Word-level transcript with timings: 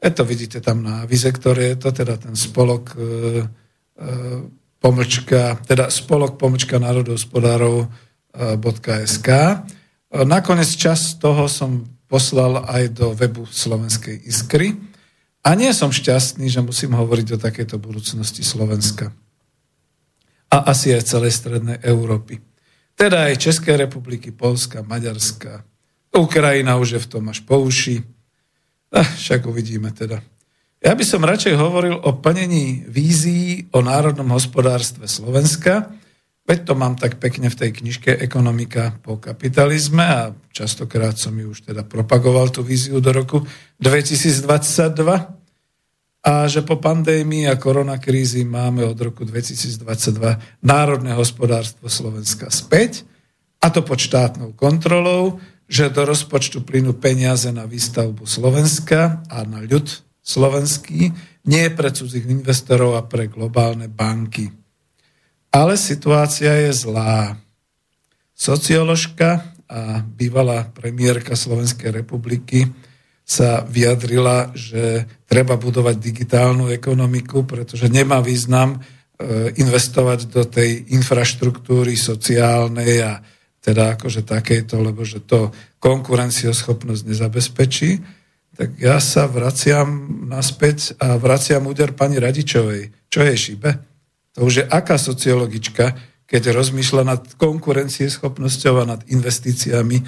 E 0.00 0.08
vidíte 0.08 0.64
tam 0.64 0.80
na 0.80 1.04
vize, 1.04 1.28
ktoré 1.28 1.76
je 1.76 1.84
to, 1.84 1.92
teda 1.92 2.16
ten 2.16 2.32
spolok 2.32 2.96
e, 2.96 2.96
e, 2.96 3.04
pomlčka, 4.80 5.60
teda 5.68 5.92
spolok 5.92 6.40
pomlčka 6.40 6.80
národohospodárov 6.80 7.76
e, 7.84 7.86
.sk. 9.04 9.28
E, 9.28 9.52
nakoniec 10.24 10.72
čas 10.72 11.20
toho 11.20 11.52
som 11.52 11.84
poslal 12.08 12.64
aj 12.72 12.96
do 12.96 13.12
webu 13.12 13.44
Slovenskej 13.44 14.16
Iskry. 14.24 14.80
A 15.44 15.52
nie 15.60 15.76
som 15.76 15.92
šťastný, 15.92 16.48
že 16.48 16.64
musím 16.64 16.96
hovoriť 16.96 17.36
o 17.36 17.42
takejto 17.52 17.76
budúcnosti 17.76 18.40
Slovenska. 18.40 19.12
A 20.48 20.72
asi 20.72 20.96
aj 20.96 21.04
celej 21.04 21.36
strednej 21.36 21.76
Európy. 21.84 22.40
Teda 23.02 23.26
aj 23.26 23.42
Českej 23.50 23.82
republiky, 23.82 24.30
Polska, 24.30 24.86
Maďarska. 24.86 25.66
Ukrajina 26.14 26.78
už 26.78 26.88
je 26.94 27.00
v 27.02 27.10
tom 27.10 27.34
až 27.34 27.42
po 27.42 27.58
uši. 27.58 27.98
Ah, 28.94 29.02
však 29.02 29.42
uvidíme 29.50 29.90
teda. 29.90 30.22
Ja 30.78 30.94
by 30.94 31.02
som 31.02 31.26
radšej 31.26 31.58
hovoril 31.58 31.98
o 31.98 32.14
plnení 32.22 32.86
vízií 32.86 33.66
o 33.74 33.82
národnom 33.82 34.30
hospodárstve 34.30 35.10
Slovenska, 35.10 35.90
veď 36.46 36.58
to 36.62 36.78
mám 36.78 36.94
tak 36.94 37.18
pekne 37.18 37.50
v 37.50 37.58
tej 37.58 37.70
knižke 37.74 38.22
Ekonomika 38.22 38.94
po 39.02 39.18
kapitalizme 39.18 40.06
a 40.06 40.30
častokrát 40.54 41.18
som 41.18 41.34
ju 41.34 41.50
už 41.50 41.74
teda 41.74 41.82
propagoval 41.82 42.54
tú 42.54 42.62
víziu 42.62 43.02
do 43.02 43.10
roku 43.10 43.42
2022 43.82 45.41
a 46.22 46.46
že 46.46 46.62
po 46.62 46.78
pandémii 46.78 47.50
a 47.50 47.58
koronakrízi 47.58 48.46
máme 48.46 48.86
od 48.86 48.94
roku 48.94 49.26
2022 49.26 50.62
národné 50.62 51.18
hospodárstvo 51.18 51.90
Slovenska 51.90 52.46
späť, 52.46 53.02
a 53.62 53.70
to 53.70 53.82
pod 53.82 53.98
štátnou 53.98 54.54
kontrolou, 54.54 55.42
že 55.66 55.90
do 55.90 56.06
rozpočtu 56.06 56.62
plynú 56.62 56.94
peniaze 56.94 57.50
na 57.50 57.66
výstavbu 57.66 58.26
Slovenska 58.26 59.22
a 59.26 59.42
na 59.42 59.62
ľud 59.62 59.86
slovenský, 60.22 61.10
nie 61.42 61.66
pre 61.74 61.90
cudzích 61.90 62.26
investorov 62.30 62.94
a 62.94 63.02
pre 63.02 63.26
globálne 63.26 63.90
banky. 63.90 64.50
Ale 65.50 65.74
situácia 65.74 66.54
je 66.54 66.70
zlá. 66.70 67.34
Socioložka 68.30 69.42
a 69.66 70.04
bývalá 70.06 70.70
premiérka 70.70 71.34
Slovenskej 71.34 71.90
republiky 72.02 72.70
sa 73.32 73.64
vyjadrila, 73.64 74.52
že 74.52 75.08
treba 75.24 75.56
budovať 75.56 75.96
digitálnu 75.96 76.68
ekonomiku, 76.68 77.48
pretože 77.48 77.88
nemá 77.88 78.20
význam 78.20 78.76
e, 78.76 78.78
investovať 79.56 80.28
do 80.28 80.44
tej 80.44 80.92
infraštruktúry 80.92 81.96
sociálnej 81.96 83.00
a 83.00 83.24
teda 83.64 83.96
akože 83.96 84.28
takejto, 84.28 84.84
lebo 84.84 85.00
že 85.06 85.24
to 85.24 85.48
konkurencioschopnosť 85.80 87.02
nezabezpečí, 87.08 87.90
tak 88.52 88.76
ja 88.76 89.00
sa 89.00 89.24
vraciam 89.24 89.88
naspäť 90.28 91.00
a 91.00 91.16
vraciam 91.16 91.64
úder 91.64 91.96
pani 91.96 92.20
Radičovej. 92.20 93.08
Čo 93.08 93.24
je 93.24 93.34
šibe? 93.38 93.70
To 94.36 94.44
už 94.44 94.54
je 94.60 94.64
aká 94.68 95.00
sociologička, 95.00 95.96
keď 96.28 96.52
rozmýšľa 96.52 97.02
nad 97.04 97.22
konkurencieschopnosťou 97.40 98.74
a 98.84 98.88
nad 98.96 99.00
investíciami 99.08 100.04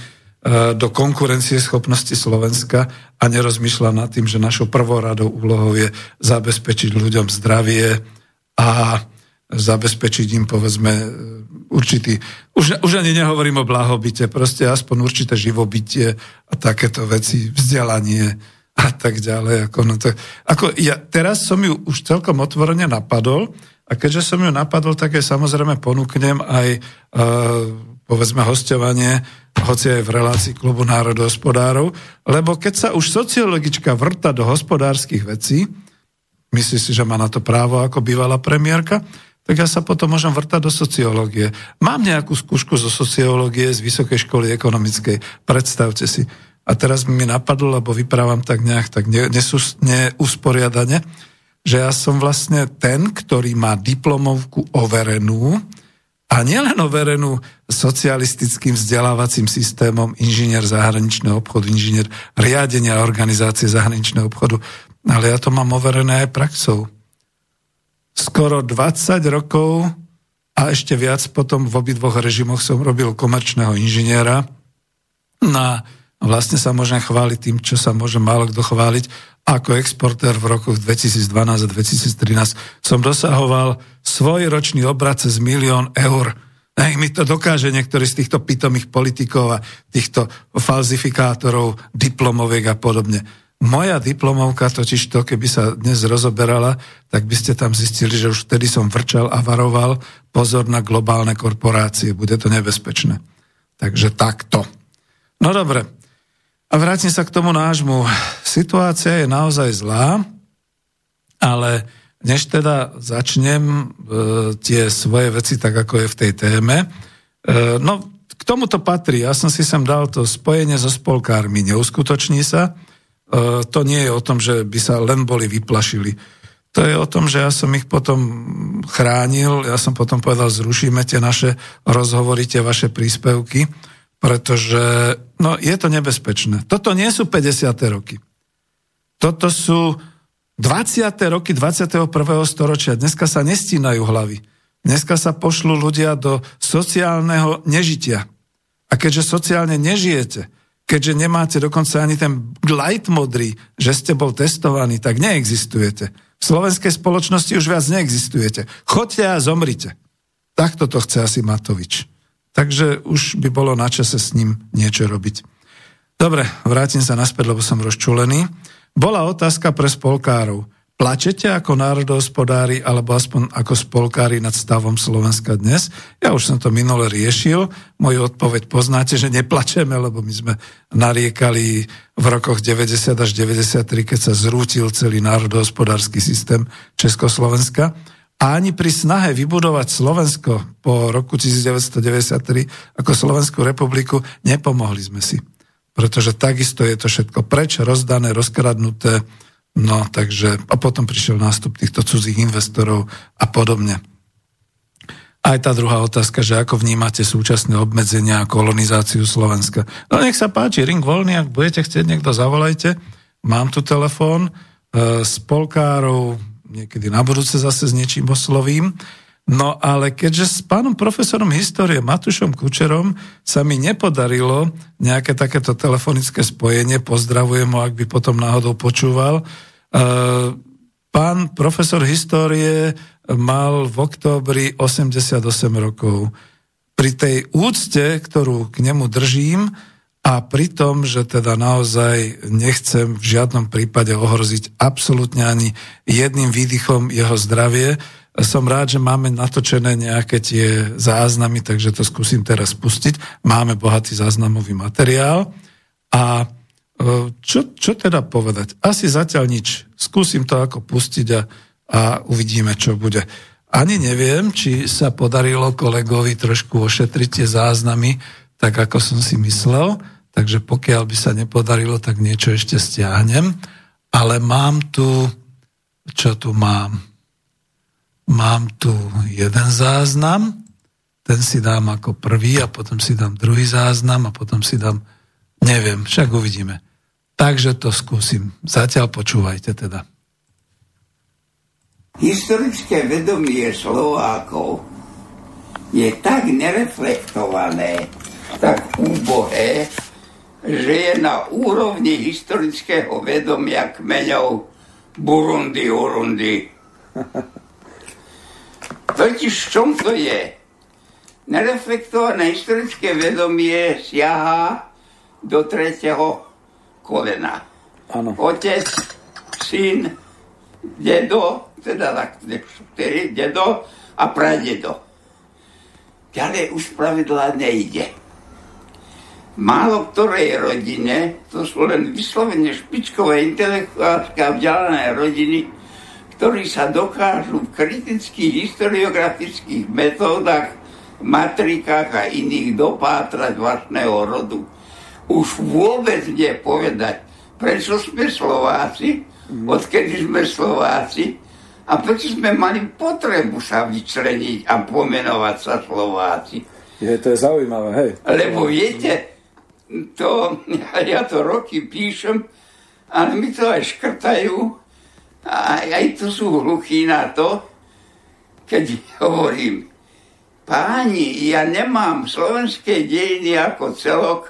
do 0.76 0.88
konkurencie 0.92 1.56
schopnosti 1.56 2.12
Slovenska 2.12 2.92
a 3.16 3.24
nerozmýšľa 3.32 3.90
nad 3.96 4.12
tým, 4.12 4.28
že 4.28 4.36
našou 4.36 4.68
prvoradou 4.68 5.32
úlohou 5.32 5.72
je 5.72 5.88
zabezpečiť 6.20 6.92
ľuďom 6.92 7.32
zdravie 7.32 8.04
a 8.60 9.00
zabezpečiť 9.48 10.28
im, 10.36 10.44
povedzme, 10.44 10.92
určitý, 11.72 12.20
už, 12.52 12.84
už 12.84 12.92
ani 13.00 13.16
nehovorím 13.16 13.64
o 13.64 13.68
blahobite, 13.68 14.28
proste 14.28 14.68
aspoň 14.68 14.96
určité 15.00 15.32
živobytie 15.32 16.12
a 16.48 16.52
takéto 16.60 17.08
veci, 17.08 17.48
vzdelanie 17.48 18.36
a 18.74 18.88
tak 18.92 19.24
ďalej. 19.24 19.72
Ako, 19.72 19.80
no 19.88 19.96
to, 19.96 20.12
ako 20.44 20.76
ja 20.76 21.00
teraz 21.00 21.48
som 21.48 21.62
ju 21.64 21.72
už 21.88 22.04
celkom 22.04 22.44
otvorene 22.44 22.84
napadol 22.84 23.56
a 23.88 23.92
keďže 23.96 24.34
som 24.34 24.44
ju 24.44 24.52
napadol, 24.52 24.92
tak 24.92 25.16
aj 25.16 25.24
samozrejme 25.24 25.80
ponúknem 25.80 26.40
aj 26.44 26.68
uh, 27.16 27.93
povedzme 28.04 28.44
hostovanie, 28.44 29.24
hoci 29.64 30.00
aj 30.00 30.02
v 30.04 30.14
relácii 30.14 30.54
klubu 30.56 30.84
národohospodárov, 30.84 31.94
lebo 32.28 32.50
keď 32.60 32.74
sa 32.74 32.88
už 32.92 33.08
sociologička 33.08 33.96
vrta 33.96 34.34
do 34.36 34.44
hospodárskych 34.44 35.24
vecí, 35.24 35.64
myslí 36.52 36.78
si, 36.78 36.90
že 36.92 37.06
má 37.06 37.16
na 37.16 37.32
to 37.32 37.40
právo 37.40 37.80
ako 37.80 38.04
bývalá 38.04 38.36
premiérka, 38.36 39.00
tak 39.44 39.60
ja 39.60 39.68
sa 39.68 39.84
potom 39.84 40.16
môžem 40.16 40.32
vrtať 40.32 40.60
do 40.64 40.72
sociológie. 40.72 41.52
Mám 41.84 42.08
nejakú 42.08 42.32
skúšku 42.32 42.80
zo 42.80 42.88
sociológie 42.88 43.68
z 43.76 43.84
Vysokej 43.84 44.24
školy 44.24 44.48
ekonomickej, 44.56 45.20
predstavte 45.44 46.08
si. 46.08 46.24
A 46.64 46.72
teraz 46.72 47.04
mi 47.04 47.28
napadlo, 47.28 47.76
lebo 47.76 47.92
vyprávam 47.92 48.40
tak 48.40 48.64
nejak 48.64 48.88
tak 48.88 49.04
neusporiadane, 49.84 51.04
že 51.60 51.76
ja 51.80 51.92
som 51.92 52.16
vlastne 52.16 52.64
ten, 52.80 53.12
ktorý 53.12 53.52
má 53.52 53.76
diplomovku 53.76 54.72
overenú 54.72 55.60
a 56.34 56.42
nielen 56.42 56.74
overenú 56.82 57.38
socialistickým 57.70 58.74
vzdelávacím 58.74 59.46
systémom 59.46 60.18
inžinier 60.18 60.66
zahraničného 60.66 61.38
obchodu, 61.38 61.70
inžinier 61.70 62.10
riadenia 62.34 62.98
organizácie 62.98 63.70
zahraničného 63.70 64.26
obchodu, 64.26 64.58
ale 65.06 65.30
ja 65.30 65.38
to 65.38 65.54
mám 65.54 65.70
overené 65.70 66.26
aj 66.26 66.34
praxou. 66.34 66.90
Skoro 68.18 68.66
20 68.66 69.22
rokov 69.30 69.86
a 70.58 70.60
ešte 70.74 70.98
viac 70.98 71.22
potom 71.30 71.70
v 71.70 71.74
obidvoch 71.78 72.18
režimoch 72.18 72.62
som 72.62 72.82
robil 72.82 73.14
komerčného 73.14 73.78
inžiniera. 73.78 74.42
Na, 75.38 75.86
vlastne 76.24 76.56
sa 76.56 76.72
môžem 76.72 77.00
chváliť 77.00 77.38
tým, 77.38 77.56
čo 77.60 77.76
sa 77.76 77.92
môže 77.92 78.18
málo 78.18 78.48
kto 78.48 78.64
chváliť. 78.64 79.06
Ako 79.44 79.76
exportér 79.76 80.40
v 80.40 80.56
rokoch 80.56 80.80
2012 80.80 81.28
a 81.28 81.68
2013 81.68 82.56
som 82.80 82.98
dosahoval 83.04 83.76
svoj 84.00 84.48
ročný 84.48 84.88
obrad 84.88 85.20
cez 85.20 85.36
milión 85.36 85.92
eur. 85.92 86.32
Nech 86.74 86.96
mi 86.98 87.12
to 87.12 87.22
dokáže 87.22 87.70
niektorý 87.70 88.08
z 88.08 88.24
týchto 88.24 88.42
pitomých 88.42 88.90
politikov 88.90 89.60
a 89.60 89.62
týchto 89.92 90.26
falzifikátorov, 90.56 91.78
diplomoviek 91.94 92.66
a 92.72 92.74
podobne. 92.74 93.22
Moja 93.62 94.02
diplomovka 94.02 94.68
totiž 94.68 95.08
to, 95.08 95.22
keby 95.22 95.46
sa 95.46 95.72
dnes 95.72 96.02
rozoberala, 96.04 96.76
tak 97.08 97.24
by 97.24 97.36
ste 97.38 97.54
tam 97.54 97.72
zistili, 97.72 98.12
že 98.12 98.28
už 98.28 98.44
vtedy 98.50 98.66
som 98.66 98.90
vrčal 98.90 99.30
a 99.30 99.38
varoval 99.40 100.02
pozor 100.34 100.66
na 100.66 100.82
globálne 100.82 101.32
korporácie, 101.38 102.12
bude 102.12 102.34
to 102.34 102.50
nebezpečné. 102.50 103.22
Takže 103.78 104.12
takto. 104.12 104.66
No 105.40 105.54
dobre. 105.54 106.03
A 106.74 106.78
vrátim 106.82 107.06
sa 107.06 107.22
k 107.22 107.30
tomu 107.30 107.54
nášmu. 107.54 108.02
Situácia 108.42 109.22
je 109.22 109.30
naozaj 109.30 109.78
zlá, 109.78 110.26
ale 111.38 111.86
než 112.26 112.50
teda 112.50 112.98
začnem 112.98 113.62
e, 113.62 113.82
tie 114.58 114.90
svoje 114.90 115.30
veci 115.30 115.54
tak, 115.54 115.70
ako 115.70 116.02
je 116.02 116.08
v 116.10 116.18
tej 116.18 116.32
téme, 116.34 116.76
e, 116.82 116.86
no 117.78 118.10
k 118.26 118.42
tomuto 118.42 118.82
patrí. 118.82 119.22
Ja 119.22 119.38
som 119.38 119.54
si 119.54 119.62
sem 119.62 119.86
dal 119.86 120.10
to 120.10 120.26
spojenie 120.26 120.74
so 120.74 120.90
spolkármi. 120.90 121.62
Neuskutoční 121.62 122.42
sa. 122.42 122.74
E, 123.30 123.62
to 123.70 123.86
nie 123.86 124.02
je 124.02 124.10
o 124.10 124.18
tom, 124.18 124.42
že 124.42 124.66
by 124.66 124.78
sa 124.82 124.98
len 124.98 125.30
boli 125.30 125.46
vyplašili. 125.46 126.18
To 126.74 126.82
je 126.82 126.98
o 126.98 127.06
tom, 127.06 127.30
že 127.30 127.38
ja 127.38 127.54
som 127.54 127.70
ich 127.78 127.86
potom 127.86 128.18
chránil, 128.90 129.62
ja 129.62 129.78
som 129.78 129.94
potom 129.94 130.18
povedal, 130.18 130.50
zrušíme 130.50 131.06
tie 131.06 131.22
naše 131.22 131.54
rozhovory, 131.86 132.50
tie 132.50 132.66
vaše 132.66 132.90
príspevky, 132.90 133.70
pretože 134.24 135.20
no, 135.36 135.60
je 135.60 135.76
to 135.76 135.92
nebezpečné. 135.92 136.64
Toto 136.64 136.96
nie 136.96 137.12
sú 137.12 137.28
50. 137.28 137.76
roky. 137.92 138.16
Toto 139.20 139.52
sú 139.52 140.00
20. 140.56 141.12
roky 141.28 141.52
21. 141.52 142.08
storočia. 142.48 142.96
Dneska 142.96 143.28
sa 143.28 143.44
nestínajú 143.44 144.00
hlavy. 144.00 144.40
Dneska 144.80 145.20
sa 145.20 145.36
pošlú 145.36 145.76
ľudia 145.76 146.16
do 146.16 146.40
sociálneho 146.56 147.68
nežitia. 147.68 148.24
A 148.88 148.94
keďže 148.96 149.28
sociálne 149.28 149.76
nežijete, 149.76 150.48
keďže 150.88 151.12
nemáte 151.20 151.60
dokonca 151.60 152.00
ani 152.00 152.16
ten 152.16 152.56
light 152.64 153.12
modrý, 153.12 153.52
že 153.76 153.92
ste 153.92 154.12
bol 154.16 154.32
testovaný, 154.32 155.04
tak 155.04 155.20
neexistujete. 155.20 156.16
V 156.40 156.44
slovenskej 156.44 156.96
spoločnosti 156.96 157.60
už 157.60 157.64
viac 157.68 157.84
neexistujete. 157.92 158.64
Choďte 158.88 159.36
a 159.36 159.36
zomrite. 159.36 160.00
Takto 160.56 160.88
to 160.88 160.96
chce 161.04 161.28
asi 161.28 161.40
Matovič. 161.44 162.13
Takže 162.54 163.02
už 163.02 163.42
by 163.42 163.50
bolo 163.50 163.74
na 163.74 163.90
čase 163.90 164.16
s 164.16 164.30
ním 164.32 164.70
niečo 164.70 165.10
robiť. 165.10 165.42
Dobre, 166.14 166.46
vrátim 166.62 167.02
sa 167.02 167.18
naspäť, 167.18 167.50
lebo 167.50 167.60
som 167.60 167.82
rozčulený. 167.82 168.46
Bola 168.94 169.26
otázka 169.26 169.74
pre 169.74 169.90
spolkárov. 169.90 170.70
Plačete 170.94 171.50
ako 171.50 171.74
národohospodári 171.74 172.78
alebo 172.78 173.18
aspoň 173.18 173.50
ako 173.50 173.74
spolkári 173.74 174.38
nad 174.38 174.54
stavom 174.54 174.94
Slovenska 174.94 175.58
dnes? 175.58 175.90
Ja 176.22 176.30
už 176.30 176.46
som 176.46 176.62
to 176.62 176.70
minule 176.70 177.10
riešil. 177.10 177.66
Moju 177.98 178.30
odpoveď 178.30 178.70
poznáte, 178.70 179.18
že 179.18 179.26
neplačeme, 179.26 179.98
lebo 179.98 180.22
my 180.22 180.30
sme 180.30 180.54
nariekali 180.94 181.90
v 182.14 182.26
rokoch 182.30 182.62
90 182.62 183.10
až 183.10 183.30
93, 183.34 183.82
keď 184.06 184.18
sa 184.30 184.38
zrútil 184.38 184.86
celý 184.94 185.18
národohospodársky 185.18 186.22
systém 186.22 186.62
Československa. 186.94 187.90
A 188.44 188.60
ani 188.60 188.76
pri 188.76 188.92
snahe 188.92 189.32
vybudovať 189.32 189.88
Slovensko 189.88 190.84
po 190.84 191.08
roku 191.08 191.40
1993 191.40 193.00
ako 193.00 193.10
Slovenskú 193.16 193.64
republiku 193.64 194.20
nepomohli 194.44 195.00
sme 195.00 195.24
si. 195.24 195.40
Pretože 195.96 196.36
takisto 196.36 196.84
je 196.84 197.00
to 197.00 197.08
všetko 197.08 197.48
preč, 197.48 197.80
rozdané, 197.80 198.36
rozkradnuté, 198.36 199.24
No, 199.74 200.06
takže, 200.06 200.54
a 200.70 200.74
potom 200.78 201.02
prišiel 201.02 201.34
nástup 201.34 201.74
týchto 201.74 202.06
cudzích 202.06 202.38
investorov 202.38 203.10
a 203.34 203.44
podobne. 203.50 203.98
Aj 205.44 205.58
tá 205.58 205.74
druhá 205.74 206.00
otázka, 206.00 206.46
že 206.46 206.62
ako 206.62 206.78
vnímate 206.80 207.26
súčasné 207.26 207.74
obmedzenia 207.76 208.40
a 208.40 208.48
kolonizáciu 208.48 209.26
Slovenska. 209.26 209.82
No 210.08 210.22
nech 210.22 210.38
sa 210.38 210.48
páči, 210.48 210.86
ring 210.86 211.02
voľný, 211.02 211.36
ak 211.36 211.52
budete 211.52 211.82
chcieť, 211.82 212.06
niekto 212.06 212.30
zavolajte. 212.30 212.96
Mám 213.44 213.74
tu 213.74 213.82
telefón 213.82 214.48
e, 214.48 214.50
s 215.26 215.42
polkárov, 215.42 216.38
niekedy 216.74 217.06
na 217.06 217.22
budúce 217.22 217.54
zase 217.54 217.86
s 217.86 217.94
niečím 217.94 218.26
oslovím. 218.26 218.98
No 219.44 219.76
ale 219.76 220.10
keďže 220.10 220.44
s 220.48 220.58
pánom 220.64 220.96
profesorom 220.96 221.52
histórie 221.52 222.00
Matušom 222.00 222.56
Kučerom 222.56 223.12
sa 223.44 223.60
mi 223.60 223.76
nepodarilo 223.76 224.72
nejaké 224.96 225.36
takéto 225.36 225.76
telefonické 225.76 226.40
spojenie, 226.40 226.98
pozdravujem 227.04 227.68
ho, 227.76 227.84
ak 227.84 227.92
by 227.92 228.04
potom 228.08 228.40
náhodou 228.40 228.72
počúval, 228.72 229.44
uh, 229.44 230.56
pán 231.12 231.52
profesor 231.52 232.00
histórie 232.08 232.96
mal 233.28 233.84
v 233.84 233.96
októbri 234.00 234.64
88 234.80 235.44
rokov. 235.76 236.32
Pri 236.96 237.10
tej 237.12 237.44
úcte, 237.52 238.16
ktorú 238.24 238.72
k 238.72 238.80
nemu 238.80 239.12
držím, 239.12 239.68
a 240.24 240.40
pri 240.40 240.72
tom, 240.72 241.04
že 241.04 241.28
teda 241.28 241.52
naozaj 241.60 242.48
nechcem 242.48 243.12
v 243.12 243.24
žiadnom 243.24 243.68
prípade 243.68 244.16
ohroziť 244.16 244.80
absolútne 244.80 245.44
ani 245.44 245.76
jedným 246.08 246.48
výdychom 246.48 247.12
jeho 247.12 247.36
zdravie, 247.36 248.00
som 248.42 248.66
rád, 248.66 248.98
že 248.98 248.98
máme 248.98 249.30
natočené 249.30 249.94
nejaké 249.94 250.42
tie 250.42 250.98
záznamy, 250.98 251.62
takže 251.62 251.94
to 251.94 252.02
skúsim 252.02 252.42
teraz 252.42 252.74
pustiť. 252.74 253.46
Máme 253.46 253.78
bohatý 253.78 254.18
záznamový 254.18 254.74
materiál. 254.74 255.54
A 256.10 256.42
e, 256.42 256.46
čo, 257.38 257.70
čo 257.78 257.94
teda 257.94 258.26
povedať? 258.26 258.74
Asi 258.82 259.06
zatiaľ 259.06 259.46
nič. 259.46 259.86
Skúsim 259.94 260.42
to 260.42 260.58
ako 260.58 260.82
pustiť 260.82 261.28
a, 261.30 261.40
a 261.94 262.00
uvidíme, 262.26 262.74
čo 262.74 262.98
bude. 262.98 263.22
Ani 263.70 264.02
neviem, 264.02 264.50
či 264.50 264.90
sa 264.90 265.14
podarilo 265.14 265.70
kolegovi 265.78 266.34
trošku 266.34 266.82
ošetriť 266.90 267.28
tie 267.38 267.46
záznamy, 267.46 268.18
tak 268.58 268.82
ako 268.82 268.98
som 268.98 269.18
si 269.22 269.38
myslel. 269.38 269.94
Takže 270.34 270.58
pokiaľ 270.66 271.02
by 271.06 271.16
sa 271.16 271.30
nepodarilo, 271.30 272.02
tak 272.02 272.18
niečo 272.18 272.50
ešte 272.50 272.74
stiahnem. 272.74 273.54
Ale 274.10 274.42
mám 274.42 274.82
tu, 274.90 275.30
čo 276.10 276.34
tu 276.34 276.50
mám? 276.50 276.98
Mám 278.30 278.74
tu 278.80 278.90
jeden 279.30 279.68
záznam, 279.70 280.64
ten 281.24 281.40
si 281.40 281.60
dám 281.60 281.88
ako 281.88 282.16
prvý 282.20 282.60
a 282.60 282.68
potom 282.68 283.00
si 283.00 283.16
dám 283.16 283.32
druhý 283.36 283.64
záznam 283.64 284.28
a 284.28 284.34
potom 284.34 284.60
si 284.60 284.76
dám, 284.76 285.00
neviem, 285.64 286.04
však 286.04 286.28
uvidíme. 286.32 286.84
Takže 287.34 287.80
to 287.80 287.90
skúsim. 287.90 288.52
Zatiaľ 288.60 289.10
počúvajte 289.10 289.72
teda. 289.74 290.04
Historické 292.22 293.10
vedomie 293.10 293.74
Slovákov 293.74 294.86
je 295.90 296.14
tak 296.22 296.46
nereflektované, 296.46 298.06
tak 298.62 298.86
úbohé, 299.00 299.90
že 300.64 300.94
je 300.96 301.14
na 301.20 301.44
úrovni 301.52 302.16
historického 302.24 303.20
vedomia 303.20 303.92
kmeňov 303.92 304.64
Burundi, 305.20 305.92
Urundi. 305.92 306.56
Totiž 309.20 309.52
v 309.52 309.70
čom 309.70 309.92
to 309.92 310.16
je? 310.16 310.56
Nereflektované 311.44 312.56
historické 312.56 313.12
vedomie 313.12 314.00
siaha 314.00 314.88
do 315.44 315.68
tretieho 315.68 316.48
kolena. 317.04 317.60
Ano. 318.16 318.32
Otec, 318.40 318.88
syn, 319.60 320.08
dedo, 320.96 321.76
teda 321.84 322.16
tak, 322.16 322.40
dedo 323.36 323.84
a 324.16 324.24
pradedo. 324.32 325.04
Ďalej 326.32 326.72
už 326.72 326.96
pravidla 326.96 327.52
nejde. 327.54 328.23
Málo 329.54 330.10
ktorej 330.10 330.58
rodine, 330.58 331.46
to 331.46 331.62
sú 331.62 331.86
len 331.86 332.10
vyslovene 332.10 332.74
špičkové 332.74 333.54
intelektuálske 333.54 334.40
a 334.42 334.50
vzdialené 334.50 335.14
rodiny, 335.14 335.58
ktorí 336.34 336.66
sa 336.66 336.90
dokážu 336.90 337.62
v 337.62 337.70
kritických 337.70 338.66
historiografických 338.66 339.86
metódach, 339.86 340.74
matrikách 341.22 342.10
a 342.10 342.22
iných 342.26 342.74
dopátrať 342.74 343.54
vlastného 343.54 344.16
rodu. 344.26 344.58
Už 345.30 345.62
vôbec 345.62 346.26
nie 346.34 346.50
povedať, 346.58 347.22
prečo 347.54 347.94
sme 348.02 348.26
Slováci, 348.26 349.22
mhm. 349.22 349.70
odkedy 349.70 350.26
sme 350.26 350.42
Slováci 350.42 351.38
a 351.86 351.94
prečo 352.02 352.34
sme 352.34 352.50
mali 352.58 352.82
potrebu 352.90 353.62
sa 353.62 353.86
vyčleniť 353.86 354.66
a 354.66 354.82
pomenovať 354.82 355.56
sa 355.62 355.78
Slováci. 355.78 356.58
Je, 356.98 357.14
to 357.22 357.30
je 357.30 357.38
zaujímavé, 357.38 357.90
hej. 358.02 358.10
Lebo 358.26 358.66
viete, 358.66 359.33
to, 360.14 360.60
ja 361.04 361.24
to 361.24 361.42
roky 361.42 361.84
píšem, 361.84 362.44
ale 363.10 363.36
mi 363.36 363.52
to 363.54 363.68
aj 363.68 363.82
škrtajú, 363.84 364.84
a 365.44 365.84
aj 365.84 366.16
tu 366.16 366.32
sú 366.32 366.64
hluchí 366.64 367.04
na 367.04 367.28
to, 367.28 367.60
keď 368.64 368.96
hovorím, 369.20 369.92
páni, 370.64 371.52
ja 371.52 371.68
nemám 371.68 372.24
slovenské 372.24 373.04
dejiny 373.04 373.52
ako 373.60 373.92
celok, 373.92 374.42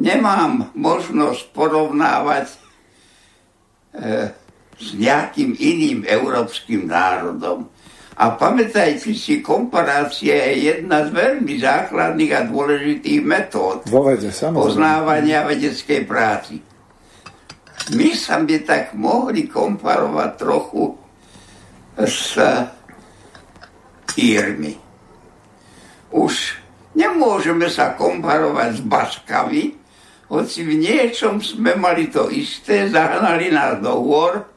nemám 0.00 0.72
možnosť 0.72 1.52
porovnávať 1.52 2.46
e, 2.48 2.56
s 4.80 4.86
nejakým 4.96 5.52
iným 5.60 6.08
európskym 6.08 6.88
národom. 6.88 7.68
A 8.14 8.30
pamätajte 8.38 9.10
si, 9.10 9.42
komparácia 9.42 10.54
je 10.54 10.70
jedna 10.70 11.02
z 11.02 11.10
veľmi 11.10 11.58
základných 11.58 12.32
a 12.32 12.46
dôležitých 12.46 13.20
metód 13.26 13.82
vede, 13.90 14.30
poznávania 14.54 15.42
vedeckej 15.42 16.00
práci. 16.06 16.62
My 17.98 18.14
sa 18.14 18.38
by 18.38 18.56
tak 18.62 18.94
mohli 18.94 19.50
komparovať 19.50 20.30
trochu 20.38 20.94
s 21.98 22.38
Írmi. 24.14 24.78
Už 26.14 26.54
nemôžeme 26.94 27.66
sa 27.66 27.98
komparovať 27.98 28.78
s 28.78 28.82
Baskami, 28.86 29.64
hoci 30.30 30.62
v 30.62 30.78
niečom 30.78 31.42
sme 31.42 31.74
mali 31.74 32.08
to 32.08 32.30
isté, 32.30 32.86
zahnali 32.88 33.50
nás 33.50 33.82
do 33.82 34.00
hôr, 34.00 34.53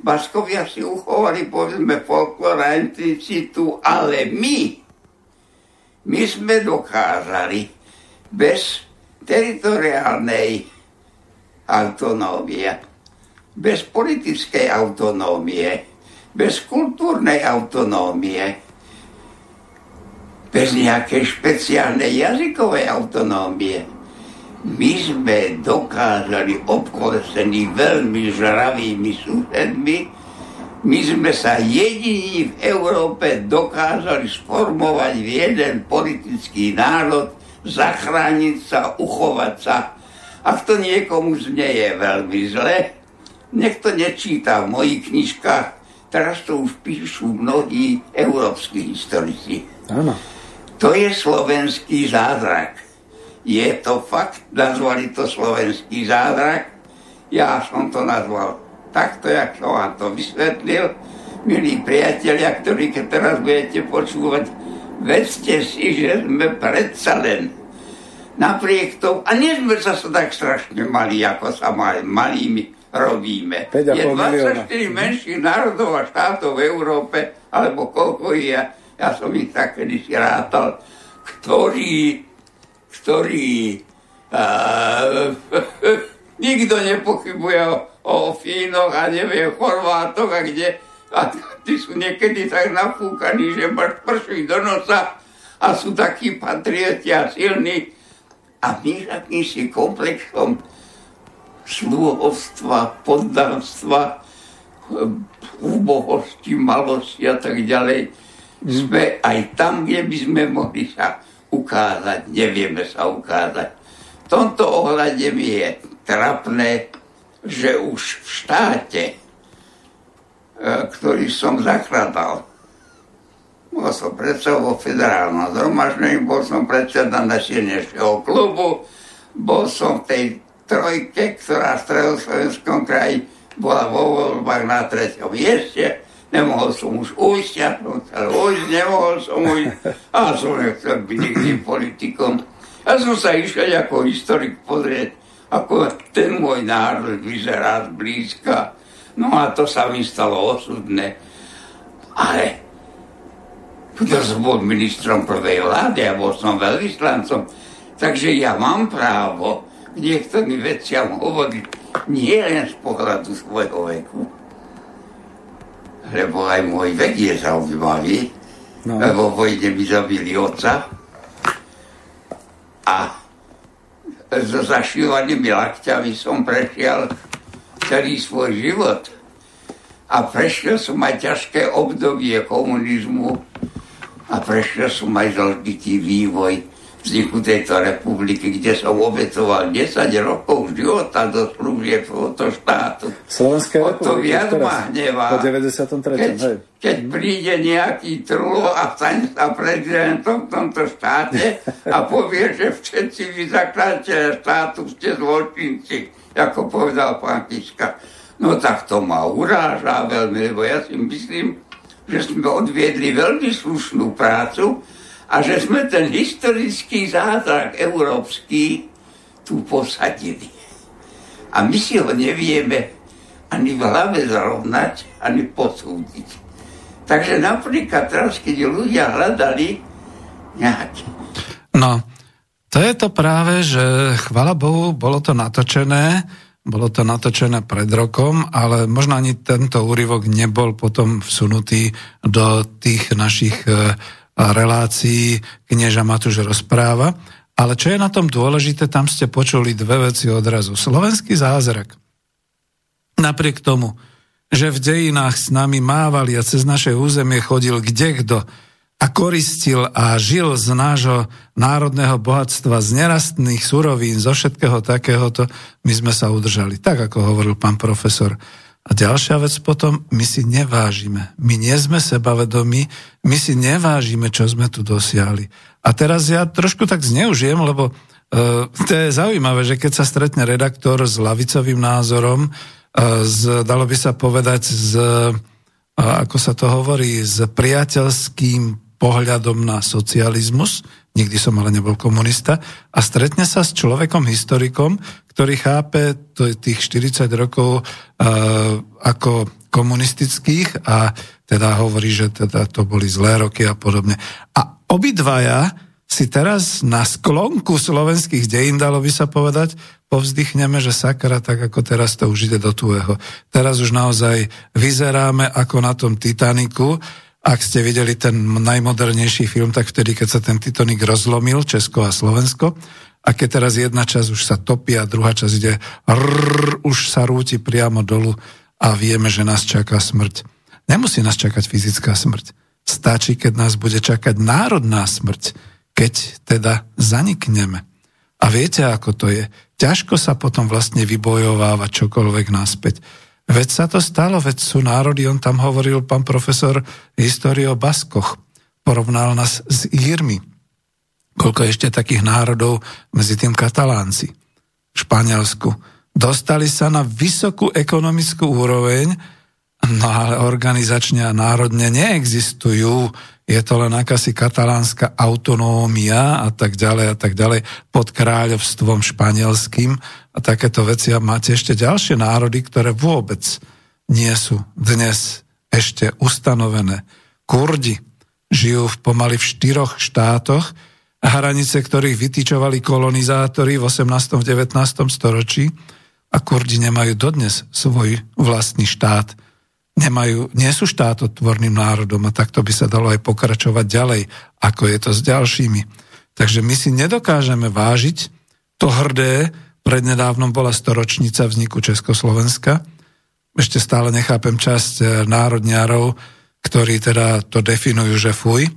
Baskovia 0.00 0.64
si 0.64 0.80
uchovali, 0.80 1.44
povedzme, 1.52 2.00
folklor 2.00 2.56
a 2.56 2.72
inticitu, 2.72 3.76
ale 3.84 4.32
my, 4.32 4.58
my 6.08 6.22
sme 6.24 6.64
dokázali 6.64 7.68
bez 8.32 8.80
teritoriálnej 9.20 10.64
autonómie, 11.68 12.68
bez 13.52 13.84
politickej 13.84 14.72
autonómie, 14.72 15.84
bez 16.32 16.64
kultúrnej 16.64 17.44
autonómie, 17.44 18.56
bez 20.48 20.72
nejakej 20.74 21.22
špeciálnej 21.28 22.24
jazykovej 22.24 22.88
autonómie, 22.88 23.99
my 24.60 24.92
sme 25.00 25.38
dokázali 25.64 26.68
obkolesení 26.68 27.72
veľmi 27.72 28.28
žravými 28.28 29.12
susedmi, 29.16 29.98
my 30.80 30.98
sme 31.04 31.32
sa 31.32 31.60
jediní 31.60 32.52
v 32.52 32.52
Európe 32.72 33.44
dokázali 33.44 34.28
sformovať 34.28 35.14
v 35.20 35.28
jeden 35.28 35.74
politický 35.84 36.72
národ, 36.72 37.36
zachrániť 37.64 38.56
sa, 38.64 38.80
uchovať 38.96 39.54
sa. 39.60 39.96
Ak 40.40 40.64
to 40.64 40.80
niekomu 40.80 41.36
znieje 41.36 42.00
veľmi 42.00 42.40
zle, 42.48 42.96
nech 43.52 43.76
to 43.84 43.92
nečíta 43.92 44.64
v 44.64 44.72
mojich 44.72 45.12
knižkách, 45.12 45.66
teraz 46.08 46.40
to 46.48 46.64
už 46.64 46.80
píšu 46.80 47.28
mnohí 47.28 48.00
európsky 48.16 48.92
historici. 48.96 49.68
Áno. 49.92 50.16
To 50.80 50.96
je 50.96 51.12
slovenský 51.12 52.08
zázrak 52.08 52.89
je 53.44 53.68
to 53.80 54.04
fakt, 54.04 54.44
nazvali 54.52 55.08
to 55.12 55.24
slovenský 55.24 56.04
zázrak. 56.04 56.68
Ja 57.30 57.62
som 57.64 57.88
to 57.88 58.04
nazval 58.04 58.60
takto, 58.90 59.30
jak 59.30 59.56
som 59.56 59.72
vám 59.74 59.94
to 59.96 60.12
vysvetlil. 60.12 60.92
Milí 61.48 61.80
priatelia, 61.80 62.60
ktorí 62.60 62.92
keď 62.92 63.04
teraz 63.08 63.36
budete 63.40 63.80
počúvať, 63.88 64.44
vedzte 65.00 65.64
si, 65.64 65.96
že 65.96 66.20
sme 66.20 66.52
predsa 66.60 67.16
len 67.16 67.48
napriek 68.36 69.00
tomu, 69.00 69.24
a 69.24 69.32
nie 69.32 69.56
sme 69.56 69.80
zase 69.80 70.12
tak 70.12 70.36
strašne 70.36 70.84
malí, 70.84 71.24
ako 71.24 71.48
sa 71.52 71.72
mali, 71.72 72.04
malými 72.04 72.92
robíme. 72.92 73.72
Je 73.72 74.04
24 74.04 74.68
menších 74.90 75.40
národov 75.40 75.96
a 75.96 76.04
štátov 76.04 76.60
v 76.60 76.68
Európe, 76.68 77.18
alebo 77.48 77.88
koľko 77.88 78.36
je, 78.36 78.52
ja, 78.52 78.68
ja 79.00 79.08
som 79.16 79.32
ich 79.32 79.48
tak 79.54 79.80
kedysi 79.80 80.12
rátal, 80.12 80.76
ktorí 81.24 82.29
ktorý 83.00 83.80
uh, 84.32 85.32
nikto 86.44 86.74
nepochybuje 86.80 87.60
o, 87.68 87.74
o 88.04 88.14
Fínoch 88.36 88.92
a 88.92 89.08
nevie 89.08 89.48
o 89.48 89.56
Chorvátoch 89.56 90.30
a 90.32 90.40
kde 90.44 90.90
a 91.10 91.26
tí 91.66 91.74
sú 91.74 91.98
niekedy 91.98 92.46
tak 92.46 92.70
nafúkaní, 92.70 93.58
že 93.58 93.66
máš 93.74 93.98
prší 94.06 94.46
do 94.46 94.62
nosa 94.62 95.18
a 95.58 95.74
sú 95.74 95.90
takí 95.90 96.38
patrioti 96.38 97.10
a 97.10 97.26
silní. 97.26 97.90
A 98.62 98.78
my 98.78 99.40
si 99.42 99.66
komplexom 99.72 100.60
sluhovstva, 101.66 103.02
poddanstva, 103.02 104.22
úbohosti, 105.58 106.54
malosti 106.54 107.26
a 107.26 107.38
tak 107.38 107.58
ďalej, 107.62 108.10
sme 108.60 109.22
aj 109.24 109.38
tam, 109.56 109.88
kde 109.88 110.04
by 110.04 110.16
sme 110.20 110.42
mohli 110.52 110.92
sa 110.92 111.24
ukázať, 111.50 112.30
nevieme 112.30 112.86
sa 112.86 113.10
ukázať. 113.10 113.68
V 114.24 114.28
tomto 114.30 114.62
ohľade 114.62 115.26
mi 115.34 115.58
je 115.58 115.68
trapné, 116.06 116.88
že 117.42 117.74
už 117.78 118.22
v 118.22 118.28
štáte, 118.30 119.04
e, 119.10 119.14
ktorý 120.94 121.26
som 121.26 121.58
zakladal, 121.58 122.46
bol 123.70 123.90
som 123.94 124.14
predseda 124.18 124.58
vo 124.58 124.74
federálnom 124.74 125.54
zhromaždení, 125.54 126.26
bol 126.26 126.42
som 126.42 126.66
predseda 126.66 127.22
našeho 127.22 128.22
klubu, 128.26 128.82
bol 129.34 129.64
som 129.70 130.02
v 130.02 130.06
tej 130.10 130.24
trojke, 130.66 131.38
ktorá 131.38 131.78
v 131.78 131.84
stredoslovenskom 131.86 132.82
kraji 132.82 133.26
bola 133.58 133.90
vo 133.90 134.02
voľbách 134.14 134.64
na 134.66 134.80
treťom 134.90 135.30
mieste 135.30 136.02
Nemohol 136.30 136.70
som 136.70 136.94
už 136.94 137.10
som 137.18 137.98
chcel 138.06 138.26
ujsť, 138.30 138.64
nemohol 138.70 139.16
som 139.18 139.42
ujsť 139.42 139.74
a 140.14 140.20
som 140.38 140.54
nechcel 140.62 141.02
byť 141.02 141.18
nikdy 141.18 141.50
politikom. 141.66 142.38
Ja 142.86 142.94
som 143.02 143.18
sa 143.18 143.34
išiel 143.34 143.74
ako 143.74 144.06
historik 144.06 144.62
pozrieť, 144.62 145.10
ako 145.50 145.90
ten 146.14 146.38
môj 146.38 146.62
národ 146.62 147.18
vyzerá 147.18 147.90
zblízka. 147.90 148.78
No 149.18 149.34
a 149.34 149.50
to 149.50 149.66
sa 149.66 149.90
mi 149.90 150.06
stalo 150.06 150.54
osudné. 150.54 151.18
Ale 152.14 152.62
ja 154.00 154.22
som 154.22 154.40
bol 154.40 154.62
ministrom 154.62 155.26
prvej 155.26 155.66
vlády, 155.66 156.06
ja 156.06 156.14
bol 156.14 156.32
som 156.38 156.56
veľvyslancom, 156.56 157.44
takže 157.98 158.32
ja 158.38 158.54
mám 158.54 158.86
právo 158.86 159.66
k 159.92 159.98
niektorým 159.98 160.62
veciam 160.62 161.18
hovoriť 161.18 161.64
nie 162.06 162.38
len 162.38 162.70
z 162.70 162.78
pohľadu 162.80 163.34
svojho 163.34 163.90
veku, 163.90 164.24
lebo 166.10 166.46
aj 166.46 166.60
môj 166.66 166.94
vek 166.98 167.14
je 167.14 167.34
zaujímavý, 167.38 168.18
no. 168.86 168.98
lebo 168.98 169.30
vojne 169.34 169.70
mi 169.70 169.84
zabili 169.86 170.34
otca 170.34 170.86
a 172.86 172.96
so 174.30 174.62
zašívanými 174.62 175.50
lakťami 175.50 176.14
som 176.14 176.46
prešiel 176.46 177.10
celý 177.86 178.18
svoj 178.18 178.54
život. 178.54 179.02
A 180.10 180.26
prešiel 180.26 180.74
som 180.74 180.98
aj 181.06 181.22
ťažké 181.22 181.70
obdobie 181.70 182.42
komunizmu 182.46 183.38
a 184.30 184.42
prešiel 184.42 184.90
som 184.90 185.14
aj 185.14 185.38
zložitý 185.38 186.02
vývoj 186.02 186.66
vzniku 187.00 187.40
tejto 187.40 187.80
republiky, 187.80 188.60
kde 188.60 188.76
som 188.76 188.96
obetoval 189.00 189.72
10 189.72 190.10
rokov 190.20 190.70
života 190.76 191.26
do 191.32 191.48
služieb 191.56 192.04
tohoto 192.04 192.52
štátu. 192.52 193.08
Slovenskej 193.24 193.80
republiky. 193.80 194.04
to 194.04 194.12
viac 194.20 194.50
ma 194.60 194.76
hnevá. 194.92 195.26
Po 195.32 195.38
93. 195.40 196.20
Keď, 196.20 196.34
hej. 196.36 196.56
keď 196.76 196.96
príde 197.08 197.54
nejaký 197.64 198.12
trulo 198.28 198.68
a 198.68 198.92
stane 198.92 199.32
sa 199.32 199.52
prezidentom 199.56 200.44
v 200.44 200.48
tomto 200.52 200.82
štáte 200.84 201.64
a 201.88 201.96
povie, 202.04 202.52
že 202.52 202.76
všetci 202.76 203.22
vy 203.32 203.42
zakladateľe 203.48 204.28
štátu 204.44 204.80
ste 204.92 205.16
zločinci, 205.16 205.96
ako 206.36 206.68
povedal 206.68 207.16
pán 207.16 207.48
Kiska. 207.48 207.96
No 208.40 208.56
tak 208.56 208.88
to 208.88 209.04
ma 209.04 209.28
uráža 209.28 210.08
veľmi, 210.08 210.52
lebo 210.52 210.64
ja 210.64 210.80
si 210.84 210.96
myslím, 210.96 211.60
že 212.08 212.26
sme 212.26 212.48
odviedli 212.48 213.12
veľmi 213.12 213.52
slušnú 213.52 214.16
prácu, 214.16 214.80
a 215.30 215.36
že 215.46 215.62
sme 215.62 215.86
ten 215.86 216.10
historický 216.10 217.06
zázrak 217.06 217.78
európsky 217.78 218.90
tu 219.46 219.62
posadili. 219.62 220.50
A 221.54 221.62
my 221.62 221.78
si 221.78 222.02
ho 222.02 222.10
nevieme 222.10 222.90
ani 223.50 223.74
v 223.78 223.82
hlave 223.82 224.26
zrovnať, 224.26 225.22
ani 225.22 225.46
posúdiť. 225.46 226.28
Takže 227.06 227.42
napríklad 227.42 228.06
teraz, 228.06 228.38
keď 228.38 228.70
ľudia 228.70 229.10
hľadali 229.10 229.82
nejaké... 230.58 231.06
No, 231.74 232.02
to 232.70 232.78
je 232.78 232.94
to 232.94 233.10
práve, 233.10 233.66
že 233.66 234.14
chvala 234.30 234.54
Bohu, 234.54 234.94
bolo 234.94 235.18
to 235.18 235.34
natočené, 235.34 236.22
bolo 236.62 236.86
to 236.94 237.02
natočené 237.02 237.66
pred 237.66 237.90
rokom, 237.90 238.46
ale 238.46 238.86
možno 238.86 239.18
ani 239.18 239.42
tento 239.42 239.82
úryvok 239.82 240.30
nebol 240.30 240.78
potom 240.78 241.18
vsunutý 241.18 241.90
do 242.22 242.62
tých 242.78 243.10
našich 243.18 243.66
uh, 243.66 243.98
relácií 244.40 245.44
knieža 245.68 246.00
Matúš 246.00 246.40
rozpráva. 246.40 247.12
Ale 247.60 247.76
čo 247.76 247.92
je 247.92 248.00
na 248.00 248.08
tom 248.08 248.24
dôležité, 248.24 248.88
tam 248.88 249.04
ste 249.04 249.28
počuli 249.28 249.76
dve 249.76 250.08
veci 250.08 250.32
odrazu. 250.32 250.72
Slovenský 250.80 251.36
zázrak. 251.36 251.92
Napriek 253.20 253.60
tomu, 253.60 254.00
že 254.48 254.72
v 254.72 254.80
dejinách 254.80 255.36
s 255.36 255.46
nami 255.52 255.84
mávali 255.84 256.40
a 256.40 256.42
cez 256.42 256.64
naše 256.64 256.96
územie 256.96 257.44
chodil 257.44 257.84
kde 257.84 258.24
kto, 258.24 258.38
a 259.00 259.06
koristil 259.08 259.88
a 259.96 260.20
žil 260.20 260.60
z 260.60 260.76
nášho 260.76 261.24
národného 261.56 262.20
bohatstva, 262.20 262.84
z 262.84 263.00
nerastných 263.00 263.64
surovín, 263.64 264.20
zo 264.20 264.36
všetkého 264.36 264.84
takéhoto, 264.84 265.48
my 265.88 265.92
sme 265.96 266.12
sa 266.12 266.28
udržali. 266.28 266.76
Tak, 266.76 267.08
ako 267.08 267.32
hovoril 267.32 267.56
pán 267.56 267.80
profesor. 267.80 268.36
A 268.88 268.96
ďalšia 268.96 269.36
vec 269.36 269.52
potom, 269.60 270.08
my 270.08 270.24
si 270.24 270.40
nevážime. 270.40 271.36
My 271.36 271.60
nie 271.60 271.76
sme 271.76 272.00
sebavedomí, 272.00 272.88
my 273.28 273.36
si 273.36 273.52
nevážime, 273.52 274.32
čo 274.32 274.48
sme 274.48 274.72
tu 274.72 274.80
dosiahli. 274.80 275.52
A 275.84 275.92
teraz 275.92 276.32
ja 276.32 276.48
trošku 276.48 276.88
tak 276.88 277.04
zneužijem, 277.04 277.60
lebo 277.60 277.92
uh, 277.92 278.64
to 278.72 278.92
je 278.92 279.12
zaujímavé, 279.12 279.68
že 279.68 279.76
keď 279.76 279.92
sa 280.00 280.08
stretne 280.08 280.48
redaktor 280.48 281.04
s 281.04 281.20
lavicovým 281.20 281.76
názorom, 281.76 282.48
uh, 282.48 283.20
z, 283.20 283.68
dalo 283.68 283.84
by 283.84 283.96
sa 284.00 284.16
povedať, 284.16 284.64
z, 284.64 284.96
uh, 284.96 285.36
ako 286.00 286.36
sa 286.40 286.56
to 286.56 286.64
hovorí, 286.72 287.20
s 287.20 287.44
priateľským 287.52 288.96
pohľadom 288.96 289.60
na 289.60 289.84
socializmus, 289.84 290.84
nikdy 291.14 291.36
som 291.38 291.58
ale 291.58 291.74
nebol 291.74 291.98
komunista, 291.98 292.62
a 292.90 292.98
stretne 293.02 293.42
sa 293.42 293.66
s 293.66 293.74
človekom, 293.74 294.26
historikom, 294.26 294.98
ktorý 295.30 295.54
chápe 295.58 296.02
tých 296.36 296.78
40 296.86 297.26
rokov 297.34 297.82
uh, 297.82 298.78
ako 299.02 299.48
komunistických 299.70 300.86
a 300.86 301.14
teda 301.46 301.78
hovorí, 301.78 302.10
že 302.10 302.30
teda 302.30 302.66
to 302.66 302.86
boli 302.86 303.06
zlé 303.06 303.42
roky 303.42 303.66
a 303.66 303.78
podobne. 303.78 304.18
A 304.54 304.82
obidvaja 304.90 305.70
si 306.10 306.26
teraz 306.26 306.82
na 306.82 307.06
sklonku 307.06 307.78
slovenských 307.78 308.50
dejín, 308.50 308.82
dalo 308.82 308.98
by 308.98 309.10
sa 309.14 309.30
povedať, 309.30 309.78
povzdychneme, 310.10 310.82
že 310.82 310.90
sakra, 310.90 311.38
tak 311.38 311.70
ako 311.70 311.86
teraz 311.86 312.18
to 312.18 312.26
už 312.26 312.50
ide 312.50 312.58
do 312.58 312.74
tuého. 312.74 313.14
Teraz 313.46 313.78
už 313.78 313.94
naozaj 313.94 314.50
vyzeráme 314.74 315.46
ako 315.46 315.76
na 315.78 315.94
tom 315.94 316.18
Titaniku, 316.18 316.98
ak 317.40 317.58
ste 317.64 317.80
videli 317.80 318.20
ten 318.20 318.36
najmodernejší 318.60 319.48
film, 319.48 319.72
tak 319.72 319.88
vtedy, 319.88 320.12
keď 320.12 320.28
sa 320.28 320.40
ten 320.44 320.60
Titanic 320.60 321.00
rozlomil, 321.00 321.64
Česko 321.64 322.04
a 322.04 322.12
Slovensko, 322.12 322.76
a 323.20 323.36
keď 323.36 323.48
teraz 323.60 323.76
jedna 323.76 324.08
časť 324.08 324.28
už 324.32 324.42
sa 324.44 324.56
topí 324.56 324.96
a 324.96 325.04
druhá 325.04 325.36
časť 325.36 325.54
ide, 325.56 325.76
rrr, 326.08 326.80
už 326.84 327.12
sa 327.12 327.28
rúti 327.28 327.60
priamo 327.60 328.00
dolu 328.00 328.32
a 328.80 328.96
vieme, 328.96 329.28
že 329.28 329.44
nás 329.44 329.64
čaká 329.64 330.00
smrť. 330.00 330.44
Nemusí 330.88 331.20
nás 331.20 331.36
čakať 331.36 331.68
fyzická 331.68 332.16
smrť. 332.16 332.56
Stačí, 332.88 333.36
keď 333.36 333.52
nás 333.60 333.76
bude 333.76 334.00
čakať 334.00 334.40
národná 334.40 335.04
smrť, 335.04 335.52
keď 335.92 336.12
teda 336.48 336.88
zanikneme. 336.96 337.84
A 338.40 338.46
viete, 338.48 338.88
ako 338.88 339.12
to 339.12 339.26
je? 339.28 339.44
Ťažko 339.76 340.16
sa 340.16 340.32
potom 340.32 340.64
vlastne 340.64 341.04
vybojováva 341.04 341.92
čokoľvek 341.92 342.46
naspäť. 342.48 343.04
Veď 343.50 343.68
sa 343.68 343.84
to 343.90 343.98
stalo, 343.98 344.38
veď 344.38 344.62
sú 344.62 344.78
národy, 344.78 345.26
on 345.26 345.42
tam 345.42 345.58
hovoril 345.58 346.06
pán 346.06 346.22
profesor 346.22 346.78
histórie 347.18 347.66
o 347.66 347.74
Baskoch. 347.74 348.38
Porovnal 348.86 349.34
nás 349.34 349.66
s 349.66 349.90
Írmi. 349.90 350.38
Koľko 351.34 351.66
ešte 351.66 351.90
takých 351.90 352.22
národov 352.22 352.78
medzi 353.10 353.34
tým 353.34 353.50
katalánci 353.50 354.30
v 354.94 354.96
Španielsku. 354.96 355.66
Dostali 356.14 356.70
sa 356.70 356.94
na 356.94 357.02
vysokú 357.02 357.74
ekonomickú 357.74 358.46
úroveň, 358.46 359.18
no 359.98 360.06
ale 360.06 360.38
organizačne 360.38 361.26
a 361.26 361.34
národne 361.34 361.90
neexistujú 361.90 363.10
je 363.50 363.60
to 363.66 363.82
len 363.82 363.90
akási 363.90 364.30
katalánska 364.30 365.18
autonómia 365.18 366.46
a 366.46 366.54
tak 366.54 366.78
ďalej 366.78 367.06
a 367.10 367.16
tak 367.18 367.34
ďalej 367.34 367.66
pod 367.90 368.14
kráľovstvom 368.14 369.02
španielským 369.02 369.98
a 370.30 370.38
takéto 370.38 370.86
veci. 370.86 371.10
A 371.14 371.22
máte 371.22 371.54
ešte 371.54 371.78
ďalšie 371.78 372.18
národy, 372.18 372.62
ktoré 372.62 372.94
vôbec 372.94 373.42
nie 374.10 374.32
sú 374.34 374.62
dnes 374.74 375.46
ešte 375.70 376.10
ustanovené. 376.18 377.06
Kurdi 377.46 377.98
žijú 378.50 378.90
v 378.90 378.96
pomaly 379.02 379.38
v 379.38 379.46
štyroch 379.46 380.02
štátoch, 380.02 380.74
hranice 381.22 381.78
ktorých 381.78 382.18
vytýčovali 382.18 382.82
kolonizátori 382.82 383.78
v 383.78 383.86
18. 383.86 384.42
19. 384.42 384.74
storočí 385.06 385.70
a 386.30 386.38
Kurdi 386.42 386.82
nemajú 386.82 387.14
dodnes 387.14 387.66
svoj 387.70 388.18
vlastný 388.34 388.86
štát 388.86 389.38
nemajú, 390.00 390.48
nie 390.56 390.70
sú 390.72 390.88
štátotvorným 390.88 391.76
národom 391.76 392.24
a 392.24 392.34
takto 392.34 392.64
by 392.64 392.72
sa 392.72 392.88
dalo 392.88 393.12
aj 393.12 393.20
pokračovať 393.20 393.84
ďalej, 393.84 394.22
ako 394.64 394.82
je 394.88 394.98
to 394.98 395.10
s 395.12 395.20
ďalšími. 395.20 395.80
Takže 396.32 396.64
my 396.64 396.74
si 396.78 396.88
nedokážeme 396.94 397.68
vážiť 397.68 398.32
to 398.80 398.88
hrdé, 398.88 399.52
prednedávnom 399.82 400.52
bola 400.52 400.70
storočnica 400.70 401.46
vzniku 401.46 401.80
Československa. 401.80 402.84
Ešte 403.56 403.82
stále 403.82 404.14
nechápem 404.14 404.56
časť 404.56 404.94
eh, 405.00 405.06
národňárov, 405.24 406.14
ktorí 406.60 407.00
teda 407.00 407.42
to 407.46 407.64
definujú, 407.64 408.14
že 408.20 408.36
fuj. 408.36 408.68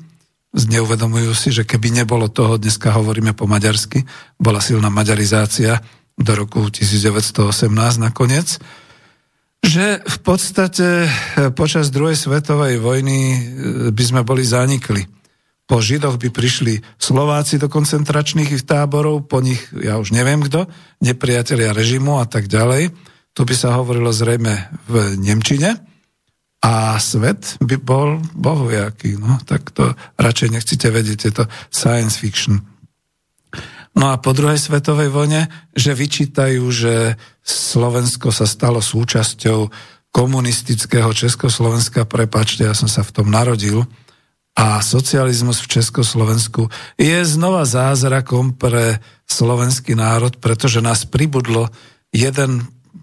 Neuvedomujú 0.53 1.33
si, 1.33 1.49
že 1.49 1.65
keby 1.65 2.03
nebolo 2.03 2.29
toho, 2.29 2.61
dneska 2.61 2.93
hovoríme 2.93 3.33
po 3.33 3.49
maďarsky, 3.49 4.05
bola 4.37 4.61
silná 4.61 4.93
maďarizácia 4.93 5.81
do 6.13 6.31
roku 6.37 6.69
1918 6.69 7.73
nakoniec 7.97 8.61
že 9.63 10.03
v 10.03 10.17
podstate 10.19 11.07
eh, 11.07 11.49
počas 11.55 11.87
druhej 11.87 12.19
svetovej 12.19 12.83
vojny 12.83 13.19
eh, 13.31 13.39
by 13.95 14.03
sme 14.03 14.21
boli 14.27 14.43
zanikli. 14.43 15.07
Po 15.63 15.79
Židoch 15.79 16.19
by 16.19 16.27
prišli 16.27 16.83
Slováci 16.99 17.55
do 17.55 17.71
koncentračných 17.71 18.51
táborov, 18.67 19.31
po 19.31 19.39
nich, 19.39 19.63
ja 19.71 19.95
už 19.95 20.11
neviem 20.11 20.43
kto, 20.43 20.67
nepriatelia 20.99 21.71
režimu 21.71 22.19
a 22.19 22.27
tak 22.27 22.51
ďalej. 22.51 22.91
Tu 23.31 23.41
by 23.41 23.55
sa 23.55 23.79
hovorilo 23.79 24.11
zrejme 24.11 24.69
v 24.91 25.15
Nemčine 25.17 25.79
a 26.63 26.99
svet 26.99 27.59
by 27.63 27.79
bol 27.79 28.19
bohujaký. 28.35 29.15
No, 29.19 29.39
tak 29.47 29.71
to 29.71 29.95
radšej 30.19 30.49
nechcete 30.51 30.87
vedieť, 30.91 31.19
je 31.27 31.33
to 31.41 31.43
science 31.71 32.19
fiction. 32.19 32.63
No 33.93 34.09
a 34.09 34.17
po 34.17 34.33
druhej 34.33 34.57
svetovej 34.57 35.13
vojne, 35.13 35.47
že 35.77 35.93
vyčítajú, 35.93 36.63
že 36.73 37.15
Slovensko 37.45 38.33
sa 38.33 38.49
stalo 38.49 38.81
súčasťou 38.81 39.69
komunistického 40.13 41.09
Československa, 41.13 42.05
prepačte, 42.05 42.65
ja 42.65 42.73
som 42.73 42.89
sa 42.89 43.05
v 43.05 43.13
tom 43.13 43.27
narodil, 43.29 43.85
a 44.53 44.85
socializmus 44.85 45.65
v 45.65 45.81
Československu 45.81 46.69
je 46.93 47.25
znova 47.25 47.65
zázrakom 47.65 48.53
pre 48.53 49.01
slovenský 49.25 49.97
národ, 49.97 50.37
pretože 50.37 50.77
nás 50.77 51.09
pribudlo 51.09 51.73
1,300 52.13 53.01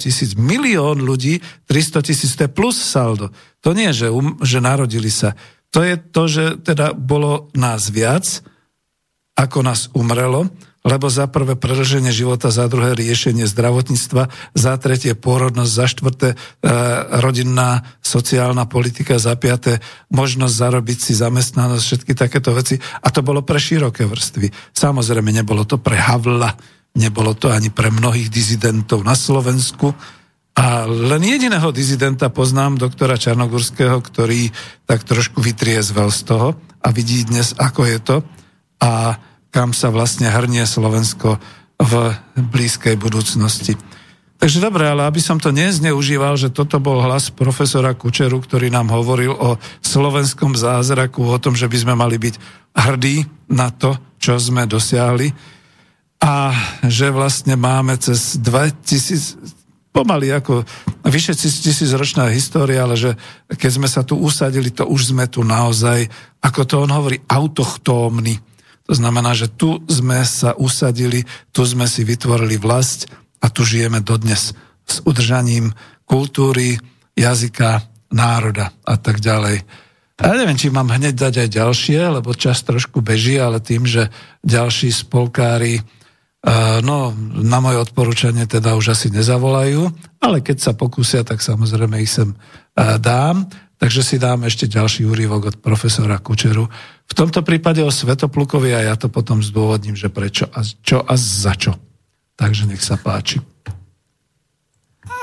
tisíc, 0.00 0.32
milión 0.40 1.04
ľudí, 1.04 1.44
300 1.68 2.00
tisíc, 2.00 2.32
to 2.32 2.48
je 2.48 2.56
plus 2.56 2.80
saldo. 2.80 3.28
To 3.60 3.76
nie 3.76 3.92
že, 3.92 4.08
um, 4.08 4.40
že 4.40 4.64
narodili 4.64 5.12
sa. 5.12 5.36
To 5.76 5.84
je 5.84 6.00
to, 6.00 6.22
že 6.32 6.44
teda 6.64 6.96
bolo 6.96 7.52
nás 7.52 7.92
viac, 7.92 8.40
ako 9.36 9.58
nás 9.60 9.92
umrelo, 9.92 10.48
lebo 10.84 11.08
za 11.08 11.24
prvé 11.24 11.56
predlženie 11.56 12.12
života, 12.12 12.52
za 12.52 12.68
druhé 12.68 12.92
riešenie 12.92 13.48
zdravotníctva, 13.48 14.28
za 14.52 14.72
tretie 14.76 15.16
pôrodnosť, 15.16 15.72
za 15.72 15.86
štvrté 15.88 16.28
e, 16.32 16.36
rodinná 17.24 17.88
sociálna 18.04 18.68
politika, 18.68 19.16
za 19.16 19.32
piaté 19.40 19.80
možnosť 20.12 20.52
zarobiť 20.52 20.98
si 21.00 21.12
zamestnanosť, 21.16 21.82
všetky 21.82 22.12
takéto 22.12 22.52
veci. 22.52 22.76
A 23.00 23.08
to 23.08 23.24
bolo 23.24 23.40
pre 23.40 23.56
široké 23.56 24.04
vrstvy. 24.04 24.52
Samozrejme, 24.76 25.32
nebolo 25.32 25.64
to 25.64 25.80
pre 25.80 25.96
Havla, 25.96 26.52
nebolo 27.00 27.32
to 27.32 27.48
ani 27.48 27.72
pre 27.72 27.88
mnohých 27.88 28.28
dizidentov 28.28 29.08
na 29.08 29.16
Slovensku. 29.16 29.96
A 30.54 30.84
len 30.86 31.24
jediného 31.24 31.72
dizidenta 31.72 32.28
poznám, 32.28 32.76
doktora 32.76 33.16
Čarnogurského, 33.16 33.98
ktorý 34.04 34.52
tak 34.84 35.02
trošku 35.02 35.40
vytriezvel 35.40 36.12
z 36.12 36.20
toho 36.28 36.48
a 36.84 36.88
vidí 36.92 37.24
dnes, 37.24 37.56
ako 37.56 37.82
je 37.88 37.98
to 37.98 38.16
a 38.84 39.16
kam 39.54 39.70
sa 39.70 39.94
vlastne 39.94 40.26
hrnie 40.26 40.66
Slovensko 40.66 41.38
v 41.78 41.92
blízkej 42.34 42.98
budúcnosti. 42.98 43.78
Takže 44.34 44.58
dobre, 44.58 44.82
ale 44.90 45.06
aby 45.06 45.22
som 45.22 45.38
to 45.38 45.54
nezneužíval, 45.54 46.34
že 46.34 46.50
toto 46.50 46.82
bol 46.82 46.98
hlas 46.98 47.30
profesora 47.30 47.94
Kučeru, 47.94 48.42
ktorý 48.42 48.66
nám 48.66 48.90
hovoril 48.90 49.30
o 49.30 49.54
slovenskom 49.78 50.58
zázraku, 50.58 51.22
o 51.22 51.38
tom, 51.38 51.54
že 51.54 51.70
by 51.70 51.76
sme 51.86 51.94
mali 51.94 52.18
byť 52.18 52.34
hrdí 52.74 53.22
na 53.54 53.70
to, 53.70 53.94
čo 54.18 54.34
sme 54.42 54.66
dosiahli 54.66 55.30
a 56.18 56.50
že 56.90 57.14
vlastne 57.14 57.54
máme 57.54 57.94
cez 58.02 58.42
2000, 58.42 59.38
pomaly 59.94 60.34
ako 60.34 60.66
vyše 61.06 61.38
tisíc 61.38 61.94
ročná 61.94 62.26
história, 62.34 62.82
ale 62.82 62.98
že 62.98 63.14
keď 63.46 63.70
sme 63.70 63.86
sa 63.86 64.02
tu 64.02 64.18
usadili, 64.18 64.74
to 64.74 64.82
už 64.90 65.14
sme 65.14 65.30
tu 65.30 65.46
naozaj, 65.46 66.10
ako 66.42 66.60
to 66.66 66.74
on 66.82 66.90
hovorí, 66.90 67.22
autochtómni 67.30 68.53
to 68.84 68.92
znamená, 68.92 69.32
že 69.32 69.48
tu 69.48 69.80
sme 69.88 70.20
sa 70.28 70.52
usadili, 70.52 71.24
tu 71.56 71.64
sme 71.64 71.88
si 71.88 72.04
vytvorili 72.04 72.60
vlast 72.60 73.08
a 73.40 73.48
tu 73.48 73.64
žijeme 73.64 74.04
dodnes 74.04 74.52
s 74.84 74.96
udržaním 75.08 75.72
kultúry, 76.04 76.76
jazyka, 77.16 77.88
národa 78.12 78.76
a 78.84 78.94
tak 79.00 79.24
ďalej. 79.24 79.64
Ja 80.14 80.30
neviem, 80.38 80.54
či 80.54 80.70
mám 80.70 80.94
hneď 80.94 81.16
dať 81.18 81.34
aj 81.42 81.48
ďalšie, 81.50 82.00
lebo 82.20 82.38
čas 82.38 82.62
trošku 82.62 83.02
beží, 83.02 83.34
ale 83.34 83.58
tým, 83.58 83.82
že 83.82 84.14
ďalší 84.46 84.94
spolkári 84.94 85.80
eh, 85.80 86.78
no, 86.84 87.10
na 87.42 87.58
moje 87.58 87.82
odporúčanie 87.82 88.46
teda 88.46 88.78
už 88.78 88.94
asi 88.94 89.10
nezavolajú, 89.10 89.90
ale 90.22 90.38
keď 90.38 90.56
sa 90.60 90.72
pokúsia, 90.78 91.26
tak 91.26 91.42
samozrejme 91.42 91.98
ich 91.98 92.12
sem 92.14 92.30
eh, 92.30 93.00
dám. 93.02 93.50
Takže 93.84 94.00
si 94.00 94.16
dám 94.16 94.48
ešte 94.48 94.64
ďalší 94.64 95.04
úryvok 95.04 95.42
od 95.52 95.56
profesora 95.60 96.16
Kučeru. 96.16 96.64
V 97.04 97.12
tomto 97.12 97.44
prípade 97.44 97.84
o 97.84 97.92
Svetoplukovi 97.92 98.72
a 98.72 98.80
ja 98.80 98.96
to 98.96 99.12
potom 99.12 99.44
zdôvodním, 99.44 99.92
že 99.92 100.08
prečo 100.08 100.48
a 100.48 100.64
čo 100.64 101.04
a 101.04 101.12
za 101.20 101.52
čo. 101.52 101.76
Takže 102.32 102.64
nech 102.64 102.80
sa 102.80 102.96
páči. 102.96 103.44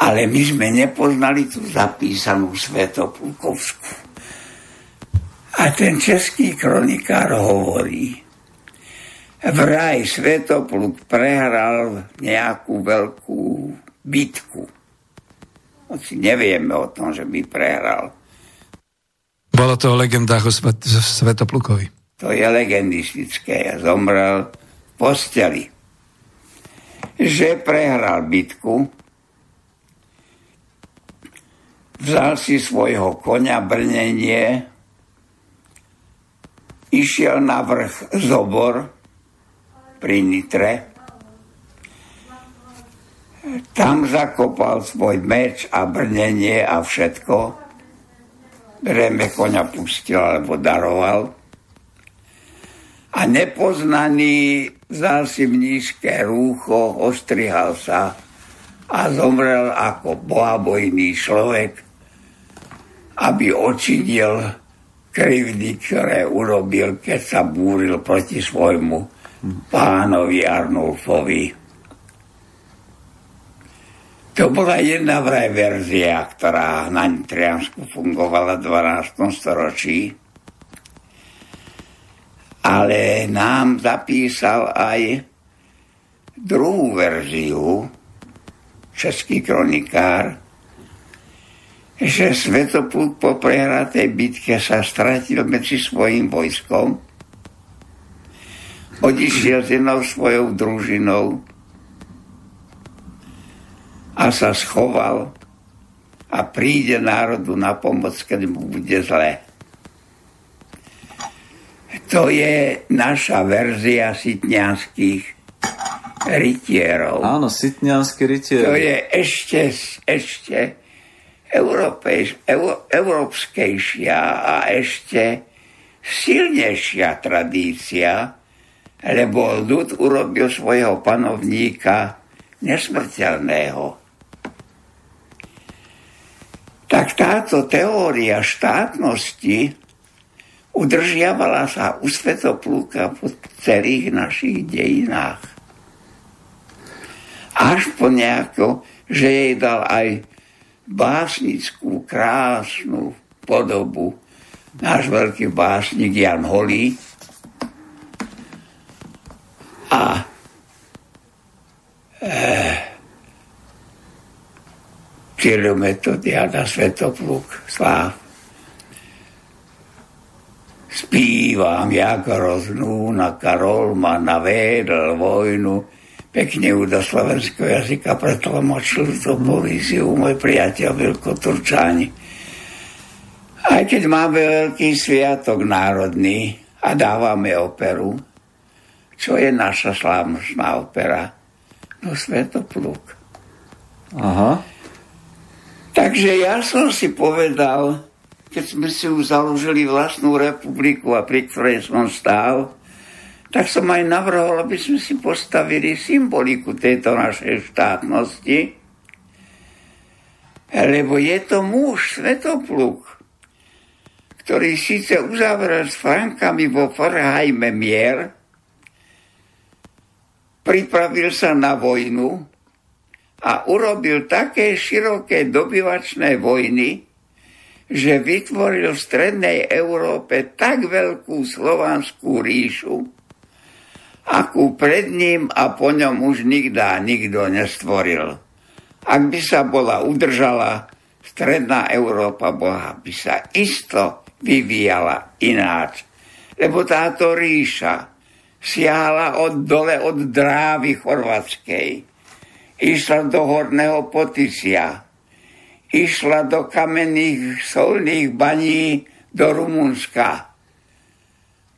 Ale 0.05 0.29
my 0.29 0.41
sme 0.45 0.69
nepoznali 0.77 1.49
tú 1.49 1.57
zapísanú 1.73 2.53
Svetoplukovskú. 2.53 3.97
A 5.57 5.73
ten 5.73 5.97
český 5.97 6.53
kronikár 6.53 7.33
hovorí, 7.33 8.13
vraj 9.41 10.05
Svetopluk 10.05 11.09
prehral 11.09 12.13
nejakú 12.21 12.77
veľkú 12.77 13.41
bitku. 14.05 14.61
Hoci 15.89 16.13
nevieme 16.21 16.77
o 16.77 16.93
tom, 16.93 17.09
že 17.09 17.25
by 17.25 17.41
prehral 17.49 18.20
bolo 19.61 19.77
to 19.77 19.93
o 19.93 19.99
legendách 20.01 20.49
o 20.49 20.51
Svet, 20.51 20.81
Svetoplukovi. 20.89 22.17
To 22.17 22.33
je 22.33 22.41
legendistické. 22.41 23.69
Ja 23.69 23.77
zomrel 23.77 24.49
v 24.49 24.91
posteli. 24.97 25.63
Že 27.21 27.61
prehral 27.61 28.25
bitku, 28.25 28.89
vzal 32.01 32.33
si 32.41 32.57
svojho 32.57 33.21
konia 33.21 33.61
brnenie, 33.61 34.65
išiel 36.89 37.37
na 37.45 37.61
vrch 37.61 38.17
Zobor 38.17 38.89
pri 40.01 40.17
Nitre, 40.25 40.73
tam 43.77 44.09
zakopal 44.09 44.81
svoj 44.81 45.21
meč 45.21 45.69
a 45.69 45.85
brnenie 45.85 46.65
a 46.65 46.81
všetko 46.81 47.37
Reme 48.81 49.29
koňa 49.29 49.69
pustil 49.69 50.17
alebo 50.17 50.57
daroval. 50.57 51.29
A 53.11 53.19
nepoznaný 53.27 54.71
vzal 54.89 55.27
si 55.29 55.45
mnížské 55.45 56.25
rúcho, 56.25 56.97
ostrihal 56.97 57.77
sa 57.77 58.15
a 58.91 58.99
zomrel 59.13 59.69
ako 59.71 60.19
bohabojný 60.25 61.13
človek, 61.13 61.71
aby 63.21 63.53
očinil 63.53 64.61
krivdy, 65.11 65.77
ktoré 65.77 66.23
urobil, 66.23 66.97
keď 66.97 67.19
sa 67.19 67.41
búril 67.43 67.99
proti 67.99 68.39
svojmu 68.39 68.99
pánovi 69.69 70.41
Arnulfovi. 70.47 71.60
To 74.31 74.47
bola 74.47 74.79
jedna 74.79 75.19
vraj 75.19 75.51
verzia, 75.51 76.23
ktorá 76.23 76.87
na 76.87 77.03
Nitriansku 77.03 77.83
fungovala 77.91 78.63
v 78.63 78.63
12. 78.63 79.27
storočí. 79.27 80.07
Ale 82.63 83.27
nám 83.27 83.83
zapísal 83.83 84.71
aj 84.71 85.19
druhú 86.31 86.95
verziu, 86.95 87.91
český 88.95 89.43
kronikár, 89.43 90.39
že 91.99 92.31
Svetopluk 92.31 93.19
po 93.19 93.35
prehratej 93.35 94.15
bitke 94.15 94.55
sa 94.63 94.79
stratil 94.79 95.43
medzi 95.43 95.75
svojim 95.75 96.31
vojskom, 96.31 96.95
odišiel 99.03 99.59
s 99.59 99.69
jednou 99.75 99.99
svojou 99.99 100.55
družinou 100.55 101.50
a 104.21 104.29
sa 104.29 104.53
schoval 104.53 105.33
a 106.29 106.39
príde 106.45 107.01
národu 107.01 107.57
na 107.57 107.73
pomoc, 107.73 108.13
keď 108.21 108.45
mu 108.45 108.69
bude 108.69 109.01
zle. 109.01 109.41
To 112.13 112.29
je 112.29 112.85
naša 112.93 113.41
verzia 113.41 114.13
sitňanských 114.13 115.23
rytierov. 116.29 117.25
Áno, 117.25 117.49
sitňanskí 117.49 118.21
rytieri. 118.29 118.67
To 118.69 118.77
je 118.77 118.95
ešte, 119.09 119.61
ešte 120.05 120.57
európejš, 121.49 122.45
európskejšia 122.93 124.19
a 124.45 124.55
ešte 124.69 125.49
silnejšia 125.99 127.09
tradícia, 127.19 128.37
lebo 129.01 129.65
ľud 129.65 129.97
urobil 129.97 130.47
svojho 130.47 131.01
panovníka 131.01 132.21
nesmrteľného 132.61 134.00
tak 136.91 137.15
táto 137.15 137.71
teória 137.71 138.43
štátnosti 138.43 139.71
udržiavala 140.75 141.63
sa 141.71 141.95
u 142.03 142.11
Svetoplúka 142.11 143.15
po 143.15 143.31
celých 143.63 144.11
našich 144.11 144.67
dejinách. 144.67 145.39
Až 147.55 147.95
po 147.95 148.11
nejako, 148.11 148.83
že 149.07 149.23
jej 149.23 149.53
dal 149.55 149.87
aj 149.87 150.27
básnickú, 150.83 152.03
krásnu 152.03 153.15
podobu 153.47 154.19
náš 154.75 155.07
veľký 155.07 155.47
básnik 155.47 156.11
Jan 156.11 156.43
Holý. 156.43 156.91
A 159.95 160.27
eh, 162.19 162.90
Metodiada 165.73 166.69
Svetopluk, 166.69 167.65
sláv. 167.65 168.13
Spívam, 170.85 171.89
jak 171.89 172.29
roznúna 172.29 173.41
Karol 173.41 173.97
ma 173.97 174.21
navédl 174.21 175.17
vojnu, 175.17 175.81
pekne 176.29 176.77
ju 176.77 176.85
do 176.85 177.01
slovenského 177.01 177.81
jazyka 177.81 178.21
pretlmočil 178.21 179.17
to 179.17 179.33
povíziu 179.41 180.13
môj 180.13 180.37
priateľ 180.37 180.93
Vilko 180.93 181.33
Turčáni. 181.33 182.05
Aj 183.65 183.81
keď 183.81 184.03
máme 184.05 184.37
veľký 184.45 184.93
sviatok 184.93 185.65
národný 185.65 186.53
a 186.85 186.93
dávame 186.93 187.57
operu, 187.57 188.13
čo 189.17 189.41
je 189.41 189.49
naša 189.49 189.97
slávnostná 189.97 190.77
opera? 190.77 191.33
No 192.05 192.13
Svetopluk. 192.13 193.17
Aha. 194.21 194.70
Takže 195.91 196.39
ja 196.39 196.63
som 196.63 196.87
si 196.87 197.11
povedal, 197.11 198.07
keď 198.51 198.65
sme 198.67 198.87
si 198.87 199.07
už 199.11 199.31
založili 199.31 199.83
vlastnú 199.87 200.39
republiku 200.39 201.15
a 201.15 201.27
pri 201.27 201.47
ktorej 201.47 201.83
som 201.83 202.07
stál, 202.07 202.75
tak 203.51 203.67
som 203.67 203.83
aj 203.91 204.07
navrhol, 204.07 204.63
aby 204.63 204.79
sme 204.79 204.95
si 204.95 205.19
postavili 205.19 205.99
symboliku 205.99 206.71
tejto 206.71 207.11
našej 207.15 207.71
štátnosti, 207.71 208.59
lebo 210.71 211.19
je 211.19 211.37
to 211.43 211.59
muž, 211.59 212.15
Svetopluk, 212.15 213.03
ktorý 214.47 214.79
síce 214.79 215.19
uzavrel 215.19 215.91
s 215.91 215.99
Frankami 215.99 216.71
vo 216.71 216.87
Forhajme 216.87 217.75
mier, 217.75 218.31
pripravil 220.63 221.35
sa 221.35 221.51
na 221.51 221.75
vojnu, 221.75 222.50
a 223.41 223.65
urobil 223.65 224.29
také 224.29 224.77
široké 224.77 225.49
dobyvačné 225.49 226.37
vojny, 226.37 227.09
že 227.91 228.21
vytvoril 228.21 228.93
v 228.93 229.03
strednej 229.03 229.57
Európe 229.67 230.53
tak 230.55 230.85
veľkú 230.87 231.43
slovanskú 231.43 232.39
ríšu, 232.39 232.95
akú 234.29 234.77
pred 234.77 235.09
ním 235.09 235.49
a 235.51 235.73
po 235.73 235.91
ňom 235.91 236.21
už 236.23 236.45
nikdá 236.45 237.01
nikto 237.01 237.49
nestvoril. 237.49 238.37
Ak 239.01 239.21
by 239.27 239.39
sa 239.41 239.65
bola 239.65 240.05
udržala, 240.05 240.87
stredná 241.25 241.89
Európa 241.89 242.53
bola 242.53 242.93
by 242.95 243.11
sa 243.11 243.41
isto 243.57 244.23
vyvíjala 244.45 245.41
ináč. 245.41 246.05
Lebo 246.61 246.85
táto 246.85 247.33
ríša 247.33 248.13
siahala 248.61 249.41
od 249.41 249.65
dole 249.65 249.97
od 249.97 250.29
drávy 250.29 250.93
chorvatskej 251.01 252.10
išla 252.81 253.29
do 253.29 253.45
horného 253.45 254.09
Potisia, 254.09 255.05
išla 255.93 256.49
do 256.49 256.65
kamenných 256.65 257.61
solných 257.61 258.33
baní 258.33 259.05
do 259.29 259.53
Rumunska. 259.53 260.49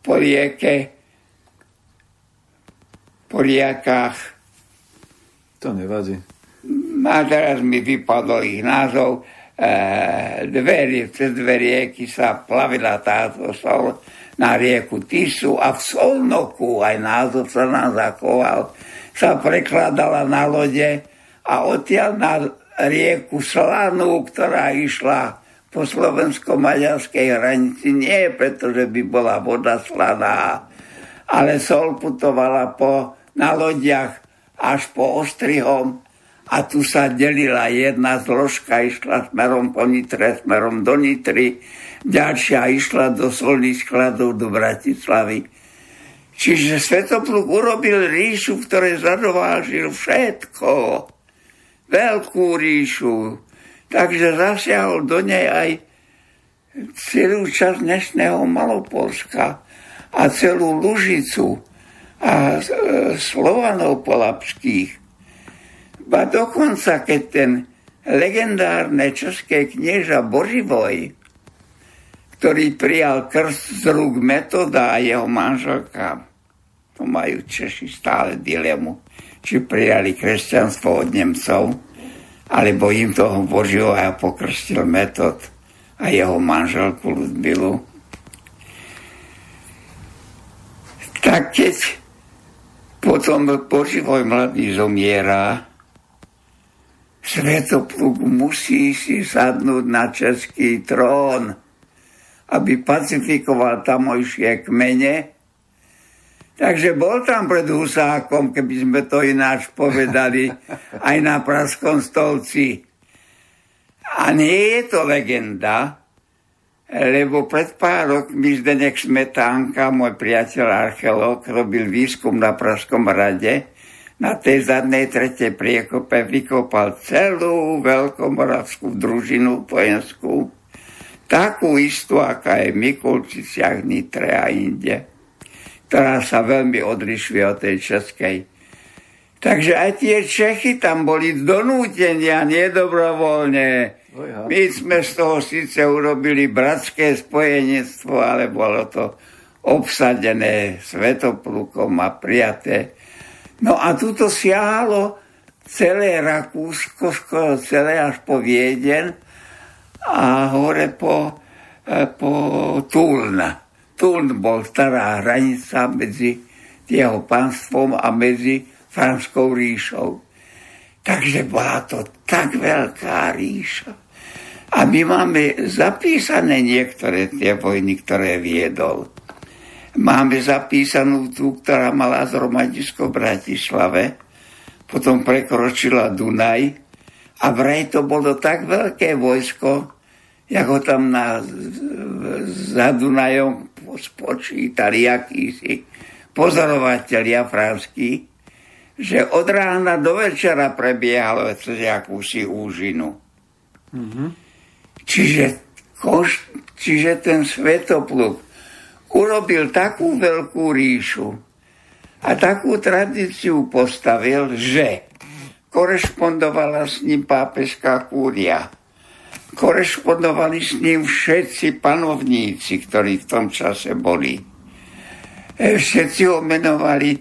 Po 0.03 0.19
rieke, 0.19 0.91
po 3.27 3.43
riekách. 3.43 4.17
To 5.59 5.71
nevadí. 5.75 6.19
A 7.03 7.23
teraz 7.27 7.59
mi 7.59 7.83
vypadol 7.83 8.43
ich 8.47 8.63
názov. 8.63 9.23
E, 9.53 9.71
dve, 10.47 11.07
cez 11.11 11.35
dve 11.35 11.55
rieky 11.59 12.07
sa 12.07 12.41
plavila 12.41 12.99
táto 12.99 13.51
sol 13.55 14.01
na 14.39 14.57
rieku 14.57 15.03
Tisu 15.03 15.59
a 15.61 15.75
v 15.75 15.79
Solnoku 15.79 16.81
aj 16.81 16.95
názov 16.99 17.45
sa 17.51 17.69
nám 17.69 17.93
zachoval 17.93 18.73
sa 19.13 19.37
prekladala 19.37 20.25
na 20.25 20.49
lode 20.49 21.05
a 21.45 21.53
odtiaľ 21.69 22.09
na 22.17 22.33
rieku 22.89 23.39
Slanu, 23.39 24.25
ktorá 24.25 24.73
išla 24.73 25.43
po 25.73 25.89
slovensko-maďarskej 25.89 27.27
hranici 27.33 27.89
nie 27.93 28.29
preto, 28.33 28.69
že 28.69 28.85
by 28.85 29.01
bola 29.09 29.41
voda 29.41 29.81
slaná, 29.81 30.69
ale 31.25 31.57
sol 31.57 31.97
putovala 31.97 32.77
po, 32.77 33.17
na 33.33 33.57
lodiach 33.57 34.21
až 34.61 34.85
po 34.93 35.17
Ostrihom 35.25 36.05
a 36.45 36.61
tu 36.69 36.85
sa 36.85 37.09
delila 37.09 37.73
jedna 37.73 38.21
zložka, 38.21 38.85
išla 38.85 39.33
smerom 39.33 39.73
po 39.73 39.89
Nitre, 39.89 40.37
smerom 40.45 40.85
do 40.85 40.93
Nitry, 40.93 41.57
ďalšia 42.05 42.69
išla 42.69 43.17
do 43.17 43.33
solných 43.33 43.81
skladov 43.81 44.37
do 44.37 44.53
Bratislavy. 44.53 45.49
Čiže 46.33 46.81
Svetopluk 46.81 47.45
urobil 47.45 48.09
ríšu, 48.09 48.59
v 48.61 48.65
zadovážil 48.97 49.93
všetko. 49.93 50.71
Veľkú 51.89 52.45
ríšu. 52.57 53.37
Takže 53.89 54.33
zasiahol 54.33 55.05
do 55.05 55.21
nej 55.21 55.45
aj 55.45 55.69
celú 56.97 57.45
časť 57.45 57.85
dnešného 57.85 58.41
Malopolska 58.49 59.61
a 60.09 60.21
celú 60.33 60.81
Lužicu 60.81 61.61
a 62.17 62.57
e, 62.57 62.61
Slovanov 63.21 64.01
polapských 64.01 65.03
Ba 66.03 66.27
dokonca, 66.27 66.99
keď 66.99 67.21
ten 67.31 67.51
legendárne 68.03 69.15
české 69.15 69.71
knieža 69.71 70.19
Boživoj, 70.19 71.15
ktorý 72.43 72.75
prijal 72.75 73.31
krst 73.31 73.87
z 73.87 73.95
rúk 73.95 74.19
metoda 74.19 74.91
a 74.91 74.99
jeho 74.99 75.23
manželka, 75.31 76.27
to 76.91 77.07
majú 77.07 77.39
Češi 77.47 77.87
stále 77.87 78.35
dilemu, 78.35 78.99
či 79.39 79.63
prijali 79.63 80.11
kresťanstvo 80.11 81.07
od 81.07 81.09
Nemcov, 81.15 81.71
alebo 82.51 82.91
im 82.91 83.15
toho 83.15 83.47
Boživoja 83.47 84.11
pokrstil 84.19 84.83
metod 84.83 85.39
a 86.03 86.11
jeho 86.11 86.35
manželku 86.35 87.15
Ludmilu. 87.15 87.79
Tak 91.23 91.55
keď 91.55 91.79
potom 92.99 93.47
Boživoj 93.71 94.27
mladý 94.27 94.75
zomiera, 94.75 95.63
Svetopluk 97.23 98.19
musí 98.19 98.91
si 98.91 99.23
sadnúť 99.23 99.85
na 99.87 100.11
český 100.11 100.83
trón, 100.83 101.62
aby 102.53 102.85
pacifikoval 102.85 103.81
tamojšie 103.81 104.69
kmene. 104.69 105.33
Takže 106.53 106.93
bol 106.93 107.25
tam 107.25 107.49
pred 107.49 107.65
Husákom, 107.65 108.53
keby 108.53 108.85
sme 108.85 109.01
to 109.09 109.25
ináč 109.25 109.73
povedali, 109.73 110.53
aj 111.09 111.17
na 111.17 111.41
Praskom 111.41 111.97
stolci. 111.97 112.85
A 114.21 114.29
nie 114.29 114.77
je 114.77 114.93
to 114.93 115.01
legenda, 115.09 115.97
lebo 116.93 117.49
pred 117.49 117.73
pár 117.73 118.05
rokmi 118.05 118.61
Zdenek 118.61 119.01
Smetánka, 119.01 119.89
môj 119.89 120.13
priateľ 120.13 120.67
archeológ, 120.69 121.49
robil 121.49 121.89
výskum 121.89 122.37
na 122.37 122.53
Praskom 122.53 123.09
rade 123.09 123.73
na 124.23 124.39
tej 124.39 124.63
zadnej 124.63 125.11
tretej 125.11 125.51
priekope 125.57 126.23
vykopal 126.23 126.95
celú 127.03 127.83
veľkomoravskú 127.83 128.95
družinu 128.95 129.67
vojenskú, 129.67 130.47
takú 131.33 131.81
istú, 131.81 132.21
aká 132.21 132.61
je 132.61 132.69
v 132.69 132.93
Mikulčiciach, 132.93 133.81
Nitre 133.81 134.37
a 134.37 134.53
inde, 134.53 135.09
ktorá 135.89 136.21
sa 136.21 136.45
veľmi 136.45 136.85
odlišuje 136.85 137.41
od 137.41 137.57
tej 137.57 137.75
českej. 137.81 138.37
Takže 139.41 139.73
aj 139.73 139.91
tie 139.97 140.21
Čechy 140.21 140.77
tam 140.77 141.09
boli 141.09 141.41
donútenia, 141.41 142.45
nedobrovoľne. 142.45 143.69
My 144.45 144.61
sme 144.69 145.01
z 145.01 145.11
toho 145.17 145.41
síce 145.41 145.81
urobili 145.81 146.45
bratské 146.45 147.17
spojenectvo, 147.17 148.21
ale 148.21 148.53
bolo 148.53 148.85
to 148.85 149.17
obsadené 149.65 150.77
svetoplukom 150.85 151.97
a 151.97 152.13
prijaté 152.13 152.93
No 153.63 153.79
a 153.79 153.95
tuto 153.95 154.27
siahalo 154.27 155.15
celé 155.63 156.19
Rakúsko, 156.19 157.15
skoro 157.15 157.55
celé 157.55 157.95
až 157.95 158.19
po 158.27 158.43
Vieden 158.43 159.15
a 160.09 160.51
hore 160.51 160.91
po, 160.91 161.31
e, 161.85 162.07
po 162.11 162.31
Tuln. 162.87 163.39
Tuln 163.93 164.27
bol 164.43 164.65
stará 164.67 165.23
hranica 165.23 165.87
medzi 165.87 166.35
jeho 166.87 167.23
pánstvom 167.23 167.95
a 167.95 168.11
medzi 168.11 168.63
Franskou 168.67 169.55
ríšou. 169.55 170.21
Takže 171.03 171.47
bola 171.47 171.83
to 171.83 172.03
tak 172.23 172.55
veľká 172.55 173.35
ríša. 173.35 173.91
A 174.73 174.89
my 174.89 175.01
máme 175.05 175.69
zapísané 175.69 176.65
niektoré 176.65 177.29
tie 177.29 177.53
vojny, 177.53 178.01
ktoré 178.01 178.41
viedol. 178.41 179.13
Máme 179.93 180.41
zapísanú 180.41 181.29
tú, 181.29 181.61
ktorá 181.61 181.93
mala 181.93 182.25
zhromadisko 182.25 183.13
v 183.13 183.15
Bratislave, 183.21 184.03
potom 184.89 185.21
prekročila 185.21 186.09
Dunaj 186.09 186.73
a 187.45 187.45
vraj 187.53 187.93
to 187.93 188.01
bolo 188.01 188.33
tak 188.41 188.65
veľké 188.65 189.13
vojsko, 189.13 189.92
ho 190.61 190.77
tam 190.85 191.09
na, 191.09 191.41
za 192.45 192.93
Dunajom 192.93 193.73
spočítali 193.97 195.09
akýsi 195.09 195.81
pozorovatelia 196.33 197.45
franskí, 197.49 198.29
že 198.93 199.25
od 199.25 199.49
rána 199.49 199.97
do 199.97 200.17
večera 200.17 200.73
prebiehalo 200.77 201.49
cez 201.57 201.81
akúsi 201.89 202.45
úžinu. 202.45 203.17
Mm-hmm. 203.93 204.29
Čiže, 205.05 205.45
koš, 205.97 206.29
čiže 206.77 207.21
ten 207.21 207.41
svetopluk 207.45 208.37
urobil 209.13 209.69
takú 209.69 210.17
veľkú 210.17 210.63
ríšu 210.73 211.29
a 212.25 212.29
takú 212.33 212.81
tradíciu 212.81 213.69
postavil, 213.69 214.57
že 214.57 215.05
korešpondovala 215.69 216.85
s 216.85 217.01
ním 217.01 217.25
pápežská 217.25 218.09
kúria. 218.09 218.69
Korešpondovali 219.53 220.59
s 220.59 220.73
ním 220.81 221.05
všetci 221.05 221.77
panovníci, 221.79 222.81
ktorí 222.83 223.21
v 223.21 223.29
tom 223.29 223.45
čase 223.53 223.93
boli. 223.93 224.37
E, 224.37 225.77
všetci 225.77 226.21
ho 226.25 226.41
menovali 226.41 227.13
e, 227.13 227.19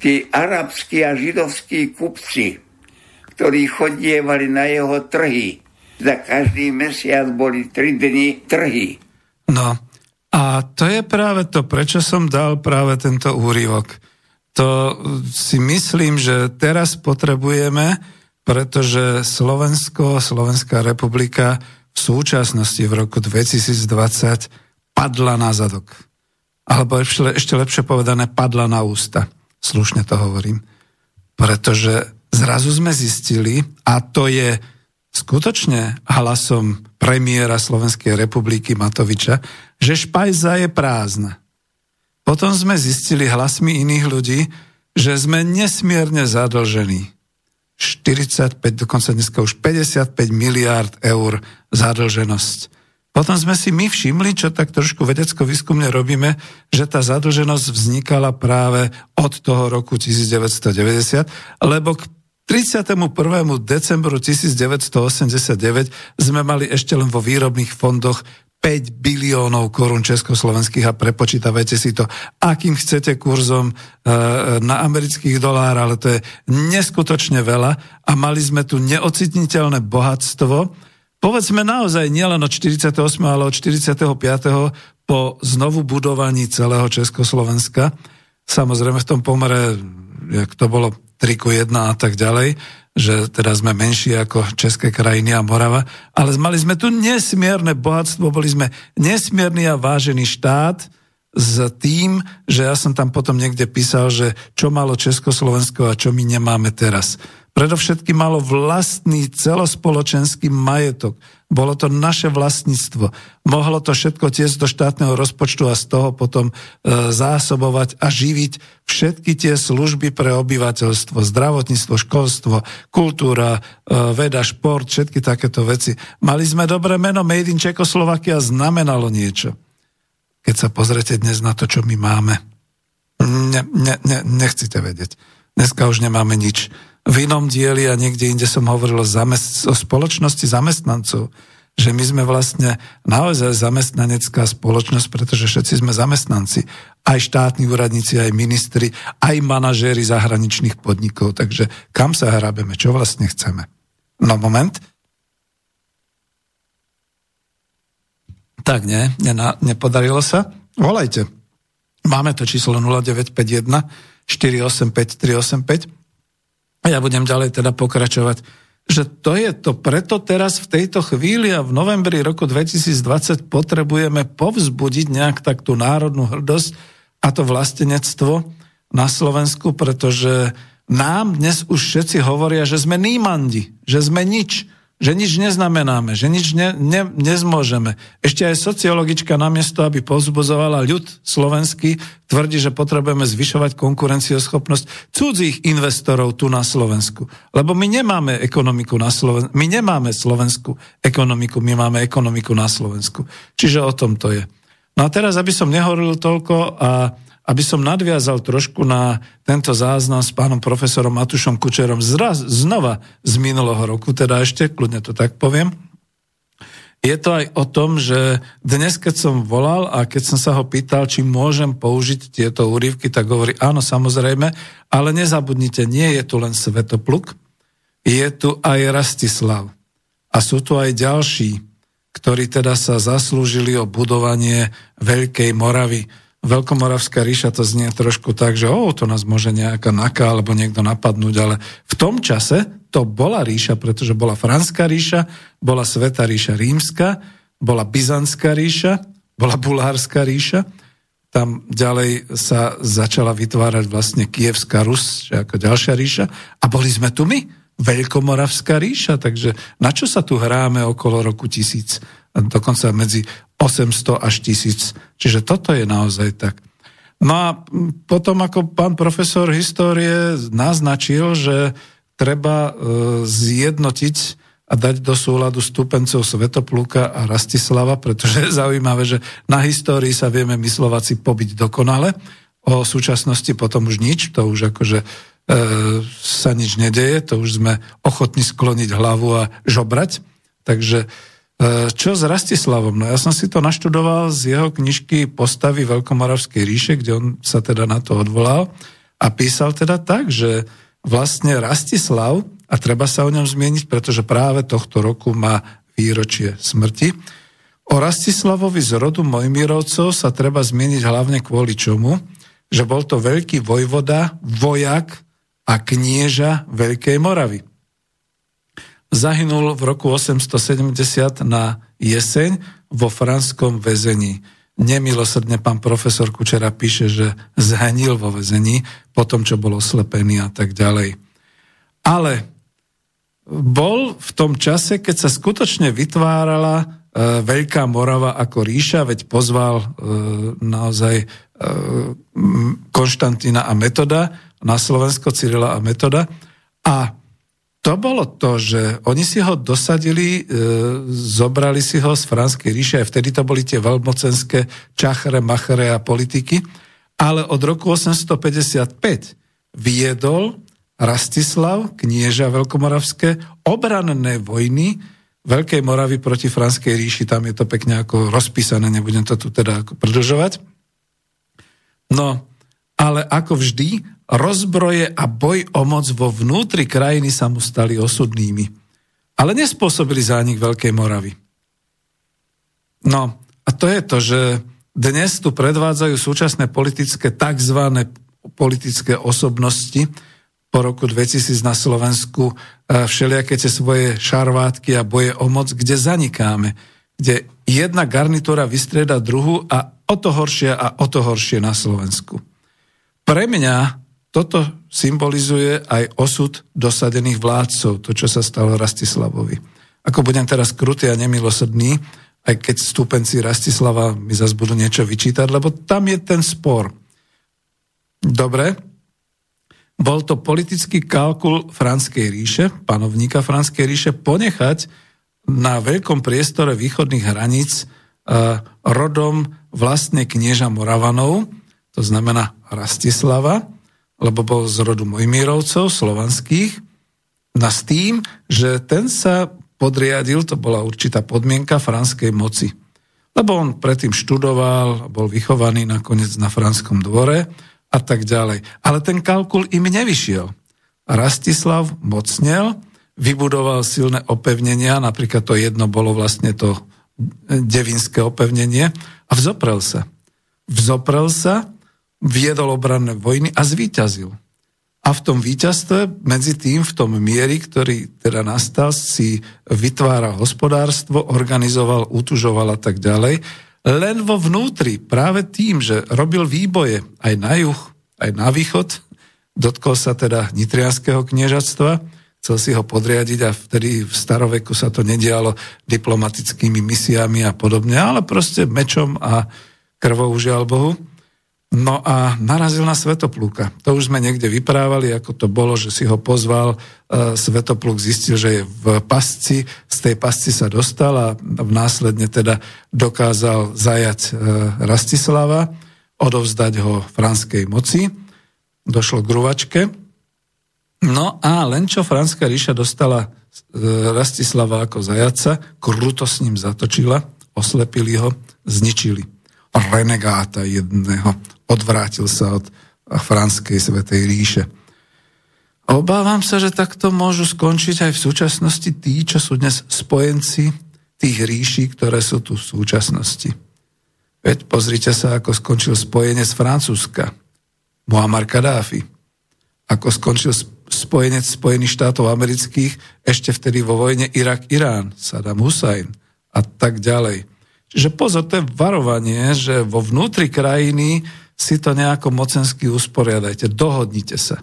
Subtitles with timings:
[0.00, 2.56] tí arabskí a židovskí kupci,
[3.36, 5.60] ktorí chodievali na jeho trhy.
[5.96, 8.96] Za každý mesiac boli tri dni trhy.
[9.52, 9.76] No,
[10.32, 10.42] a
[10.76, 13.96] to je práve to, prečo som dal práve tento úrivok.
[14.56, 14.96] To
[15.28, 17.96] si myslím, že teraz potrebujeme,
[18.46, 21.58] pretože Slovensko, Slovenská republika
[21.90, 25.90] v súčasnosti v roku 2020 padla na zadok.
[26.62, 29.26] Alebo ešte, lepšie povedané, padla na ústa.
[29.58, 30.62] Slušne to hovorím.
[31.34, 34.54] Pretože zrazu sme zistili, a to je
[35.10, 39.42] skutočne hlasom premiéra Slovenskej republiky Matoviča,
[39.82, 41.42] že špajza je prázdna.
[42.22, 44.40] Potom sme zistili hlasmi iných ľudí,
[44.94, 47.15] že sme nesmierne zadlžení.
[47.76, 52.72] 45, dokonca dneska už 55 miliárd eur zadlženosť.
[53.16, 56.36] Potom sme si my všimli, čo tak trošku vedecko-výskumne robíme,
[56.68, 61.24] že tá zadlženosť vznikala práve od toho roku 1990,
[61.64, 62.04] lebo k
[62.44, 62.92] 31.
[63.64, 68.20] decembru 1989 sme mali ešte len vo výrobných fondoch
[68.66, 72.02] 5 biliónov korún československých a prepočítavajte si to,
[72.42, 73.74] akým chcete kurzom e,
[74.58, 76.18] na amerických dolár, ale to je
[76.50, 80.74] neskutočne veľa a mali sme tu neocitniteľné bohatstvo,
[81.22, 82.90] povedzme naozaj nielen od 48.,
[83.22, 84.02] ale od 45.
[85.06, 87.94] po znovu budovaní celého Československa.
[88.46, 89.76] Samozrejme v tom pomere
[90.30, 92.58] jak to bolo 3 ku 1 a tak ďalej,
[92.96, 95.84] že teraz sme menší ako České krajiny a Morava,
[96.16, 100.88] ale mali sme tu nesmierne bohatstvo, boli sme nesmierny a vážený štát
[101.36, 106.08] s tým, že ja som tam potom niekde písal, že čo malo Československo a čo
[106.12, 107.20] my nemáme teraz.
[107.52, 111.16] Predovšetkým malo vlastný celospoločenský majetok.
[111.46, 113.14] Bolo to naše vlastníctvo.
[113.46, 116.52] Mohlo to všetko tiesť do štátneho rozpočtu a z toho potom e,
[117.14, 122.56] zásobovať a živiť všetky tie služby pre obyvateľstvo, zdravotníctvo, školstvo,
[122.90, 125.94] kultúra, e, veda, šport, všetky takéto veci.
[126.18, 129.54] Mali sme dobré meno, Made in Čekoslovakia znamenalo niečo.
[130.42, 132.42] Keď sa pozrete dnes na to, čo my máme,
[133.22, 135.14] ne, ne, ne, nechcete vedieť.
[135.54, 136.74] Dneska už nemáme nič
[137.06, 141.30] v inom dieli a niekde inde som hovoril o, zamest- o spoločnosti zamestnancov,
[141.76, 146.66] že my sme vlastne naozaj zamestnanecká spoločnosť, pretože všetci sme zamestnanci.
[147.06, 148.90] Aj štátni úradníci, aj ministri,
[149.22, 151.36] aj manažéri zahraničných podnikov.
[151.38, 153.68] Takže kam sa hrabeme, čo vlastne chceme?
[154.24, 154.72] No moment.
[158.66, 160.50] Tak nie, nena, nepodarilo sa.
[160.74, 161.28] Volajte.
[162.08, 164.90] Máme to číslo 0951 485
[165.22, 166.05] 385
[166.86, 168.46] a ja budem ďalej teda pokračovať,
[168.86, 174.22] že to je to, preto teraz v tejto chvíli a v novembri roku 2020 potrebujeme
[174.22, 176.78] povzbudiť nejak tak tú národnú hrdosť
[177.18, 178.46] a to vlastenectvo
[178.94, 180.54] na Slovensku, pretože
[180.86, 186.32] nám dnes už všetci hovoria, že sme nímandi, že sme nič, že nič neznamenáme, že
[186.32, 188.00] nič ne, ne, nezmôžeme.
[188.24, 192.00] Ešte aj sociologička namiesto, aby pozbuzovala ľud slovenský,
[192.32, 197.28] tvrdí, že potrebujeme zvyšovať konkurencioschopnosť cudzích investorov tu na Slovensku.
[197.52, 203.28] Lebo my nemáme ekonomiku na Slovensku, my nemáme slovenskú ekonomiku, my máme ekonomiku na Slovensku.
[203.60, 204.48] Čiže o tom to je.
[204.96, 207.12] No a teraz, aby som nehovoril toľko a
[207.46, 213.38] aby som nadviazal trošku na tento záznam s pánom profesorom Matušom Kučerom zraz, znova z
[213.38, 215.70] minulého roku, teda ešte, kľudne to tak poviem.
[217.06, 220.66] Je to aj o tom, že dnes, keď som volal a keď som sa ho
[220.66, 224.50] pýtal, či môžem použiť tieto úryvky, tak hovorí, áno, samozrejme,
[224.90, 227.38] ale nezabudnite, nie je tu len Svetopluk,
[228.02, 229.70] je tu aj Rastislav.
[230.34, 231.62] A sú tu aj ďalší,
[232.10, 236.10] ktorí teda sa zaslúžili o budovanie Veľkej Moravy
[236.46, 240.80] Veľkomoravská ríša to znie trošku tak, že o, to nás môže nejaká naka alebo niekto
[240.86, 241.54] napadnúť, ale
[241.90, 245.26] v tom čase to bola ríša, pretože bola Franská ríša,
[245.58, 247.18] bola Sveta ríša rímska,
[247.58, 249.02] bola Byzantská ríša,
[249.34, 250.64] bola Bulhárska ríša,
[251.34, 256.24] tam ďalej sa začala vytvárať vlastne Kievská Rus, ako ďalšia ríša.
[256.62, 257.44] A boli sme tu my,
[257.76, 262.00] Veľkomoravská ríša, takže na čo sa tu hráme okolo roku tisíc,
[262.32, 263.28] dokonca medzi
[263.60, 265.20] 800 až 1000.
[265.20, 266.56] Čiže toto je naozaj tak.
[267.20, 267.48] No a
[268.04, 271.72] potom, ako pán profesor histórie naznačil, že
[272.16, 272.72] treba e,
[273.24, 274.16] zjednotiť
[274.66, 280.26] a dať do súladu stupencov Svetopluka a Rastislava, pretože je zaujímavé, že na histórii sa
[280.26, 282.12] vieme myslovaci pobiť dokonale,
[282.66, 285.06] o súčasnosti potom už nič, to už akože
[286.26, 290.18] sa nič nedeje, to už sme ochotní skloniť hlavu a žobrať.
[290.66, 291.06] Takže
[291.56, 292.92] E, čo s Rastislavom?
[293.00, 297.64] No ja som si to naštudoval z jeho knižky Postavy Veľkomoravskej ríše, kde on sa
[297.64, 298.68] teda na to odvolal
[299.16, 300.68] a písal teda tak, že
[301.00, 305.64] vlastne Rastislav, a treba sa o ňom zmieniť, pretože práve tohto roku má
[305.96, 307.16] výročie smrti,
[307.88, 312.20] o Rastislavovi z rodu Mojmirovcov sa treba zmieniť hlavne kvôli čomu,
[312.68, 315.24] že bol to veľký vojvoda, vojak
[315.66, 317.66] a knieža Veľkej Moravy
[319.10, 322.58] zahynul v roku 870 na jeseň
[322.90, 324.42] vo franskom väzení.
[324.76, 328.84] Nemilosrdne pán profesor Kučera píše, že zhenil vo väzení
[329.16, 331.16] po tom, čo bol oslepený a tak ďalej.
[332.04, 332.32] Ale
[333.46, 336.86] bol v tom čase, keď sa skutočne vytvárala e,
[337.40, 339.86] Veľká Morava ako ríša, veď pozval e,
[340.60, 341.26] naozaj e,
[342.90, 346.26] Konštantína a Metoda na Slovensko, Cyrila a Metoda.
[346.82, 347.14] A
[347.86, 350.58] to bolo to, že oni si ho dosadili, e,
[351.06, 354.66] zobrali si ho z Franskej ríše, aj vtedy to boli tie veľmocenské
[354.98, 356.58] čachre, machre a politiky,
[357.14, 359.38] ale od roku 855
[359.78, 360.58] viedol
[360.98, 364.98] Rastislav, knieža veľkomoravské, obranné vojny
[365.46, 369.86] Veľkej Moravy proti Franskej ríši, tam je to pekne ako rozpísané, nebudem to tu teda
[369.86, 370.58] ako predlžovať.
[372.10, 372.45] No,
[372.96, 378.64] ale ako vždy, rozbroje a boj o moc vo vnútri krajiny sa mu stali osudnými.
[379.36, 381.36] Ale nespôsobili zánik Veľkej Moravy.
[383.06, 384.40] No, a to je to, že
[384.96, 387.78] dnes tu predvádzajú súčasné politické tzv.
[388.56, 390.08] politické osobnosti
[390.72, 392.56] po roku 2000 na Slovensku
[392.88, 396.74] všelijaké tie svoje šarvátky a boje o moc, kde zanikáme,
[397.20, 402.40] kde jedna garnitúra vystrieda druhu a o to horšie a o to horšie na Slovensku.
[403.26, 409.58] Pre mňa toto symbolizuje aj osud dosadených vládcov, to, čo sa stalo Rastislavovi.
[410.06, 411.98] Ako budem teraz krutý a nemilosrdný,
[412.46, 416.94] aj keď stúpenci Rastislava mi zase budú niečo vyčítať, lebo tam je ten spor.
[418.22, 418.78] Dobre,
[419.98, 424.86] bol to politický kalkul Franskej ríše, panovníka Franskej ríše, ponechať
[425.50, 427.86] na veľkom priestore východných hraníc
[428.28, 431.50] uh, rodom vlastne knieža Moravanov,
[431.96, 433.64] to znamená Rastislava,
[434.20, 436.84] lebo bol z rodu Mojmírovcov, slovanských,
[437.56, 438.20] na s tým,
[438.52, 439.48] že ten sa
[439.80, 442.68] podriadil, to bola určitá podmienka franskej moci.
[443.32, 447.48] Lebo on predtým študoval, bol vychovaný nakoniec na franskom dvore
[447.88, 448.60] a tak ďalej.
[448.84, 450.52] Ale ten kalkul im nevyšiel.
[451.08, 452.76] Rastislav mocnel,
[453.16, 456.76] vybudoval silné opevnenia, napríklad to jedno bolo vlastne to
[457.48, 458.92] devinské opevnenie
[459.28, 460.04] a vzoprel sa.
[460.68, 461.72] Vzoprel sa
[462.26, 464.34] viedol obranné vojny a zvíťazil.
[465.06, 469.38] A v tom víťazstve, medzi tým, v tom miery, ktorý teda nastal, si
[469.70, 473.38] vytváral hospodárstvo, organizoval, utužoval a tak ďalej.
[473.86, 477.78] Len vo vnútri, práve tým, že robil výboje aj na juh,
[478.18, 478.98] aj na východ,
[479.54, 482.02] dotkol sa teda nitrianského kniežatstva,
[482.42, 485.54] chcel si ho podriadiť a vtedy v staroveku sa to nedialo
[485.86, 489.46] diplomatickými misiami a podobne, ale proste mečom a
[490.02, 490.92] krvou, žiaľ Bohu.
[491.76, 493.68] No a narazil na Svetoplúka.
[493.84, 496.72] To už sme niekde vyprávali, ako to bolo, že si ho pozval.
[496.72, 501.36] E, Svetoplúk zistil, že je v pasci, z tej pasci sa dostal a
[501.68, 502.64] následne teda
[502.96, 504.28] dokázal zajať e,
[504.88, 505.68] Rastislava,
[506.16, 508.08] odovzdať ho franskej moci.
[508.88, 509.80] Došlo k ruvačke.
[511.04, 513.28] No a len čo Franská ríša dostala e,
[514.16, 517.20] Rastislava ako zajaca, kruto s ním zatočila,
[517.52, 518.32] oslepili ho,
[518.64, 519.35] zničili
[519.78, 521.36] renegáta jedného
[521.68, 522.66] odvrátil sa od
[523.06, 524.62] franskej svetej ríše.
[525.86, 530.74] Obávam sa, že takto môžu skončiť aj v súčasnosti tí, čo sú dnes spojenci
[531.14, 533.54] tých ríší, ktoré sú tu v súčasnosti.
[534.42, 537.30] Veď pozrite sa, ako skončil spojenie z Francúzska.
[538.10, 539.02] Muammar Kadáfi.
[539.86, 540.54] Ako skončil
[540.86, 546.10] spojenec Spojených štátov amerických ešte vtedy vo vojne Irak-Irán, Saddam Hussein
[546.54, 547.46] a tak ďalej.
[547.90, 551.22] Čiže pozor, to je varovanie, že vo vnútri krajiny
[551.56, 554.60] si to nejako mocensky usporiadajte, dohodnite sa.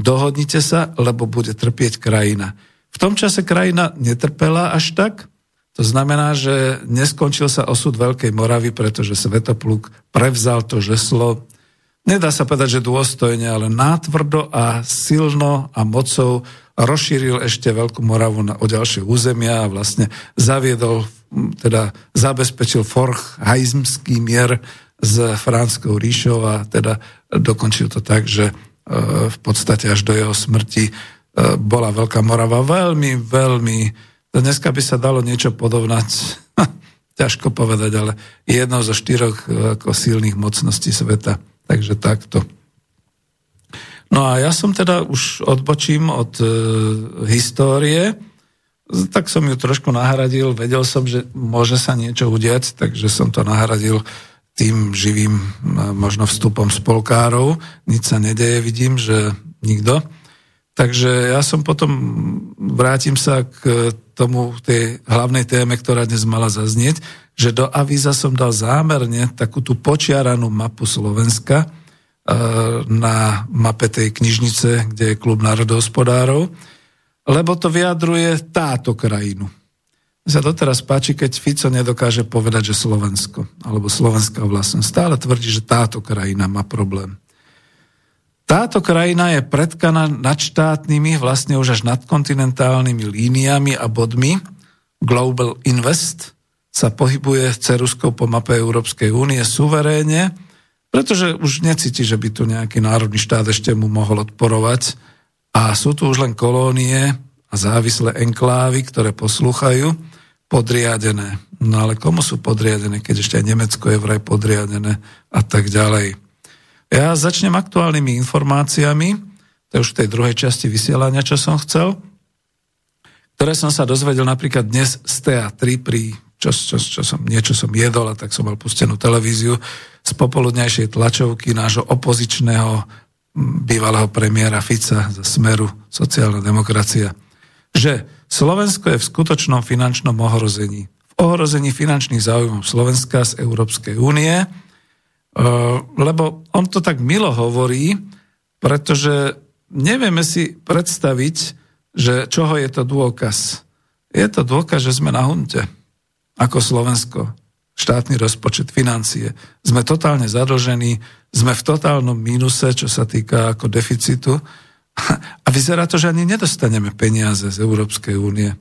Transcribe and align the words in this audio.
Dohodnite 0.00 0.64
sa, 0.64 0.96
lebo 0.96 1.28
bude 1.28 1.52
trpieť 1.52 2.00
krajina. 2.00 2.56
V 2.92 2.96
tom 2.96 3.12
čase 3.18 3.44
krajina 3.44 3.92
netrpela 4.00 4.72
až 4.72 4.96
tak, 4.96 5.28
to 5.72 5.80
znamená, 5.80 6.36
že 6.36 6.84
neskončil 6.84 7.48
sa 7.48 7.64
osud 7.64 7.96
Veľkej 7.96 8.28
Moravy, 8.28 8.76
pretože 8.76 9.16
Svetopluk 9.16 9.88
prevzal 10.12 10.60
to 10.68 10.84
žeslo, 10.84 11.48
nedá 12.04 12.28
sa 12.28 12.44
povedať, 12.44 12.80
že 12.80 12.84
dôstojne, 12.84 13.48
ale 13.48 13.72
nátvrdo 13.72 14.52
a 14.52 14.84
silno 14.84 15.72
a 15.72 15.80
mocou 15.88 16.44
rozšíril 16.76 17.40
ešte 17.40 17.72
Veľkú 17.72 18.04
Moravu 18.04 18.44
na, 18.44 18.60
o 18.60 18.68
ďalšie 18.68 19.00
územia 19.00 19.64
a 19.64 19.70
vlastne 19.72 20.12
zaviedol, 20.36 21.08
teda 21.60 21.92
zabezpečil 22.12 22.84
Forch 22.84 23.40
hajzmský 23.40 24.20
mier 24.20 24.60
s 25.02 25.18
Franskou 25.40 25.98
ríšou 25.98 26.46
a 26.46 26.62
teda 26.62 27.02
dokončil 27.32 27.90
to 27.90 27.98
tak, 28.04 28.28
že 28.28 28.50
e, 28.50 28.54
v 29.26 29.38
podstate 29.42 29.90
až 29.90 30.06
do 30.06 30.14
jeho 30.14 30.30
smrti 30.30 30.88
e, 30.88 30.92
bola 31.58 31.90
Veľká 31.90 32.22
Morava 32.22 32.62
veľmi, 32.62 33.18
veľmi... 33.18 33.78
Dneska 34.32 34.72
by 34.72 34.82
sa 34.84 34.96
dalo 34.96 35.20
niečo 35.20 35.50
podobnať, 35.52 36.08
ťažko 37.20 37.50
povedať, 37.50 37.92
ale 37.98 38.12
jedno 38.46 38.84
zo 38.84 38.94
štyroch 38.94 39.48
e, 39.48 39.76
ako 39.80 39.90
silných 39.90 40.38
mocností 40.38 40.94
sveta. 40.94 41.42
Takže 41.66 41.98
takto. 41.98 42.46
No 44.12 44.28
a 44.28 44.38
ja 44.38 44.52
som 44.52 44.76
teda 44.76 45.08
už 45.08 45.40
odbočím 45.48 46.12
od 46.12 46.36
e, 46.36 46.46
histórie, 47.32 48.12
tak 49.12 49.32
som 49.32 49.48
ju 49.48 49.56
trošku 49.56 49.88
nahradil, 49.88 50.52
vedel 50.52 50.84
som, 50.84 51.08
že 51.08 51.24
môže 51.32 51.80
sa 51.80 51.96
niečo 51.96 52.28
udiať, 52.28 52.76
takže 52.76 53.08
som 53.08 53.32
to 53.32 53.40
nahradil 53.40 54.04
tým 54.52 54.92
živým 54.92 55.40
možno 55.96 56.28
vstupom 56.28 56.68
spolkárov. 56.68 57.56
Nič 57.88 58.12
sa 58.12 58.20
nedeje, 58.20 58.60
vidím, 58.60 59.00
že 59.00 59.32
nikto. 59.64 60.04
Takže 60.72 61.36
ja 61.36 61.40
som 61.44 61.64
potom, 61.64 61.90
vrátim 62.56 63.16
sa 63.16 63.44
k 63.44 63.92
tomu, 64.12 64.52
tej 64.60 65.00
hlavnej 65.04 65.44
téme, 65.44 65.76
ktorá 65.76 66.04
dnes 66.04 66.24
mala 66.28 66.52
zaznieť, 66.52 67.00
že 67.32 67.52
do 67.52 67.68
avíza 67.68 68.12
som 68.12 68.36
dal 68.36 68.52
zámerne 68.52 69.28
takú 69.36 69.64
tú 69.64 69.76
počiaranú 69.76 70.52
mapu 70.52 70.84
Slovenska 70.84 71.64
e, 71.64 71.66
na 72.88 73.48
mape 73.48 73.88
tej 73.88 74.12
knižnice, 74.12 74.92
kde 74.92 75.04
je 75.12 75.20
klub 75.20 75.40
národohospodárov, 75.40 76.52
lebo 77.26 77.52
to 77.54 77.70
vyjadruje 77.70 78.52
táto 78.54 78.94
krajinu 78.98 79.50
sa 80.22 80.38
doteraz 80.38 80.86
páči, 80.86 81.18
keď 81.18 81.32
Fico 81.34 81.66
nedokáže 81.66 82.22
povedať, 82.22 82.70
že 82.70 82.86
Slovensko, 82.86 83.42
alebo 83.66 83.90
slovenská 83.90 84.46
vlastnosť. 84.46 84.86
Stále 84.86 85.18
tvrdí, 85.18 85.50
že 85.50 85.66
táto 85.66 85.98
krajina 85.98 86.46
má 86.46 86.62
problém. 86.62 87.18
Táto 88.46 88.78
krajina 88.84 89.34
je 89.34 89.42
predkaná 89.42 90.06
nadštátnymi, 90.06 91.18
vlastne 91.18 91.58
už 91.58 91.74
až 91.78 91.80
nadkontinentálnymi 91.88 93.02
líniami 93.02 93.74
a 93.74 93.90
bodmi. 93.90 94.38
Global 95.02 95.58
Invest 95.66 96.38
sa 96.70 96.94
pohybuje 96.94 97.58
ceruskou 97.58 98.14
po 98.14 98.30
mape 98.30 98.54
Európskej 98.54 99.10
únie 99.10 99.42
suverénne, 99.42 100.30
pretože 100.94 101.34
už 101.34 101.66
necíti, 101.66 102.06
že 102.06 102.14
by 102.14 102.28
tu 102.30 102.46
nejaký 102.46 102.78
národný 102.78 103.18
štát 103.18 103.50
ešte 103.50 103.74
mu 103.74 103.90
mohol 103.90 104.22
odporovať. 104.22 104.94
A 105.52 105.76
sú 105.76 105.92
tu 105.92 106.08
už 106.08 106.24
len 106.24 106.32
kolónie 106.32 107.12
a 107.48 107.54
závislé 107.54 108.16
enklávy, 108.24 108.88
ktoré 108.88 109.12
poslúchajú 109.12 109.92
podriadené. 110.48 111.36
No 111.60 111.84
ale 111.84 111.96
komu 111.96 112.24
sú 112.24 112.40
podriadené, 112.40 113.04
keď 113.04 113.16
ešte 113.20 113.36
aj 113.40 113.44
Nemecko 113.44 113.86
je 113.92 114.00
vraj 114.00 114.20
podriadené 114.20 115.00
a 115.28 115.40
tak 115.44 115.68
ďalej. 115.68 116.16
Ja 116.92 117.16
začnem 117.16 117.56
aktuálnymi 117.56 118.20
informáciami, 118.20 119.16
to 119.72 119.80
už 119.80 119.96
v 119.96 119.98
tej 120.04 120.08
druhej 120.12 120.36
časti 120.36 120.68
vysielania, 120.68 121.24
čo 121.24 121.40
som 121.40 121.56
chcel, 121.56 121.96
ktoré 123.40 123.56
som 123.56 123.72
sa 123.72 123.88
dozvedel 123.88 124.28
napríklad 124.28 124.68
dnes 124.68 125.00
z 125.00 125.16
TA3 125.24 125.60
pri 125.80 126.12
čo, 126.36 126.50
čo, 126.50 126.76
čo 126.76 127.02
som, 127.06 127.22
niečo 127.22 127.54
som 127.54 127.70
jedol 127.70 128.10
a 128.10 128.18
tak 128.18 128.34
som 128.34 128.42
mal 128.42 128.58
pustenú 128.58 128.98
televíziu 128.98 129.54
z 130.02 130.12
popoludnejšej 130.18 130.90
tlačovky 130.90 131.54
nášho 131.54 131.86
opozičného 131.86 132.82
bývalého 133.36 134.12
premiéra 134.12 134.60
Fica 134.60 135.08
za 135.08 135.24
Smeru 135.24 135.68
sociálna 135.88 136.44
demokracia, 136.44 137.16
že 137.72 138.04
Slovensko 138.28 138.92
je 138.92 139.00
v 139.00 139.08
skutočnom 139.08 139.64
finančnom 139.64 140.16
ohrození. 140.20 140.88
V 140.88 141.14
ohrození 141.20 141.72
finančných 141.72 142.20
záujmov 142.20 142.64
Slovenska 142.64 143.24
z 143.24 143.40
Európskej 143.40 143.96
únie, 143.96 144.44
e, 144.44 144.46
lebo 145.96 146.44
on 146.52 146.64
to 146.68 146.84
tak 146.84 147.00
milo 147.00 147.32
hovorí, 147.32 147.96
pretože 148.60 149.36
nevieme 149.72 150.20
si 150.24 150.52
predstaviť, 150.52 151.36
že 151.92 152.28
čoho 152.28 152.56
je 152.56 152.68
to 152.68 152.84
dôkaz. 152.84 153.64
Je 154.12 154.28
to 154.28 154.44
dôkaz, 154.44 154.84
že 154.84 154.96
sme 155.00 155.12
na 155.12 155.24
hunte, 155.24 155.64
ako 156.36 156.60
Slovensko, 156.60 157.32
štátny 157.72 158.20
rozpočet, 158.20 158.68
financie. 158.68 159.32
Sme 159.64 159.82
totálne 159.82 160.28
zadlžení, 160.28 161.00
sme 161.32 161.52
v 161.56 161.62
totálnom 161.64 162.16
mínuse, 162.16 162.72
čo 162.76 162.86
sa 162.86 163.08
týka 163.08 163.56
ako 163.56 163.72
deficitu. 163.72 164.36
A 165.44 165.48
vyzerá 165.48 165.88
to, 165.88 165.96
že 165.96 166.12
ani 166.12 166.28
nedostaneme 166.28 166.92
peniaze 166.92 167.48
z 167.48 167.58
Európskej 167.64 168.16
únie. 168.20 168.52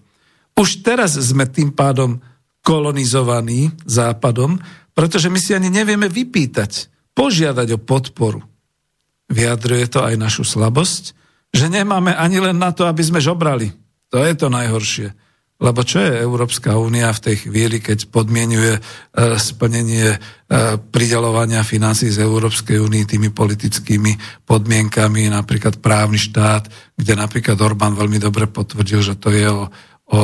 Už 0.55 0.79
teraz 0.79 1.19
sme 1.19 1.43
tým 1.47 1.75
pádom 1.75 2.23
kolonizovaní 2.63 3.73
západom, 3.83 4.61
pretože 4.95 5.27
my 5.27 5.39
si 5.41 5.51
ani 5.51 5.67
nevieme 5.67 6.07
vypýtať, 6.07 6.87
požiadať 7.17 7.67
o 7.75 7.79
podporu. 7.79 8.39
Vyjadruje 9.31 9.85
to 9.91 10.03
aj 10.03 10.15
našu 10.19 10.43
slabosť, 10.43 11.15
že 11.51 11.67
nemáme 11.67 12.15
ani 12.15 12.39
len 12.39 12.55
na 12.55 12.71
to, 12.71 12.87
aby 12.87 13.03
sme 13.03 13.19
žobrali. 13.19 13.75
To 14.11 14.23
je 14.23 14.33
to 14.35 14.47
najhoršie. 14.51 15.11
Lebo 15.61 15.85
čo 15.85 16.01
je 16.01 16.25
Európska 16.25 16.73
únia 16.73 17.13
v 17.13 17.23
tej 17.29 17.35
chvíli, 17.45 17.77
keď 17.77 18.09
podmienuje 18.09 18.73
e, 18.73 18.81
splnenie 19.37 20.09
e, 20.09 20.17
pridelovania 20.89 21.61
financí 21.61 22.09
z 22.09 22.25
Európskej 22.25 22.81
únie 22.81 23.05
tými 23.05 23.29
politickými 23.29 24.41
podmienkami, 24.49 25.29
napríklad 25.29 25.77
právny 25.77 26.17
štát, 26.17 26.65
kde 26.97 27.13
napríklad 27.13 27.61
Orbán 27.61 27.93
veľmi 27.93 28.17
dobre 28.17 28.49
potvrdil, 28.49 29.05
že 29.05 29.21
to 29.21 29.29
je 29.29 29.45
o, 29.45 29.69
o 30.09 30.19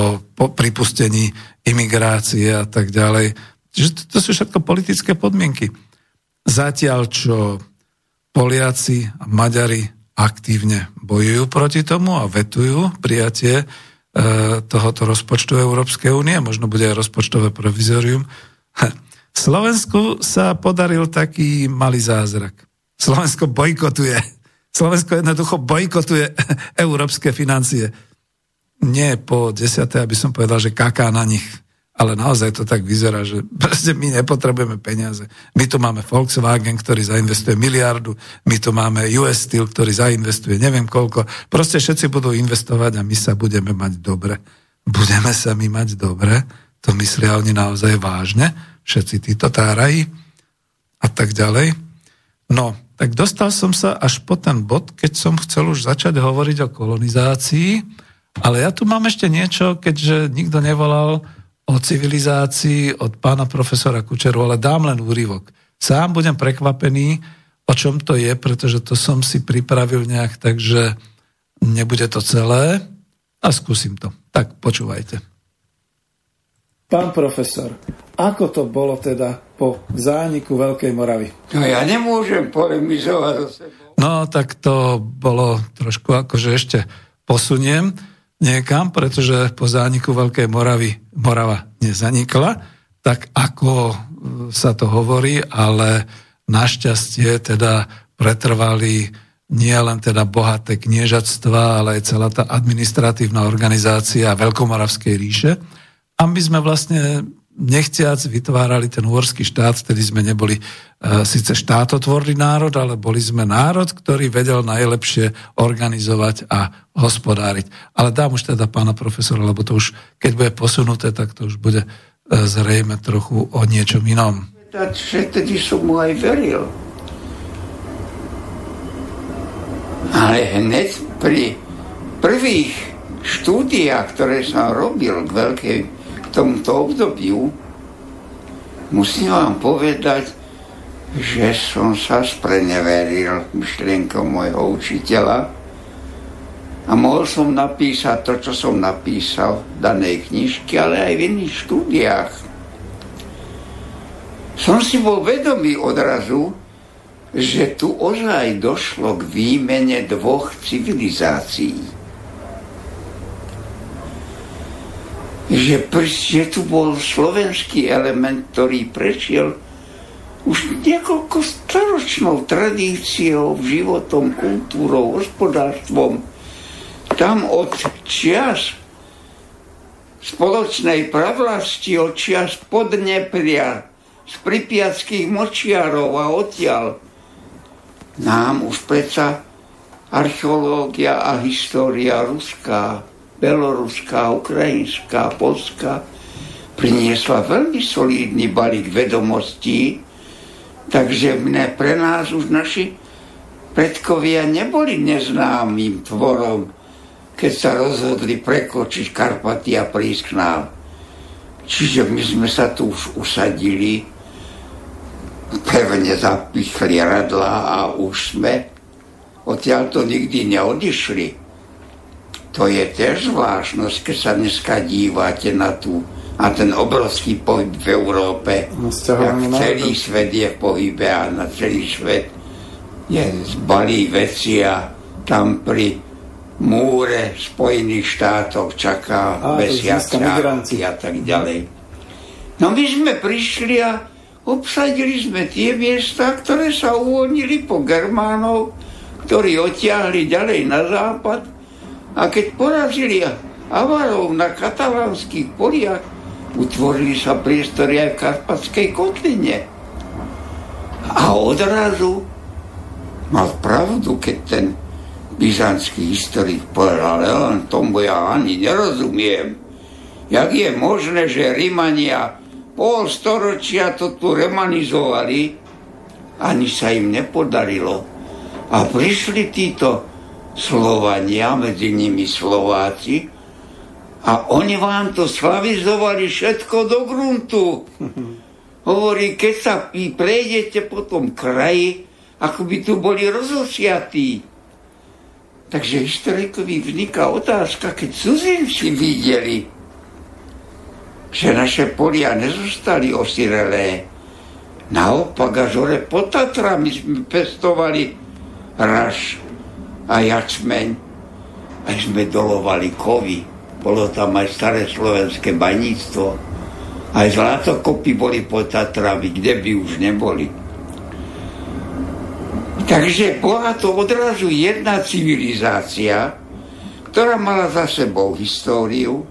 pripustení 0.57 1.29
imigrácie 1.61 2.57
a 2.57 2.65
tak 2.65 2.89
ďalej. 2.89 3.37
Čiže 3.69 3.89
to, 3.93 4.01
to 4.09 4.17
sú 4.17 4.29
všetko 4.33 4.65
politické 4.65 5.13
podmienky. 5.13 5.69
Zatiaľ, 6.49 7.13
čo 7.13 7.61
Poliaci 8.33 9.05
a 9.05 9.29
Maďari 9.29 9.85
aktívne 10.17 10.89
bojujú 10.97 11.45
proti 11.45 11.85
tomu 11.85 12.17
a 12.17 12.25
vetujú 12.25 12.97
prijatie 12.97 13.65
tohoto 14.65 15.05
rozpočtu 15.05 15.61
Európskej 15.61 16.09
únie, 16.09 16.41
možno 16.41 16.65
bude 16.65 16.89
aj 16.89 17.05
rozpočtové 17.05 17.53
provizorium. 17.53 18.25
V 19.33 19.37
Slovensku 19.37 20.17
sa 20.25 20.57
podaril 20.57 21.05
taký 21.13 21.69
malý 21.69 22.01
zázrak. 22.01 22.65
Slovensko 22.97 23.45
bojkotuje. 23.45 24.17
Slovensko 24.73 25.21
jednoducho 25.21 25.61
bojkotuje 25.61 26.33
európske 26.85 27.29
financie. 27.29 27.93
Nie 28.81 29.17
po 29.21 29.53
desiate, 29.53 30.01
aby 30.01 30.17
som 30.17 30.33
povedal, 30.33 30.57
že 30.61 30.73
kaká 30.73 31.13
na 31.13 31.25
nich 31.25 31.45
ale 31.97 32.13
naozaj 32.13 32.53
to 32.53 32.63
tak 32.63 32.85
vyzerá, 32.85 33.25
že 33.25 33.41
proste 33.61 33.97
my 33.97 34.21
nepotrebujeme 34.21 34.77
peniaze. 34.77 35.25
My 35.57 35.65
tu 35.65 35.81
máme 35.81 36.05
Volkswagen, 36.05 36.77
ktorý 36.77 37.01
zainvestuje 37.01 37.57
miliardu, 37.57 38.13
my 38.45 38.57
tu 38.61 38.69
máme 38.69 39.09
US 39.17 39.49
Steel, 39.49 39.65
ktorý 39.65 39.91
zainvestuje 39.91 40.61
neviem 40.61 40.85
koľko. 40.85 41.25
Proste 41.49 41.81
všetci 41.81 42.07
budú 42.13 42.31
investovať 42.31 43.01
a 43.01 43.05
my 43.05 43.17
sa 43.17 43.33
budeme 43.33 43.73
mať 43.73 43.97
dobre. 43.97 44.37
Budeme 44.87 45.35
sa 45.35 45.51
my 45.51 45.67
mať 45.67 45.99
dobre, 45.99 46.47
to 46.79 46.95
myslia 46.95 47.35
oni 47.35 47.51
naozaj 47.51 47.99
vážne, 47.99 48.55
všetci 48.87 49.19
títo 49.19 49.51
tárají 49.51 50.07
a 51.03 51.07
tak 51.11 51.35
ďalej. 51.35 51.75
No, 52.47 52.71
tak 52.95 53.11
dostal 53.11 53.51
som 53.51 53.75
sa 53.75 53.99
až 53.99 54.23
po 54.23 54.39
ten 54.39 54.63
bod, 54.63 54.95
keď 54.95 55.11
som 55.19 55.35
chcel 55.35 55.67
už 55.67 55.83
začať 55.91 56.15
hovoriť 56.23 56.57
o 56.63 56.71
kolonizácii, 56.71 57.83
ale 58.39 58.63
ja 58.63 58.71
tu 58.71 58.87
mám 58.87 59.03
ešte 59.03 59.27
niečo, 59.27 59.75
keďže 59.75 60.31
nikto 60.31 60.63
nevolal, 60.63 61.27
o 61.67 61.75
civilizácii 61.75 62.95
od 62.95 63.19
pána 63.19 63.43
profesora 63.43 63.99
Kučeru, 64.01 64.47
ale 64.47 64.55
dám 64.55 64.87
len 64.87 65.03
úryvok. 65.03 65.51
Sám 65.75 66.15
budem 66.15 66.39
prekvapený, 66.39 67.19
o 67.67 67.73
čom 67.75 67.99
to 67.99 68.15
je, 68.15 68.31
pretože 68.39 68.79
to 68.79 68.95
som 68.95 69.19
si 69.19 69.43
pripravil 69.43 70.07
nejak, 70.07 70.39
takže 70.39 70.95
nebude 71.61 72.07
to 72.07 72.23
celé 72.23 72.79
a 73.43 73.47
skúsim 73.51 73.99
to. 73.99 74.15
Tak 74.31 74.63
počúvajte. 74.63 75.19
Pán 76.87 77.11
profesor, 77.11 77.75
ako 78.15 78.47
to 78.47 78.63
bolo 78.71 78.95
teda 78.95 79.35
po 79.59 79.83
zániku 79.91 80.55
Veľkej 80.55 80.91
Moravy? 80.95 81.27
No 81.51 81.67
ja 81.67 81.83
nemôžem 81.83 82.47
polemizovať. 82.47 83.59
No 83.99 84.23
tak 84.31 84.55
to 84.55 84.95
bolo 84.95 85.59
trošku 85.75 86.15
akože 86.15 86.49
ešte 86.55 86.87
posuniem 87.27 87.91
niekam, 88.41 88.93
pretože 88.93 89.53
po 89.57 89.65
zániku 89.65 90.13
Veľkej 90.13 90.47
Moravy 90.49 90.93
Morava 91.17 91.69
nezanikla, 91.81 92.61
tak 93.01 93.29
ako 93.33 93.71
e, 93.91 93.95
sa 94.53 94.73
to 94.77 94.89
hovorí, 94.89 95.41
ale 95.41 96.05
našťastie 96.47 97.39
teda 97.41 97.87
pretrvali 98.17 99.09
nie 99.47 99.77
len 99.79 100.03
teda 100.03 100.27
bohaté 100.27 100.75
kniežatstva, 100.75 101.79
ale 101.79 101.89
aj 101.99 102.01
celá 102.03 102.27
tá 102.27 102.43
administratívna 102.51 103.47
organizácia 103.47 104.35
Veľkomoravskej 104.35 105.15
ríše. 105.15 105.51
A 106.19 106.27
my 106.27 106.39
sme 106.41 106.59
vlastne 106.59 107.23
nechciac 107.57 108.21
vytvárali 108.29 108.85
ten 108.87 109.01
uhorský 109.01 109.41
štát, 109.41 109.81
vtedy 109.81 110.05
sme 110.05 110.21
neboli 110.21 110.55
e, 110.57 110.61
síce 111.25 111.57
štátotvorný 111.57 112.37
národ, 112.37 112.69
ale 112.77 112.93
boli 112.93 113.17
sme 113.17 113.49
národ, 113.49 113.89
ktorý 113.89 114.29
vedel 114.29 114.61
najlepšie 114.61 115.57
organizovať 115.57 116.45
a 116.53 116.69
hospodáriť. 116.93 117.97
Ale 117.97 118.13
dám 118.13 118.37
už 118.37 118.53
teda 118.53 118.69
pána 118.69 118.93
profesora, 118.93 119.41
lebo 119.41 119.65
to 119.65 119.73
už, 119.73 119.97
keď 120.21 120.31
bude 120.37 120.51
posunuté, 120.53 121.09
tak 121.09 121.33
to 121.33 121.49
už 121.49 121.57
bude 121.57 121.81
e, 121.81 121.87
zrejme 122.29 123.01
trochu 123.01 123.49
o 123.49 123.61
niečom 123.65 124.05
inom. 124.05 124.45
Že 124.77 125.33
som 125.57 125.81
mu 125.81 125.97
aj 125.97 126.13
veril. 126.21 126.61
Ale 130.13 130.61
hneď 130.61 130.89
pri 131.17 131.57
prvých 132.21 132.71
štúdiách, 133.25 134.13
ktoré 134.13 134.45
som 134.45 134.71
robil 134.71 135.25
k 135.25 135.31
veľkej 135.33 135.79
tomto 136.37 136.85
obdobiu 136.85 137.49
musím 138.93 139.33
vám 139.33 139.57
povedať, 139.57 140.29
že 141.17 141.49
som 141.57 141.97
sa 141.97 142.21
spreneveril 142.21 143.49
myšlienkou 143.57 144.21
môjho 144.21 144.77
učiteľa 144.77 145.49
a 146.85 146.91
mohol 146.93 147.25
som 147.25 147.57
napísať 147.57 148.21
to, 148.21 148.33
čo 148.37 148.51
som 148.53 148.77
napísal 148.77 149.65
v 149.65 149.81
danej 149.81 150.29
knižke, 150.29 150.77
ale 150.77 151.09
aj 151.09 151.13
v 151.17 151.25
iných 151.25 151.53
štúdiách. 151.65 152.31
Som 154.61 154.77
si 154.77 155.01
bol 155.01 155.25
vedomý 155.25 155.73
odrazu, 155.73 156.53
že 157.33 157.73
tu 157.73 157.97
ozaj 157.97 158.61
došlo 158.61 159.19
k 159.19 159.21
výmene 159.25 160.05
dvoch 160.05 160.53
civilizácií 160.53 161.96
že, 165.47 165.87
že 166.03 166.43
tu 166.51 166.63
bol 166.67 166.99
slovenský 166.99 167.87
element, 167.87 168.47
ktorý 168.51 168.91
prešiel 168.91 169.55
už 170.47 170.79
niekoľko 170.83 171.43
staročnou 171.43 172.47
tradíciou, 172.47 173.59
životom, 173.59 174.31
kultúrou, 174.31 175.19
hospodárstvom. 175.19 176.23
Tam 177.19 177.43
od 177.43 177.75
čias 178.07 178.75
spoločnej 180.23 181.11
pravlasti, 181.11 181.99
od 181.99 182.15
čias 182.15 182.55
Podnepria, 182.67 183.87
z 184.27 184.35
pripiackých 184.43 185.31
močiarov 185.31 186.19
a 186.19 186.27
odtiaľ 186.35 186.99
nám 188.19 188.67
už 188.67 188.83
predsa 188.83 189.39
archeológia 190.11 191.23
a 191.23 191.39
história 191.39 192.27
ruská 192.27 193.07
beloruská, 193.37 194.33
ukrajinská, 194.33 195.37
polská, 195.37 196.01
priniesla 196.77 197.41
veľmi 197.45 197.81
solidný 197.81 198.53
balík 198.53 198.93
vedomostí, 198.93 200.01
takže 200.89 201.41
mne 201.41 201.73
pre 201.73 201.97
nás 201.97 202.29
už 202.29 202.53
naši 202.53 202.93
predkovia 203.73 204.45
neboli 204.45 204.97
neznámym 205.01 206.05
tvorom, 206.05 206.69
keď 207.37 207.51
sa 207.53 207.77
rozhodli 207.77 208.41
prekočiť 208.41 209.13
Karpaty 209.13 209.77
a 209.77 209.85
prísť 209.85 210.23
k 210.29 210.31
nám. 210.37 210.61
Čiže 211.67 212.09
my 212.09 212.21
sme 212.23 212.47
sa 212.49 212.73
tu 212.73 212.89
už 212.89 213.19
usadili, 213.19 214.01
pevne 215.67 216.13
zapichli 216.17 216.97
radla 216.97 217.53
a 217.69 217.77
už 217.93 218.37
sme 218.37 218.53
odtiaľ 219.47 219.87
to 219.93 220.03
nikdy 220.03 220.43
neodišli. 220.47 221.46
To 222.57 222.65
je 222.65 222.89
tiež 222.89 223.29
zvláštnosť, 223.29 223.97
keď 224.01 224.17
sa 224.17 224.33
dneska 224.33 224.81
dívate 224.81 225.53
na, 225.53 225.77
tú, 225.77 226.01
na 226.41 226.49
ten 226.49 226.73
obrovský 226.73 227.37
pohyb 227.37 227.69
v 227.69 227.87
Európe. 227.93 228.65
No, 228.73 228.89
jak 228.89 229.37
celý 229.61 229.93
svet 229.93 230.33
je 230.33 230.49
v 230.49 230.57
pohybe 230.57 231.05
a 231.05 231.29
na 231.29 231.45
celý 231.53 231.85
svet 231.85 232.33
je 233.07 233.23
zbalí 233.45 234.09
veci 234.09 234.65
a 234.65 234.89
tam 235.21 235.61
pri 235.61 236.01
múre 236.65 237.37
Spojených 237.37 238.17
štátov 238.17 238.73
čaká 238.73 239.37
Á, 239.37 239.53
to 239.53 239.61
mesiac 239.61 240.01
získa 240.01 240.17
migranti. 240.17 240.77
a 240.81 240.91
tak 240.97 241.13
ďalej. 241.21 241.59
No 242.57 242.73
my 242.73 242.83
sme 242.89 243.21
prišli 243.21 243.75
a 243.85 244.01
obsadili 244.49 245.21
sme 245.21 245.45
tie 245.45 245.77
miesta, 245.77 246.33
ktoré 246.33 246.73
sa 246.73 246.97
uvoľnili 246.97 247.69
po 247.69 247.85
Germánov, 247.85 248.73
ktorí 249.29 249.61
odtiahli 249.61 250.25
ďalej 250.25 250.59
na 250.65 250.81
západ 250.89 251.56
a 252.17 252.21
keď 252.33 252.45
porazili 252.57 253.21
Avarov 253.69 254.33
na 254.33 254.49
katalánskych 254.49 255.53
poliach, 255.53 256.01
utvorili 256.57 257.13
sa 257.13 257.37
priestory 257.37 258.01
aj 258.01 258.09
v 258.17 258.19
Karpatskej 258.19 258.87
kotline. 258.97 259.69
A 261.13 261.37
odrazu 261.37 262.25
mal 263.29 263.53
pravdu, 263.61 264.17
keď 264.17 264.37
ten 264.49 264.65
byzantský 265.37 266.09
historik 266.09 266.65
povedal, 266.73 267.21
len 267.21 267.69
tomu 267.69 268.01
ja 268.01 268.33
ani 268.33 268.57
nerozumiem. 268.57 269.53
Jak 270.33 270.49
je 270.51 270.73
možné, 270.73 271.29
že 271.29 271.53
Rímania 271.53 272.41
pol 272.73 273.05
storočia 273.05 273.93
to 273.93 274.17
tu 274.17 274.33
remanizovali, 274.33 275.53
ani 276.41 276.67
sa 276.67 276.89
im 276.89 277.13
nepodarilo. 277.13 278.03
A 278.73 278.83
prišli 278.89 279.53
títo 279.53 280.16
Slovania, 280.57 281.53
medzi 281.53 281.93
nimi 281.93 282.25
Slováci, 282.25 283.29
a 284.27 284.49
oni 284.51 284.75
vám 284.75 285.13
to 285.13 285.29
slavizovali 285.29 286.27
všetko 286.27 286.77
do 286.89 286.99
gruntu. 287.05 287.63
Hovorí, 288.89 289.37
keď 289.37 289.53
sa 289.55 289.73
vy 289.93 290.17
prejdete 290.17 290.89
po 290.89 291.05
tom 291.05 291.31
kraji, 291.31 292.03
ako 292.41 292.65
by 292.65 292.77
tu 292.83 292.97
boli 292.97 293.29
rozosiatí. 293.29 294.41
Takže 295.67 296.07
historikovi 296.07 296.79
vzniká 296.79 297.27
otázka, 297.27 297.91
keď 297.91 298.09
cudzinci 298.15 298.87
videli, 298.95 299.67
že 301.27 301.51
naše 301.51 301.91
polia 301.91 302.31
nezostali 302.39 303.11
osirelé. 303.11 304.07
Naopak, 304.87 305.67
až 305.67 305.71
hore 305.83 305.99
pod 306.07 306.31
Tatrami 306.31 306.87
sme 306.87 307.27
pestovali 307.27 308.15
raž 308.79 309.43
a 310.07 310.15
jačmeň. 310.23 310.87
Aj 311.87 311.95
sme 311.99 312.27
dolovali 312.27 312.91
kovy. 312.95 313.43
Bolo 313.83 314.11
tam 314.11 314.35
aj 314.35 314.47
staré 314.51 314.81
slovenské 314.87 315.55
baníctvo. 315.55 316.25
Aj 317.15 317.27
zlatokopy 317.31 318.11
boli 318.15 318.43
pod 318.43 318.67
Tatrami, 318.67 319.31
kde 319.31 319.53
by 319.63 319.71
už 319.79 319.91
neboli. 319.99 320.47
Takže 322.87 323.43
bola 323.43 323.75
to 323.75 323.91
odrazu 323.91 324.47
jedna 324.47 325.03
civilizácia, 325.03 326.35
ktorá 327.11 327.35
mala 327.35 327.67
za 327.67 327.83
sebou 327.83 328.31
históriu, 328.35 329.27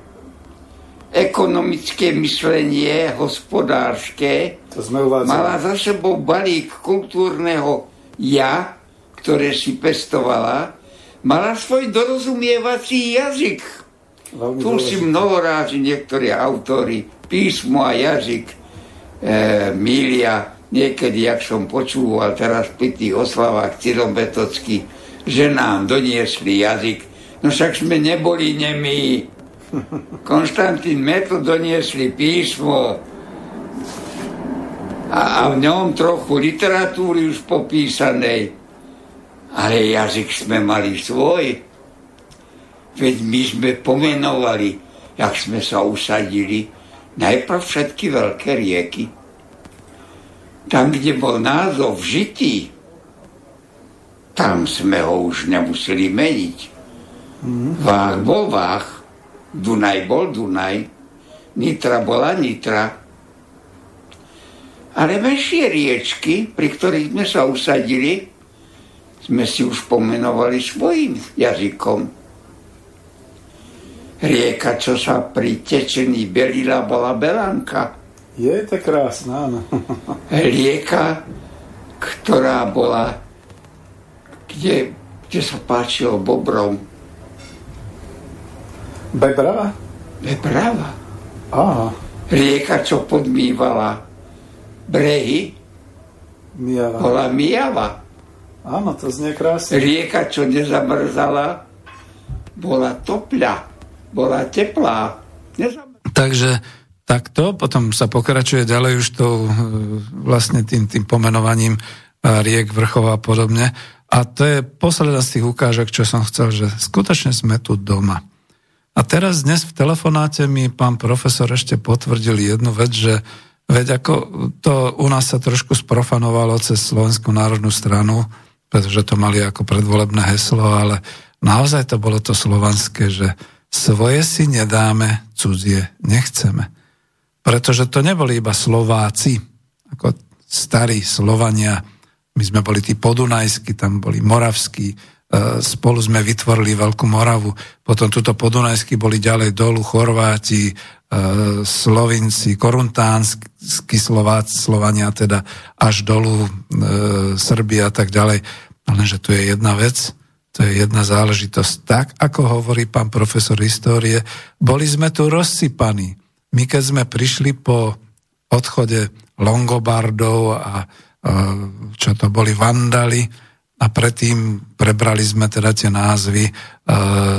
ekonomické 1.08 2.12
myslenie, 2.12 3.16
hospodárske, 3.16 4.60
To 4.76 4.84
sme 4.84 5.00
uvádzali. 5.00 5.32
mala 5.32 5.56
za 5.56 5.72
sebou 5.72 6.20
balík 6.20 6.68
kultúrneho 6.84 7.88
ja, 8.20 8.75
ktoré 9.26 9.50
si 9.50 9.74
pestovala, 9.74 10.70
mala 11.26 11.58
svoj 11.58 11.90
dorozumievací 11.90 13.18
jazyk. 13.18 13.58
Veľmi 14.30 14.62
Tu 14.62 14.70
si 14.78 14.94
dôležité. 14.94 15.02
mnohorázi 15.02 15.76
niektorí 15.82 16.30
autory 16.30 17.02
písmo 17.26 17.82
a 17.82 17.90
jazyk 17.90 18.46
e, 18.46 18.56
milia. 19.74 20.54
Niekedy, 20.70 21.26
jak 21.26 21.42
som 21.42 21.66
počúval 21.66 22.38
teraz 22.38 22.70
pri 22.70 22.94
tých 22.94 23.18
oslavách 23.18 23.82
Cyrometocky, 23.82 24.86
že 25.26 25.50
nám 25.50 25.90
doniesli 25.90 26.62
jazyk. 26.62 27.02
No 27.42 27.50
však 27.50 27.82
sme 27.82 27.98
neboli 27.98 28.54
nemí. 28.54 29.26
Konštantín 30.30 31.02
Metl 31.02 31.42
doniesli 31.42 32.14
písmo 32.14 33.02
a, 35.10 35.20
a 35.42 35.50
v 35.50 35.66
ňom 35.66 35.98
trochu 35.98 36.38
literatúry 36.38 37.26
už 37.26 37.42
popísanej. 37.42 38.65
Ale 39.56 39.96
jazyk 39.96 40.28
sme 40.28 40.60
mali 40.60 41.00
svoj. 41.00 41.64
Veď 42.96 43.16
my 43.24 43.40
sme 43.44 43.70
pomenovali, 43.80 44.76
jak 45.16 45.32
sme 45.36 45.64
sa 45.64 45.80
usadili, 45.80 46.68
najprv 47.16 47.60
všetky 47.60 48.12
veľké 48.12 48.50
rieky. 48.56 49.04
Tam, 50.68 50.92
kde 50.92 51.12
bol 51.16 51.40
názov 51.40 52.00
žitý, 52.04 52.68
tam 54.36 54.68
sme 54.68 55.00
ho 55.00 55.32
už 55.32 55.48
nemuseli 55.48 56.12
meniť. 56.12 56.58
Vách 57.80 58.16
bol 58.20 58.52
Vách, 58.52 59.00
Dunaj 59.56 60.04
bol 60.04 60.28
Dunaj, 60.28 60.76
Nitra 61.56 62.04
bola 62.04 62.36
Nitra. 62.36 62.84
Ale 64.96 65.20
menšie 65.20 65.72
riečky, 65.72 66.52
pri 66.52 66.68
ktorých 66.72 67.08
sme 67.12 67.24
sa 67.24 67.48
usadili, 67.48 68.35
sme 69.26 69.42
si 69.42 69.66
už 69.66 69.90
pomenovali 69.90 70.62
svojim 70.62 71.18
jazykom. 71.34 72.00
Rieka, 74.22 74.78
čo 74.78 74.94
sa 74.94 75.18
pri 75.18 75.66
tečení 75.66 76.30
belila, 76.30 76.86
bola 76.86 77.12
Belanka. 77.18 77.92
Je 78.38 78.54
to 78.64 78.78
krásne, 78.78 79.34
áno. 79.34 79.60
Rieka, 80.30 81.26
ktorá 81.98 82.70
bola, 82.70 83.18
kde, 84.46 84.94
kde 85.26 85.40
sa 85.42 85.58
páčilo 85.58 86.22
bobrom, 86.22 86.78
Bebrava? 89.16 89.72
Bebrava. 90.20 90.92
Áno. 91.48 91.88
Rieka, 92.28 92.84
čo 92.84 93.08
podmývala 93.08 93.96
brehy, 94.86 95.56
Mijava. 96.60 96.98
bola 97.00 97.24
Mijava. 97.32 98.05
Áno, 98.66 98.98
to 98.98 99.06
znie 99.14 99.30
krásne. 99.30 99.78
Rieka, 99.78 100.26
čo 100.26 100.42
nezamrzala, 100.42 101.62
bola 102.58 102.98
topľa, 102.98 103.70
bola 104.10 104.42
teplá. 104.50 105.22
Nezamrzala. 105.54 106.10
Takže 106.10 106.50
takto, 107.06 107.54
potom 107.54 107.94
sa 107.94 108.10
pokračuje 108.10 108.66
ďalej 108.66 108.92
už 108.98 109.06
tou 109.14 109.46
e, 109.46 109.50
vlastne 110.26 110.66
tým, 110.66 110.90
tým 110.90 111.06
pomenovaním 111.06 111.78
e, 111.78 111.80
riek, 112.42 112.74
vrchov 112.74 113.14
a 113.14 113.22
podobne. 113.22 113.70
A 114.10 114.26
to 114.26 114.42
je 114.42 114.58
posledná 114.66 115.22
z 115.22 115.38
tých 115.38 115.44
ukážok, 115.46 115.94
čo 115.94 116.02
som 116.02 116.26
chcel, 116.26 116.50
že 116.50 116.66
skutočne 116.66 117.30
sme 117.30 117.62
tu 117.62 117.78
doma. 117.78 118.26
A 118.98 119.00
teraz 119.06 119.46
dnes 119.46 119.62
v 119.62 119.76
telefonáte 119.76 120.50
mi 120.50 120.66
pán 120.72 120.98
profesor 120.98 121.46
ešte 121.54 121.78
potvrdil 121.78 122.34
jednu 122.34 122.74
vec, 122.74 122.90
že 122.90 123.22
veď 123.70 124.02
ako 124.02 124.14
to 124.58 124.96
u 124.98 125.06
nás 125.06 125.30
sa 125.30 125.38
trošku 125.38 125.78
sprofanovalo 125.78 126.58
cez 126.58 126.82
Slovenskú 126.82 127.30
národnú 127.30 127.70
stranu, 127.70 128.26
pretože 128.66 129.06
to 129.06 129.14
mali 129.14 129.42
ako 129.42 129.62
predvolebné 129.62 130.34
heslo, 130.34 130.66
ale 130.66 131.02
naozaj 131.42 131.86
to 131.90 131.96
bolo 132.02 132.18
to 132.18 132.34
slovanské, 132.34 133.10
že 133.10 133.32
svoje 133.70 134.22
si 134.26 134.44
nedáme, 134.50 135.26
cudzie 135.36 135.94
nechceme. 136.02 136.70
Pretože 137.46 137.86
to 137.86 138.02
neboli 138.02 138.42
iba 138.42 138.50
Slováci, 138.50 139.38
ako 139.94 140.14
starí 140.46 140.98
Slovania, 141.02 141.78
my 142.36 142.44
sme 142.44 142.60
boli 142.60 142.82
tí 142.82 142.98
podunajskí, 142.98 143.78
tam 143.78 144.02
boli 144.02 144.18
moravskí, 144.20 144.92
e, 144.92 144.96
spolu 145.62 145.98
sme 146.02 146.20
vytvorili 146.26 146.76
Veľkú 146.76 147.06
Moravu, 147.08 147.54
potom 147.80 148.10
tuto 148.10 148.36
podunajskí 148.36 148.98
boli 148.98 149.22
ďalej 149.22 149.56
dolu 149.56 149.80
Chorváti, 149.80 150.74
Slovinci, 151.62 152.58
koruntánsky 152.58 153.94
Slováci, 153.94 154.58
Slovania 154.58 155.14
teda 155.14 155.46
až 155.78 156.02
dolu 156.02 156.34
e, 156.42 156.48
Srbia 157.38 157.88
a 157.88 157.92
tak 157.94 158.10
ďalej. 158.10 158.42
Ale 158.90 159.02
že 159.06 159.22
tu 159.22 159.30
je 159.30 159.54
jedna 159.54 159.78
vec, 159.78 160.14
to 160.50 160.66
je 160.66 160.82
jedna 160.82 161.06
záležitosť. 161.06 161.74
Tak, 161.86 162.06
ako 162.18 162.58
hovorí 162.58 162.90
pán 162.90 163.06
profesor 163.06 163.54
histórie, 163.62 164.18
boli 164.58 164.82
sme 164.82 165.14
tu 165.14 165.30
rozsypaní. 165.30 166.18
My 166.58 166.66
keď 166.66 166.82
sme 166.82 167.02
prišli 167.06 167.54
po 167.54 167.94
odchode 168.50 169.10
Longobardov 169.38 170.40
a, 170.58 170.58
a 170.58 170.74
čo 171.94 172.18
to 172.18 172.34
boli 172.34 172.50
Vandali 172.50 173.22
a 173.76 173.86
predtým 173.92 174.72
prebrali 174.74 175.22
sme 175.22 175.46
teda 175.46 175.70
tie 175.70 175.92
názvy 175.92 176.44
e, 176.48 176.52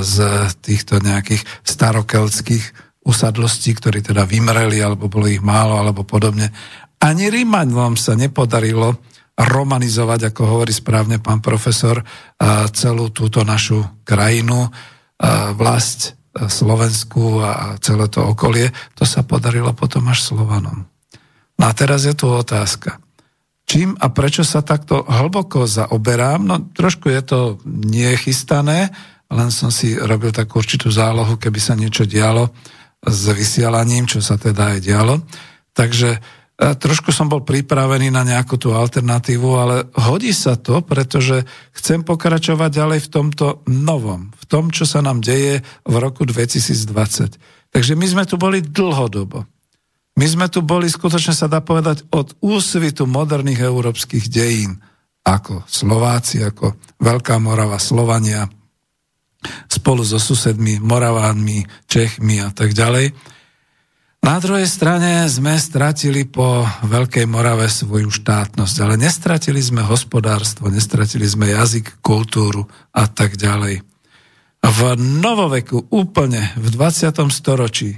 z 0.00 0.16
týchto 0.64 1.04
nejakých 1.04 1.44
starokeltských 1.68 2.87
usadlostí, 3.04 3.76
ktorí 3.76 4.02
teda 4.02 4.26
vymreli, 4.26 4.82
alebo 4.82 5.06
bolo 5.06 5.30
ich 5.30 5.44
málo, 5.44 5.78
alebo 5.78 6.02
podobne. 6.02 6.50
Ani 6.98 7.30
Rímanom 7.30 7.94
sa 7.94 8.18
nepodarilo 8.18 8.98
romanizovať, 9.38 10.34
ako 10.34 10.42
hovorí 10.50 10.74
správne 10.74 11.22
pán 11.22 11.38
profesor, 11.38 12.02
celú 12.74 13.14
túto 13.14 13.46
našu 13.46 13.86
krajinu, 14.02 14.66
vlast 15.54 16.18
Slovensku 16.34 17.38
a 17.42 17.78
celé 17.78 18.10
to 18.10 18.26
okolie. 18.26 18.74
To 18.98 19.06
sa 19.06 19.22
podarilo 19.22 19.70
potom 19.78 20.10
až 20.10 20.26
Slovanom. 20.26 20.90
No 21.58 21.64
a 21.66 21.72
teraz 21.74 22.02
je 22.02 22.14
tu 22.18 22.26
otázka. 22.26 22.98
čím 23.68 23.92
a 24.00 24.08
prečo 24.08 24.40
sa 24.48 24.64
takto 24.64 25.04
hlboko 25.04 25.68
zaoberám. 25.68 26.40
No 26.48 26.56
trošku 26.72 27.12
je 27.12 27.20
to 27.20 27.40
nechystané, 27.68 28.88
len 29.28 29.52
som 29.52 29.68
si 29.68 29.92
robil 29.92 30.32
takú 30.32 30.64
určitú 30.64 30.88
zálohu, 30.88 31.36
keby 31.36 31.60
sa 31.60 31.76
niečo 31.76 32.08
dialo 32.08 32.48
s 33.02 33.20
vysielaním, 33.30 34.10
čo 34.10 34.18
sa 34.18 34.34
teda 34.34 34.74
aj 34.74 34.78
dialo. 34.82 35.22
Takže 35.70 36.18
e, 36.18 36.18
trošku 36.58 37.14
som 37.14 37.30
bol 37.30 37.46
pripravený 37.46 38.10
na 38.10 38.26
nejakú 38.26 38.58
tú 38.58 38.74
alternatívu, 38.74 39.48
ale 39.54 39.76
hodí 39.94 40.34
sa 40.34 40.58
to, 40.58 40.82
pretože 40.82 41.46
chcem 41.78 42.02
pokračovať 42.02 42.70
ďalej 42.74 42.98
v 43.06 43.12
tomto 43.12 43.46
novom, 43.70 44.34
v 44.34 44.44
tom, 44.50 44.74
čo 44.74 44.82
sa 44.82 44.98
nám 44.98 45.22
deje 45.22 45.62
v 45.86 45.94
roku 46.02 46.26
2020. 46.26 47.38
Takže 47.70 47.92
my 47.94 48.06
sme 48.08 48.24
tu 48.26 48.34
boli 48.40 48.64
dlhodobo. 48.64 49.46
My 50.18 50.26
sme 50.26 50.50
tu 50.50 50.66
boli, 50.66 50.90
skutočne 50.90 51.30
sa 51.30 51.46
dá 51.46 51.62
povedať, 51.62 52.02
od 52.10 52.34
úsvitu 52.42 53.06
moderných 53.06 53.62
európskych 53.62 54.26
dejín, 54.26 54.82
ako 55.22 55.62
Slováci, 55.70 56.42
ako 56.42 56.74
Veľká 56.98 57.38
Morava, 57.38 57.78
Slovania, 57.78 58.50
spolu 59.70 60.02
so 60.02 60.18
susedmi, 60.18 60.82
Moravánmi, 60.82 61.86
Čechmi 61.86 62.42
a 62.42 62.50
tak 62.50 62.74
ďalej. 62.74 63.14
Na 64.18 64.42
druhej 64.42 64.66
strane 64.66 65.30
sme 65.30 65.54
stratili 65.54 66.26
po 66.26 66.66
Veľkej 66.82 67.30
Morave 67.30 67.70
svoju 67.70 68.10
štátnosť, 68.10 68.76
ale 68.82 68.98
nestratili 68.98 69.62
sme 69.62 69.86
hospodárstvo, 69.86 70.66
nestratili 70.66 71.22
sme 71.22 71.54
jazyk, 71.54 72.02
kultúru 72.02 72.66
a 72.90 73.06
tak 73.06 73.38
ďalej. 73.38 73.86
V 74.58 74.80
novoveku, 74.98 75.86
úplne 75.94 76.50
v 76.58 76.66
20. 76.66 77.14
storočí, 77.30 77.94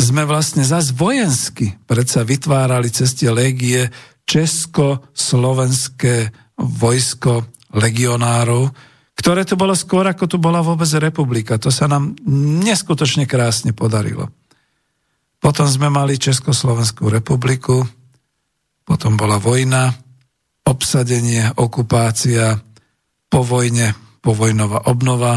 sme 0.00 0.24
vlastne 0.24 0.64
zas 0.64 0.96
vojensky 0.96 1.76
predsa 1.84 2.24
vytvárali 2.24 2.88
cez 2.88 3.12
tie 3.16 3.28
légie 3.28 3.92
česko-slovenské 4.24 6.32
vojsko 6.56 7.44
legionárov, 7.76 8.72
ktoré 9.20 9.44
tu 9.44 9.60
bolo 9.60 9.76
skôr, 9.76 10.08
ako 10.08 10.24
tu 10.24 10.36
bola 10.40 10.64
vôbec 10.64 10.88
republika. 10.96 11.60
To 11.60 11.68
sa 11.68 11.84
nám 11.84 12.16
neskutočne 12.64 13.28
krásne 13.28 13.76
podarilo. 13.76 14.32
Potom 15.36 15.68
sme 15.68 15.92
mali 15.92 16.16
Československú 16.16 17.12
republiku, 17.12 17.84
potom 18.88 19.20
bola 19.20 19.36
vojna, 19.36 19.92
obsadenie, 20.64 21.52
okupácia, 21.60 22.56
po 23.28 23.44
vojne, 23.44 23.92
povojnová 24.24 24.88
obnova, 24.88 25.36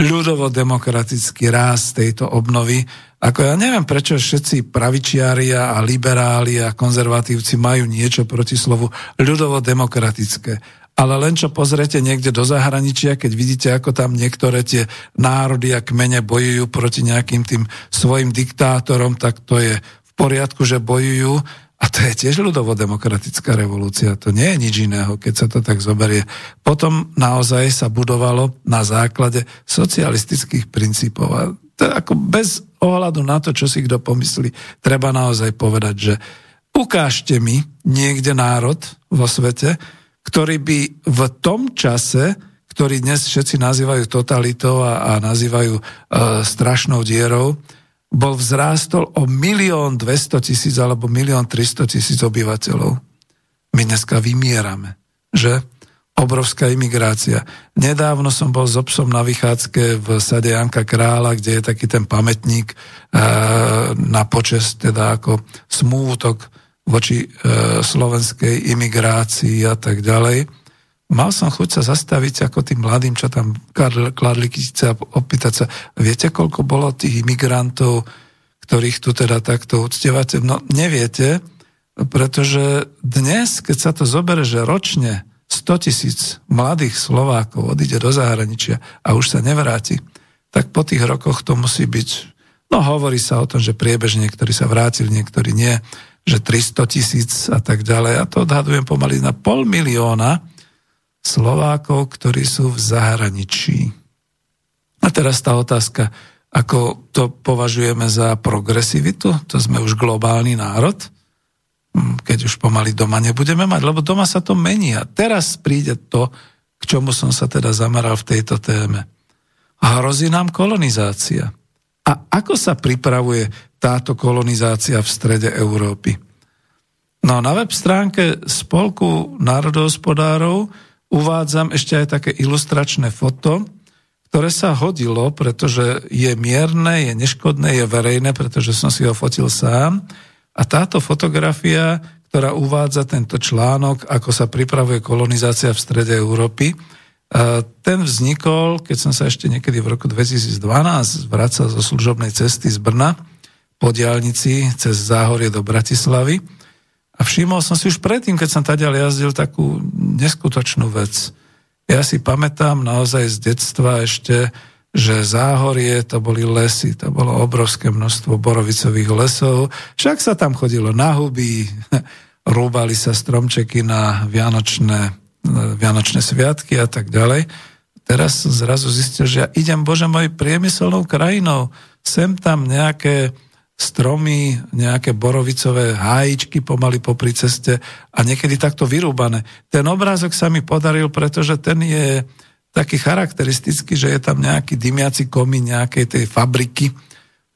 ľudovo-demokratický 0.00 1.54
ráz 1.54 1.94
tejto 1.94 2.26
obnovy. 2.26 2.82
Ako 3.20 3.46
ja 3.46 3.54
neviem, 3.54 3.84
prečo 3.84 4.16
všetci 4.16 4.72
pravičiária 4.72 5.76
a 5.76 5.78
liberáli 5.84 6.56
a 6.58 6.72
konzervatívci 6.72 7.60
majú 7.60 7.84
niečo 7.84 8.24
proti 8.24 8.56
slovu 8.56 8.88
ľudovo-demokratické. 9.20 10.79
Ale 11.00 11.16
len 11.16 11.32
čo 11.32 11.48
pozrete 11.48 12.04
niekde 12.04 12.28
do 12.28 12.44
zahraničia, 12.44 13.16
keď 13.16 13.32
vidíte, 13.32 13.68
ako 13.72 13.96
tam 13.96 14.12
niektoré 14.12 14.60
tie 14.60 14.84
národy 15.16 15.72
a 15.72 15.80
kmene 15.80 16.20
bojujú 16.20 16.68
proti 16.68 17.00
nejakým 17.08 17.40
tým 17.48 17.64
svojim 17.88 18.28
diktátorom, 18.28 19.16
tak 19.16 19.40
to 19.48 19.56
je 19.56 19.80
v 19.80 20.12
poriadku, 20.12 20.68
že 20.68 20.76
bojujú, 20.76 21.40
a 21.80 21.88
to 21.88 22.04
je 22.04 22.28
tiež 22.28 22.44
ľudovo-demokratická 22.44 23.56
revolúcia. 23.56 24.12
To 24.20 24.28
nie 24.28 24.52
je 24.52 24.60
nič 24.60 24.74
iného, 24.84 25.16
keď 25.16 25.32
sa 25.32 25.46
to 25.48 25.64
tak 25.64 25.80
zoberie. 25.80 26.28
Potom 26.60 27.16
naozaj 27.16 27.72
sa 27.72 27.88
budovalo 27.88 28.60
na 28.68 28.84
základe 28.84 29.48
socialistických 29.64 30.68
princípov. 30.68 31.28
A 31.32 31.42
to 31.80 31.88
ako 31.88 32.12
bez 32.12 32.60
ohľadu 32.84 33.24
na 33.24 33.40
to, 33.40 33.56
čo 33.56 33.64
si 33.64 33.80
kto 33.80 33.96
pomyslí, 33.96 34.52
treba 34.84 35.08
naozaj 35.08 35.56
povedať, 35.56 35.94
že 35.96 36.14
ukážte 36.76 37.40
mi 37.40 37.64
niekde 37.88 38.36
národ 38.36 38.76
vo 39.08 39.24
svete, 39.24 39.80
ktorý 40.24 40.56
by 40.60 40.78
v 41.08 41.20
tom 41.40 41.72
čase, 41.72 42.36
ktorý 42.70 43.02
dnes 43.02 43.26
všetci 43.26 43.58
nazývajú 43.58 44.06
totalitou 44.06 44.84
a, 44.84 45.16
a 45.16 45.20
nazývajú 45.20 45.74
e, 45.76 45.82
strašnou 46.46 47.02
dierou, 47.02 47.58
bol 48.10 48.34
vzrástol 48.34 49.06
o 49.14 49.22
milión 49.26 49.94
200 49.94 50.42
tisíc 50.42 50.74
alebo 50.82 51.06
milión 51.06 51.46
300 51.46 51.86
tisíc 51.86 52.18
obyvateľov. 52.22 52.98
My 53.70 53.82
dneska 53.86 54.18
vymierame, 54.18 54.98
že? 55.30 55.62
Obrovská 56.18 56.68
imigrácia. 56.68 57.46
Nedávno 57.78 58.28
som 58.34 58.50
bol 58.50 58.66
s 58.66 58.74
obsom 58.76 59.08
na 59.08 59.22
vychádzke 59.22 60.02
v 60.02 60.08
sade 60.18 60.52
Janka 60.52 60.82
Krála, 60.82 61.38
kde 61.38 61.58
je 61.58 61.62
taký 61.70 61.86
ten 61.86 62.04
pamätník 62.04 62.74
e, 62.74 62.76
na 63.94 64.22
počest, 64.26 64.82
teda 64.82 65.16
ako 65.16 65.40
smútok 65.70 66.59
voči 66.90 67.22
e, 67.22 67.26
slovenskej 67.80 68.74
imigrácii 68.74 69.62
a 69.64 69.78
tak 69.78 70.02
ďalej 70.02 70.50
mal 71.10 71.34
som 71.34 71.50
chuť 71.50 71.68
sa 71.68 71.82
zastaviť 71.82 72.48
ako 72.48 72.62
tým 72.62 72.86
mladým, 72.86 73.18
čo 73.18 73.26
tam 73.26 73.58
kladli 74.14 74.46
kytice 74.46 74.94
a 74.94 74.98
opýtať 74.98 75.52
sa, 75.52 75.64
viete, 75.98 76.30
koľko 76.30 76.62
bolo 76.62 76.94
tých 76.94 77.26
imigrantov, 77.26 78.06
ktorých 78.64 79.02
tu 79.02 79.10
teda 79.10 79.42
takto 79.42 79.82
uctievate? 79.82 80.38
No 80.38 80.62
neviete, 80.70 81.42
pretože 81.98 82.86
dnes, 83.02 83.58
keď 83.58 83.76
sa 83.76 83.90
to 83.90 84.06
zobere, 84.06 84.46
že 84.46 84.62
ročne 84.62 85.26
100 85.50 85.84
tisíc 85.90 86.38
mladých 86.46 86.94
Slovákov 86.94 87.74
odíde 87.74 87.98
do 87.98 88.14
zahraničia 88.14 88.78
a 89.02 89.18
už 89.18 89.34
sa 89.34 89.38
nevráti, 89.42 89.98
tak 90.54 90.70
po 90.70 90.86
tých 90.86 91.02
rokoch 91.02 91.42
to 91.42 91.58
musí 91.58 91.90
byť, 91.90 92.08
no 92.70 92.78
hovorí 92.78 93.18
sa 93.18 93.42
o 93.42 93.50
tom, 93.50 93.58
že 93.58 93.74
priebežne 93.74 94.30
niektorí 94.30 94.54
sa 94.54 94.70
vrátili, 94.70 95.10
niektorí 95.10 95.50
nie, 95.50 95.74
že 96.24 96.38
300 96.38 96.84
tisíc 96.86 97.32
a 97.48 97.58
tak 97.58 97.82
ďalej. 97.82 98.20
A 98.20 98.24
to 98.28 98.44
odhadujem 98.44 98.84
pomaly 98.84 99.18
na 99.18 99.32
pol 99.32 99.64
milióna, 99.64 100.40
Slovákov, 101.20 102.16
ktorí 102.16 102.48
sú 102.48 102.72
v 102.72 102.80
zahraničí. 102.80 103.92
A 105.04 105.08
teraz 105.12 105.44
tá 105.44 105.52
otázka, 105.56 106.08
ako 106.48 107.08
to 107.12 107.28
považujeme 107.30 108.08
za 108.08 108.36
progresivitu, 108.40 109.32
to 109.44 109.60
sme 109.60 109.78
už 109.84 110.00
globálny 110.00 110.56
národ, 110.56 110.96
hm, 111.92 112.24
keď 112.24 112.48
už 112.48 112.56
pomaly 112.56 112.96
doma 112.96 113.20
nebudeme 113.20 113.68
mať, 113.68 113.80
lebo 113.84 114.00
doma 114.00 114.24
sa 114.24 114.40
to 114.40 114.56
mení. 114.56 114.96
A 114.96 115.04
teraz 115.04 115.60
príde 115.60 115.96
to, 115.96 116.32
k 116.80 116.82
čomu 116.88 117.12
som 117.12 117.28
sa 117.28 117.44
teda 117.44 117.76
zameral 117.76 118.16
v 118.16 118.28
tejto 118.36 118.56
téme. 118.56 119.04
A 119.80 120.00
hrozí 120.00 120.32
nám 120.32 120.52
kolonizácia. 120.52 121.52
A 122.10 122.26
ako 122.26 122.58
sa 122.58 122.74
pripravuje 122.74 123.46
táto 123.78 124.18
kolonizácia 124.18 124.98
v 124.98 125.06
strede 125.06 125.54
Európy? 125.54 126.18
No 127.22 127.38
na 127.38 127.54
web 127.54 127.70
stránke 127.70 128.42
Spolku 128.50 129.38
národohospodárov 129.38 130.66
uvádzam 131.14 131.70
ešte 131.70 131.94
aj 132.02 132.06
také 132.18 132.30
ilustračné 132.34 133.14
foto, 133.14 133.62
ktoré 134.30 134.50
sa 134.50 134.74
hodilo, 134.74 135.30
pretože 135.34 136.06
je 136.10 136.32
mierne, 136.34 137.10
je 137.10 137.12
neškodné, 137.14 137.82
je 137.82 137.84
verejné, 137.86 138.30
pretože 138.34 138.74
som 138.74 138.90
si 138.90 139.06
ho 139.06 139.14
fotil 139.14 139.46
sám. 139.50 140.02
A 140.54 140.62
táto 140.66 141.02
fotografia, 141.02 141.98
ktorá 142.30 142.54
uvádza 142.54 143.06
tento 143.06 143.38
článok, 143.38 144.06
ako 144.06 144.30
sa 144.30 144.46
pripravuje 144.46 145.02
kolonizácia 145.02 145.74
v 145.74 145.82
strede 145.82 146.14
Európy, 146.14 146.74
ten 147.86 147.98
vznikol, 148.02 148.82
keď 148.82 148.96
som 148.98 149.12
sa 149.14 149.30
ešte 149.30 149.46
niekedy 149.46 149.78
v 149.78 149.94
roku 149.94 150.10
2012 150.10 151.30
vracal 151.30 151.70
zo 151.70 151.78
služobnej 151.78 152.34
cesty 152.34 152.66
z 152.66 152.82
Brna 152.82 153.14
po 153.78 153.94
diálnici 153.94 154.66
cez 154.74 154.98
Záhorie 154.98 155.46
do 155.46 155.62
Bratislavy 155.62 156.42
a 157.14 157.22
všimol 157.22 157.60
som 157.60 157.76
si 157.76 157.92
už 157.92 158.00
predtým, 158.00 158.34
keď 158.34 158.48
som 158.48 158.64
taďal 158.64 158.96
jazdil, 158.96 159.36
takú 159.36 159.76
neskutočnú 159.94 160.88
vec. 160.88 161.36
Ja 161.84 162.00
si 162.00 162.16
pamätám 162.16 162.80
naozaj 162.80 163.28
z 163.28 163.36
detstva 163.52 164.00
ešte, 164.00 164.48
že 164.90 165.22
záhorie 165.22 166.00
to 166.00 166.18
boli 166.18 166.42
lesy, 166.48 166.96
to 166.96 167.12
bolo 167.12 167.44
obrovské 167.44 167.92
množstvo 167.92 168.40
borovicových 168.40 169.10
lesov, 169.12 169.68
však 170.00 170.16
sa 170.18 170.32
tam 170.32 170.56
chodilo 170.56 170.96
na 170.96 171.12
huby, 171.12 171.68
rúbali 172.56 172.96
sa 172.96 173.12
stromčeky 173.12 173.84
na 173.84 174.24
vianočné, 174.24 175.19
vianočné 175.46 176.20
sviatky 176.20 176.76
a 176.76 176.86
tak 176.86 177.08
ďalej. 177.08 177.48
Teraz 178.04 178.42
som 178.42 178.50
zrazu 178.50 178.90
zistil, 178.90 179.26
že 179.28 179.38
ja 179.44 179.48
idem, 179.54 179.86
Bože 179.86 180.10
môj, 180.10 180.34
priemyselnou 180.34 181.06
krajinou, 181.06 181.70
sem 182.02 182.34
tam 182.34 182.66
nejaké 182.66 183.30
stromy, 183.80 184.60
nejaké 184.76 185.16
borovicové 185.16 185.96
hájičky 185.96 186.60
pomaly 186.60 187.00
popri 187.00 187.32
ceste 187.32 187.80
a 188.12 188.20
niekedy 188.20 188.60
takto 188.60 188.84
vyrúbané. 188.84 189.40
Ten 189.72 189.88
obrázok 189.88 190.36
sa 190.36 190.52
mi 190.52 190.60
podaril, 190.60 191.08
pretože 191.08 191.56
ten 191.56 191.80
je 191.80 192.20
taký 192.76 193.00
charakteristický, 193.00 193.96
že 193.96 194.12
je 194.12 194.20
tam 194.20 194.38
nejaký 194.44 194.76
dymiaci 194.76 195.32
komín 195.32 195.72
nejakej 195.72 196.04
tej 196.12 196.24
fabriky, 196.28 196.92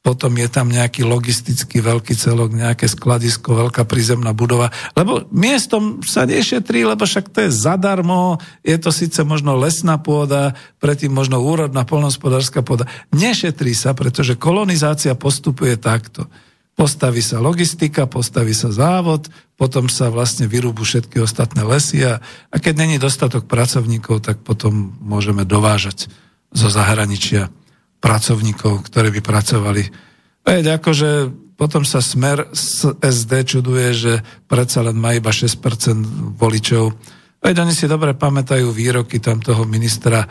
potom 0.05 0.37
je 0.37 0.53
tam 0.53 0.69
nejaký 0.69 1.01
logistický 1.01 1.81
veľký 1.81 2.13
celok, 2.13 2.53
nejaké 2.53 2.85
skladisko, 2.85 3.57
veľká 3.57 3.89
prízemná 3.89 4.37
budova, 4.37 4.69
lebo 4.93 5.25
miestom 5.33 6.05
sa 6.05 6.29
nešetrí, 6.29 6.85
lebo 6.85 7.09
však 7.09 7.33
to 7.33 7.49
je 7.49 7.51
zadarmo, 7.51 8.37
je 8.61 8.77
to 8.77 8.93
síce 8.93 9.17
možno 9.25 9.57
lesná 9.57 9.97
pôda, 9.97 10.53
predtým 10.77 11.09
možno 11.09 11.41
úrodná 11.41 11.89
polnospodárska 11.89 12.61
pôda. 12.61 12.85
Nešetrí 13.17 13.73
sa, 13.73 13.97
pretože 13.97 14.37
kolonizácia 14.37 15.17
postupuje 15.17 15.81
takto. 15.81 16.29
postaví 16.77 17.25
sa 17.25 17.41
logistika, 17.41 18.05
postaví 18.05 18.53
sa 18.53 18.69
závod, 18.69 19.33
potom 19.57 19.89
sa 19.89 20.13
vlastne 20.13 20.45
vyrúbu 20.45 20.85
všetky 20.85 21.17
ostatné 21.17 21.65
lesy 21.65 22.05
a, 22.05 22.21
a 22.53 22.57
keď 22.61 22.75
není 22.77 23.01
dostatok 23.01 23.49
pracovníkov, 23.49 24.21
tak 24.21 24.45
potom 24.45 24.93
môžeme 25.01 25.49
dovážať 25.49 26.13
zo 26.53 26.69
zahraničia 26.69 27.49
pracovníkov, 28.01 28.91
ktorí 28.91 29.09
by 29.19 29.21
pracovali. 29.21 29.83
Veď 30.45 30.77
akože 30.77 31.11
potom 31.55 31.87
sa 31.87 32.03
smer 32.03 32.51
z 32.51 32.99
SD 32.99 33.33
čuduje, 33.47 33.89
že 33.95 34.13
predsa 34.51 34.83
len 34.83 34.99
má 34.99 35.15
iba 35.15 35.31
6% 35.31 36.35
voličov. 36.35 36.93
Veď 37.45 37.61
oni 37.61 37.77
si 37.77 37.85
dobre 37.85 38.17
pamätajú 38.17 38.73
výroky 38.73 39.21
tam 39.21 39.37
toho 39.37 39.69
ministra 39.69 40.25
e, 40.25 40.29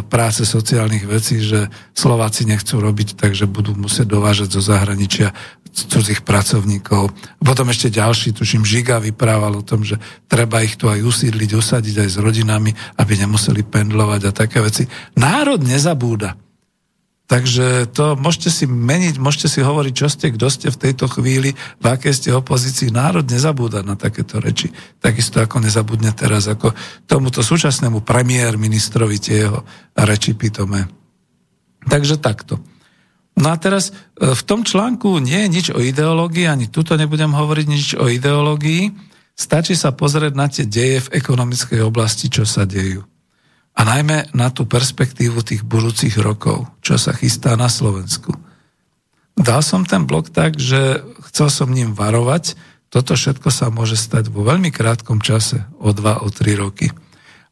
práce 0.00 0.48
sociálnych 0.48 1.04
vecí, 1.04 1.44
že 1.44 1.68
Slováci 1.92 2.48
nechcú 2.48 2.80
robiť, 2.80 3.20
takže 3.20 3.44
budú 3.44 3.76
musieť 3.76 4.08
dovážať 4.08 4.56
zo 4.56 4.62
zahraničia 4.64 5.36
cudzích 5.68 6.24
pracovníkov. 6.24 7.12
Potom 7.38 7.68
ešte 7.68 7.92
ďalší, 7.92 8.32
tuším, 8.32 8.64
Žiga 8.64 8.96
vyprával 8.98 9.60
o 9.60 9.66
tom, 9.66 9.84
že 9.84 10.00
treba 10.24 10.64
ich 10.64 10.80
tu 10.80 10.88
aj 10.88 11.04
usídliť, 11.04 11.50
usadiť 11.52 11.94
aj 12.02 12.08
s 12.08 12.18
rodinami, 12.18 12.72
aby 12.96 13.12
nemuseli 13.20 13.62
pendlovať 13.68 14.20
a 14.26 14.32
také 14.32 14.64
veci. 14.64 14.88
Národ 15.20 15.60
nezabúda. 15.60 16.47
Takže 17.28 17.92
to 17.92 18.16
môžete 18.16 18.48
si 18.48 18.64
meniť, 18.64 19.20
môžete 19.20 19.52
si 19.52 19.60
hovoriť, 19.60 19.92
čo 19.92 20.08
ste, 20.08 20.32
kto 20.32 20.48
ste 20.48 20.72
v 20.72 20.80
tejto 20.80 21.12
chvíli, 21.12 21.52
v 21.76 21.84
akej 21.84 22.16
ste 22.16 22.28
opozícii. 22.32 22.88
Národ 22.88 23.28
nezabúda 23.28 23.84
na 23.84 24.00
takéto 24.00 24.40
reči. 24.40 24.72
Takisto 24.96 25.44
ako 25.44 25.60
nezabudne 25.60 26.08
teraz, 26.16 26.48
ako 26.48 26.72
tomuto 27.04 27.44
súčasnému 27.44 28.00
premiér 28.00 28.56
ministrovi 28.56 29.20
tie 29.20 29.44
jeho 29.44 29.60
reči 29.92 30.32
pitomé. 30.40 30.88
Takže 31.84 32.16
takto. 32.16 32.64
No 33.36 33.52
a 33.52 33.60
teraz 33.60 33.92
e, 33.92 34.32
v 34.32 34.42
tom 34.48 34.64
článku 34.64 35.20
nie 35.20 35.44
je 35.44 35.52
nič 35.52 35.66
o 35.76 35.84
ideológii, 35.84 36.48
ani 36.48 36.72
tuto 36.72 36.96
nebudem 36.96 37.36
hovoriť 37.36 37.66
nič 37.68 37.86
o 38.00 38.08
ideológii. 38.08 38.88
Stačí 39.36 39.76
sa 39.76 39.92
pozrieť 39.92 40.32
na 40.32 40.48
tie 40.48 40.64
deje 40.64 41.04
v 41.04 41.12
ekonomickej 41.20 41.84
oblasti, 41.84 42.32
čo 42.32 42.48
sa 42.48 42.64
dejú 42.64 43.04
a 43.78 43.80
najmä 43.86 44.34
na 44.34 44.50
tú 44.50 44.66
perspektívu 44.66 45.46
tých 45.46 45.62
budúcich 45.62 46.18
rokov, 46.18 46.66
čo 46.82 46.98
sa 46.98 47.14
chystá 47.14 47.54
na 47.54 47.70
Slovensku. 47.70 48.34
Dal 49.38 49.62
som 49.62 49.86
ten 49.86 50.02
blok 50.02 50.34
tak, 50.34 50.58
že 50.58 50.98
chcel 51.30 51.46
som 51.46 51.70
ním 51.70 51.94
varovať, 51.94 52.58
toto 52.90 53.14
všetko 53.14 53.54
sa 53.54 53.70
môže 53.70 53.94
stať 53.94 54.34
vo 54.34 54.42
veľmi 54.42 54.74
krátkom 54.74 55.22
čase, 55.22 55.62
o 55.78 55.94
2, 55.94 56.26
o 56.26 56.28
3 56.32 56.58
roky. 56.58 56.90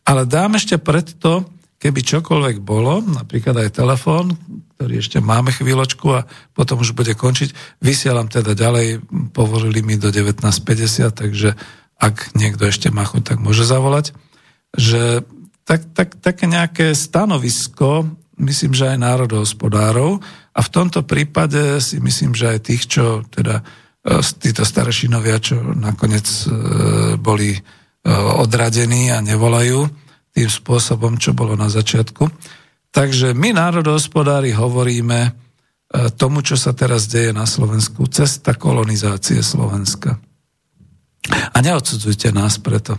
Ale 0.02 0.26
dám 0.26 0.58
ešte 0.58 0.82
predto, 0.82 1.46
keby 1.78 2.02
čokoľvek 2.02 2.56
bolo, 2.58 3.06
napríklad 3.06 3.62
aj 3.62 3.78
telefón, 3.78 4.34
ktorý 4.74 4.98
ešte 4.98 5.22
máme 5.22 5.54
chvíľočku 5.54 6.06
a 6.10 6.26
potom 6.56 6.82
už 6.82 6.96
bude 6.96 7.14
končiť, 7.14 7.78
vysielam 7.78 8.26
teda 8.26 8.58
ďalej, 8.58 9.06
povolili 9.30 9.84
mi 9.84 9.94
do 9.94 10.10
19.50, 10.10 11.14
takže 11.14 11.54
ak 12.02 12.34
niekto 12.34 12.66
ešte 12.66 12.90
má 12.90 13.06
chuť, 13.06 13.22
tak 13.36 13.38
môže 13.38 13.62
zavolať, 13.62 14.10
že 14.74 15.22
tak, 15.66 15.82
tak, 15.90 16.08
také 16.22 16.46
nejaké 16.46 16.94
stanovisko, 16.94 18.06
myslím, 18.38 18.72
že 18.72 18.94
aj 18.94 19.02
národohospodárov 19.02 20.22
a 20.54 20.60
v 20.62 20.72
tomto 20.72 21.02
prípade 21.02 21.82
si 21.82 21.98
myslím, 21.98 22.38
že 22.38 22.54
aj 22.54 22.58
tých, 22.62 22.82
čo 22.86 23.26
teda 23.26 23.60
e, 24.06 24.22
títo 24.38 24.62
starešinovia, 24.62 25.42
čo 25.42 25.58
nakoniec 25.74 26.22
e, 26.22 26.46
boli 27.18 27.50
e, 27.50 27.60
odradení 28.14 29.10
a 29.10 29.18
nevolajú 29.18 29.90
tým 30.30 30.48
spôsobom, 30.48 31.18
čo 31.18 31.34
bolo 31.34 31.58
na 31.58 31.66
začiatku. 31.66 32.30
Takže 32.94 33.34
my, 33.34 33.50
národohospodári, 33.58 34.54
hovoríme 34.54 35.44
tomu, 36.16 36.42
čo 36.42 36.58
sa 36.58 36.74
teraz 36.74 37.06
deje 37.06 37.30
na 37.30 37.46
Slovensku, 37.46 38.04
cesta 38.10 38.58
kolonizácie 38.58 39.38
Slovenska. 39.38 40.18
A 41.30 41.56
neodsudzujte 41.62 42.34
nás 42.34 42.58
preto. 42.58 42.98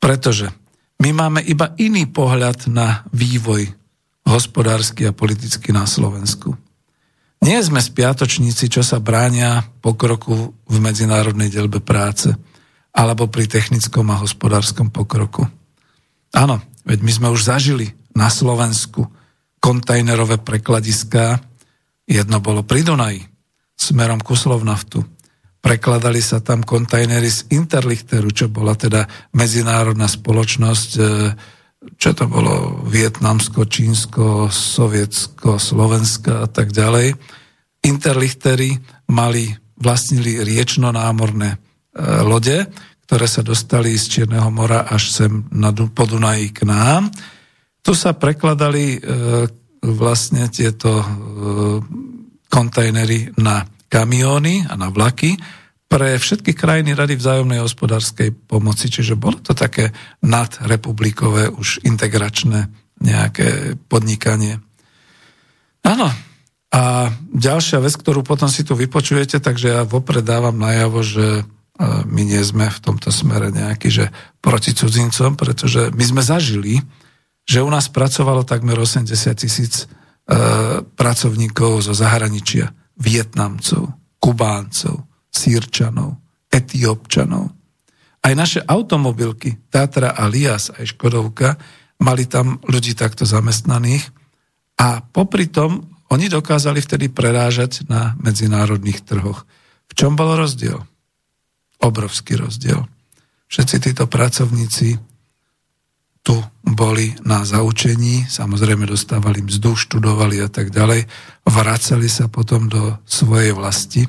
Pretože 0.00 0.54
my 1.00 1.10
máme 1.16 1.40
iba 1.48 1.72
iný 1.80 2.04
pohľad 2.06 2.68
na 2.68 3.08
vývoj 3.10 3.72
hospodársky 4.28 5.08
a 5.08 5.16
politicky 5.16 5.72
na 5.72 5.88
Slovensku. 5.88 6.54
Nie 7.40 7.64
sme 7.64 7.80
spiatočníci, 7.80 8.68
čo 8.68 8.84
sa 8.84 9.00
bránia 9.00 9.64
pokroku 9.80 10.52
v 10.68 10.76
medzinárodnej 10.76 11.48
delbe 11.48 11.80
práce 11.80 12.28
alebo 12.92 13.32
pri 13.32 13.48
technickom 13.48 14.04
a 14.12 14.20
hospodárskom 14.20 14.92
pokroku. 14.92 15.48
Áno, 16.36 16.60
veď 16.84 16.98
my 17.00 17.12
sme 17.16 17.28
už 17.32 17.48
zažili 17.48 17.96
na 18.12 18.28
Slovensku 18.28 19.08
kontajnerové 19.56 20.36
prekladiská. 20.44 21.40
Jedno 22.04 22.44
bolo 22.44 22.60
pri 22.60 22.84
Dunaji, 22.84 23.24
smerom 23.72 24.20
ku 24.20 24.36
Slovnaftu. 24.36 25.00
Prekladali 25.60 26.24
sa 26.24 26.40
tam 26.40 26.64
kontajnery 26.64 27.28
z 27.28 27.52
Interlichteru, 27.52 28.32
čo 28.32 28.48
bola 28.48 28.72
teda 28.72 29.04
medzinárodná 29.36 30.08
spoločnosť, 30.08 30.90
e, 30.96 31.02
čo 32.00 32.16
to 32.16 32.24
bolo 32.24 32.80
Vietnamsko, 32.88 33.68
Čínsko, 33.68 34.48
Sovietsko, 34.48 35.60
Slovenska 35.60 36.44
a 36.44 36.48
tak 36.48 36.72
ďalej. 36.72 37.12
Interlichtery 37.84 38.80
mali, 39.12 39.52
vlastnili 39.76 40.40
riečno-námorné 40.40 41.50
e, 41.52 41.58
lode, 42.24 42.64
ktoré 43.04 43.26
sa 43.28 43.44
dostali 43.44 44.00
z 44.00 44.04
Čierneho 44.16 44.48
mora 44.48 44.88
až 44.88 45.12
sem 45.12 45.44
na 45.52 45.76
Podunají 45.76 46.56
k 46.56 46.64
nám. 46.64 47.12
Tu 47.84 47.92
sa 47.92 48.16
prekladali 48.16 48.96
e, 48.96 48.98
vlastne 49.84 50.48
tieto 50.52 51.00
kontajnery 52.52 53.32
na 53.40 53.64
kamióny 53.90 54.70
a 54.70 54.78
na 54.78 54.88
vlaky 54.88 55.34
pre 55.90 56.14
všetky 56.14 56.54
krajiny 56.54 56.94
Rady 56.94 57.18
vzájomnej 57.18 57.58
hospodárskej 57.58 58.30
pomoci. 58.46 58.86
Čiže 58.86 59.18
bolo 59.18 59.42
to 59.42 59.58
také 59.58 59.90
nadrepublikové 60.22 61.50
už 61.50 61.82
integračné 61.82 62.70
nejaké 63.02 63.74
podnikanie. 63.90 64.62
Áno. 65.82 66.06
A 66.70 67.10
ďalšia 67.34 67.82
vec, 67.82 67.98
ktorú 67.98 68.22
potom 68.22 68.46
si 68.46 68.62
tu 68.62 68.78
vypočujete, 68.78 69.42
takže 69.42 69.66
ja 69.74 69.82
vopred 69.82 70.22
dávam 70.22 70.54
najavo, 70.54 71.02
že 71.02 71.26
e, 71.26 71.44
my 72.06 72.22
nie 72.22 72.38
sme 72.46 72.70
v 72.70 72.78
tomto 72.78 73.10
smere 73.10 73.50
nejaký, 73.50 73.90
že 73.90 74.06
proti 74.38 74.70
cudzincom, 74.70 75.34
pretože 75.34 75.90
my 75.90 76.04
sme 76.06 76.22
zažili, 76.22 76.78
že 77.42 77.66
u 77.66 77.66
nás 77.66 77.90
pracovalo 77.90 78.46
takmer 78.46 78.78
80 78.78 79.10
tisíc 79.34 79.82
e, 79.82 79.86
pracovníkov 80.86 81.82
zo 81.82 81.90
zahraničia. 81.90 82.70
Vietnamcov, 83.00 83.90
Kubáncov, 84.20 85.08
Sýrčanov, 85.32 86.20
Etiópčanov. 86.52 87.50
Aj 88.20 88.32
naše 88.36 88.60
automobilky, 88.60 89.56
Tatra 89.72 90.12
a 90.12 90.28
Lias, 90.28 90.68
aj 90.68 90.92
Škodovka, 90.92 91.56
mali 92.04 92.28
tam 92.28 92.60
ľudí 92.68 92.92
takto 92.92 93.24
zamestnaných 93.24 94.12
a 94.76 95.00
popri 95.00 95.48
tom 95.48 95.88
oni 96.10 96.26
dokázali 96.26 96.82
vtedy 96.82 97.06
prerážať 97.08 97.86
na 97.86 98.18
medzinárodných 98.18 99.06
trhoch. 99.06 99.46
V 99.88 99.92
čom 99.94 100.18
bol 100.18 100.34
rozdiel? 100.34 100.82
Obrovský 101.80 102.36
rozdiel. 102.36 102.84
Všetci 103.46 103.76
títo 103.90 104.04
pracovníci 104.10 105.09
tu 106.20 106.36
boli 106.60 107.16
na 107.24 107.42
zaučení, 107.48 108.28
samozrejme 108.28 108.84
dostávali 108.84 109.40
mzdu, 109.40 109.72
študovali 109.76 110.44
a 110.44 110.48
tak 110.52 110.68
ďalej, 110.68 111.08
vracali 111.48 112.08
sa 112.12 112.28
potom 112.28 112.68
do 112.68 113.00
svojej 113.08 113.56
vlasti 113.56 114.04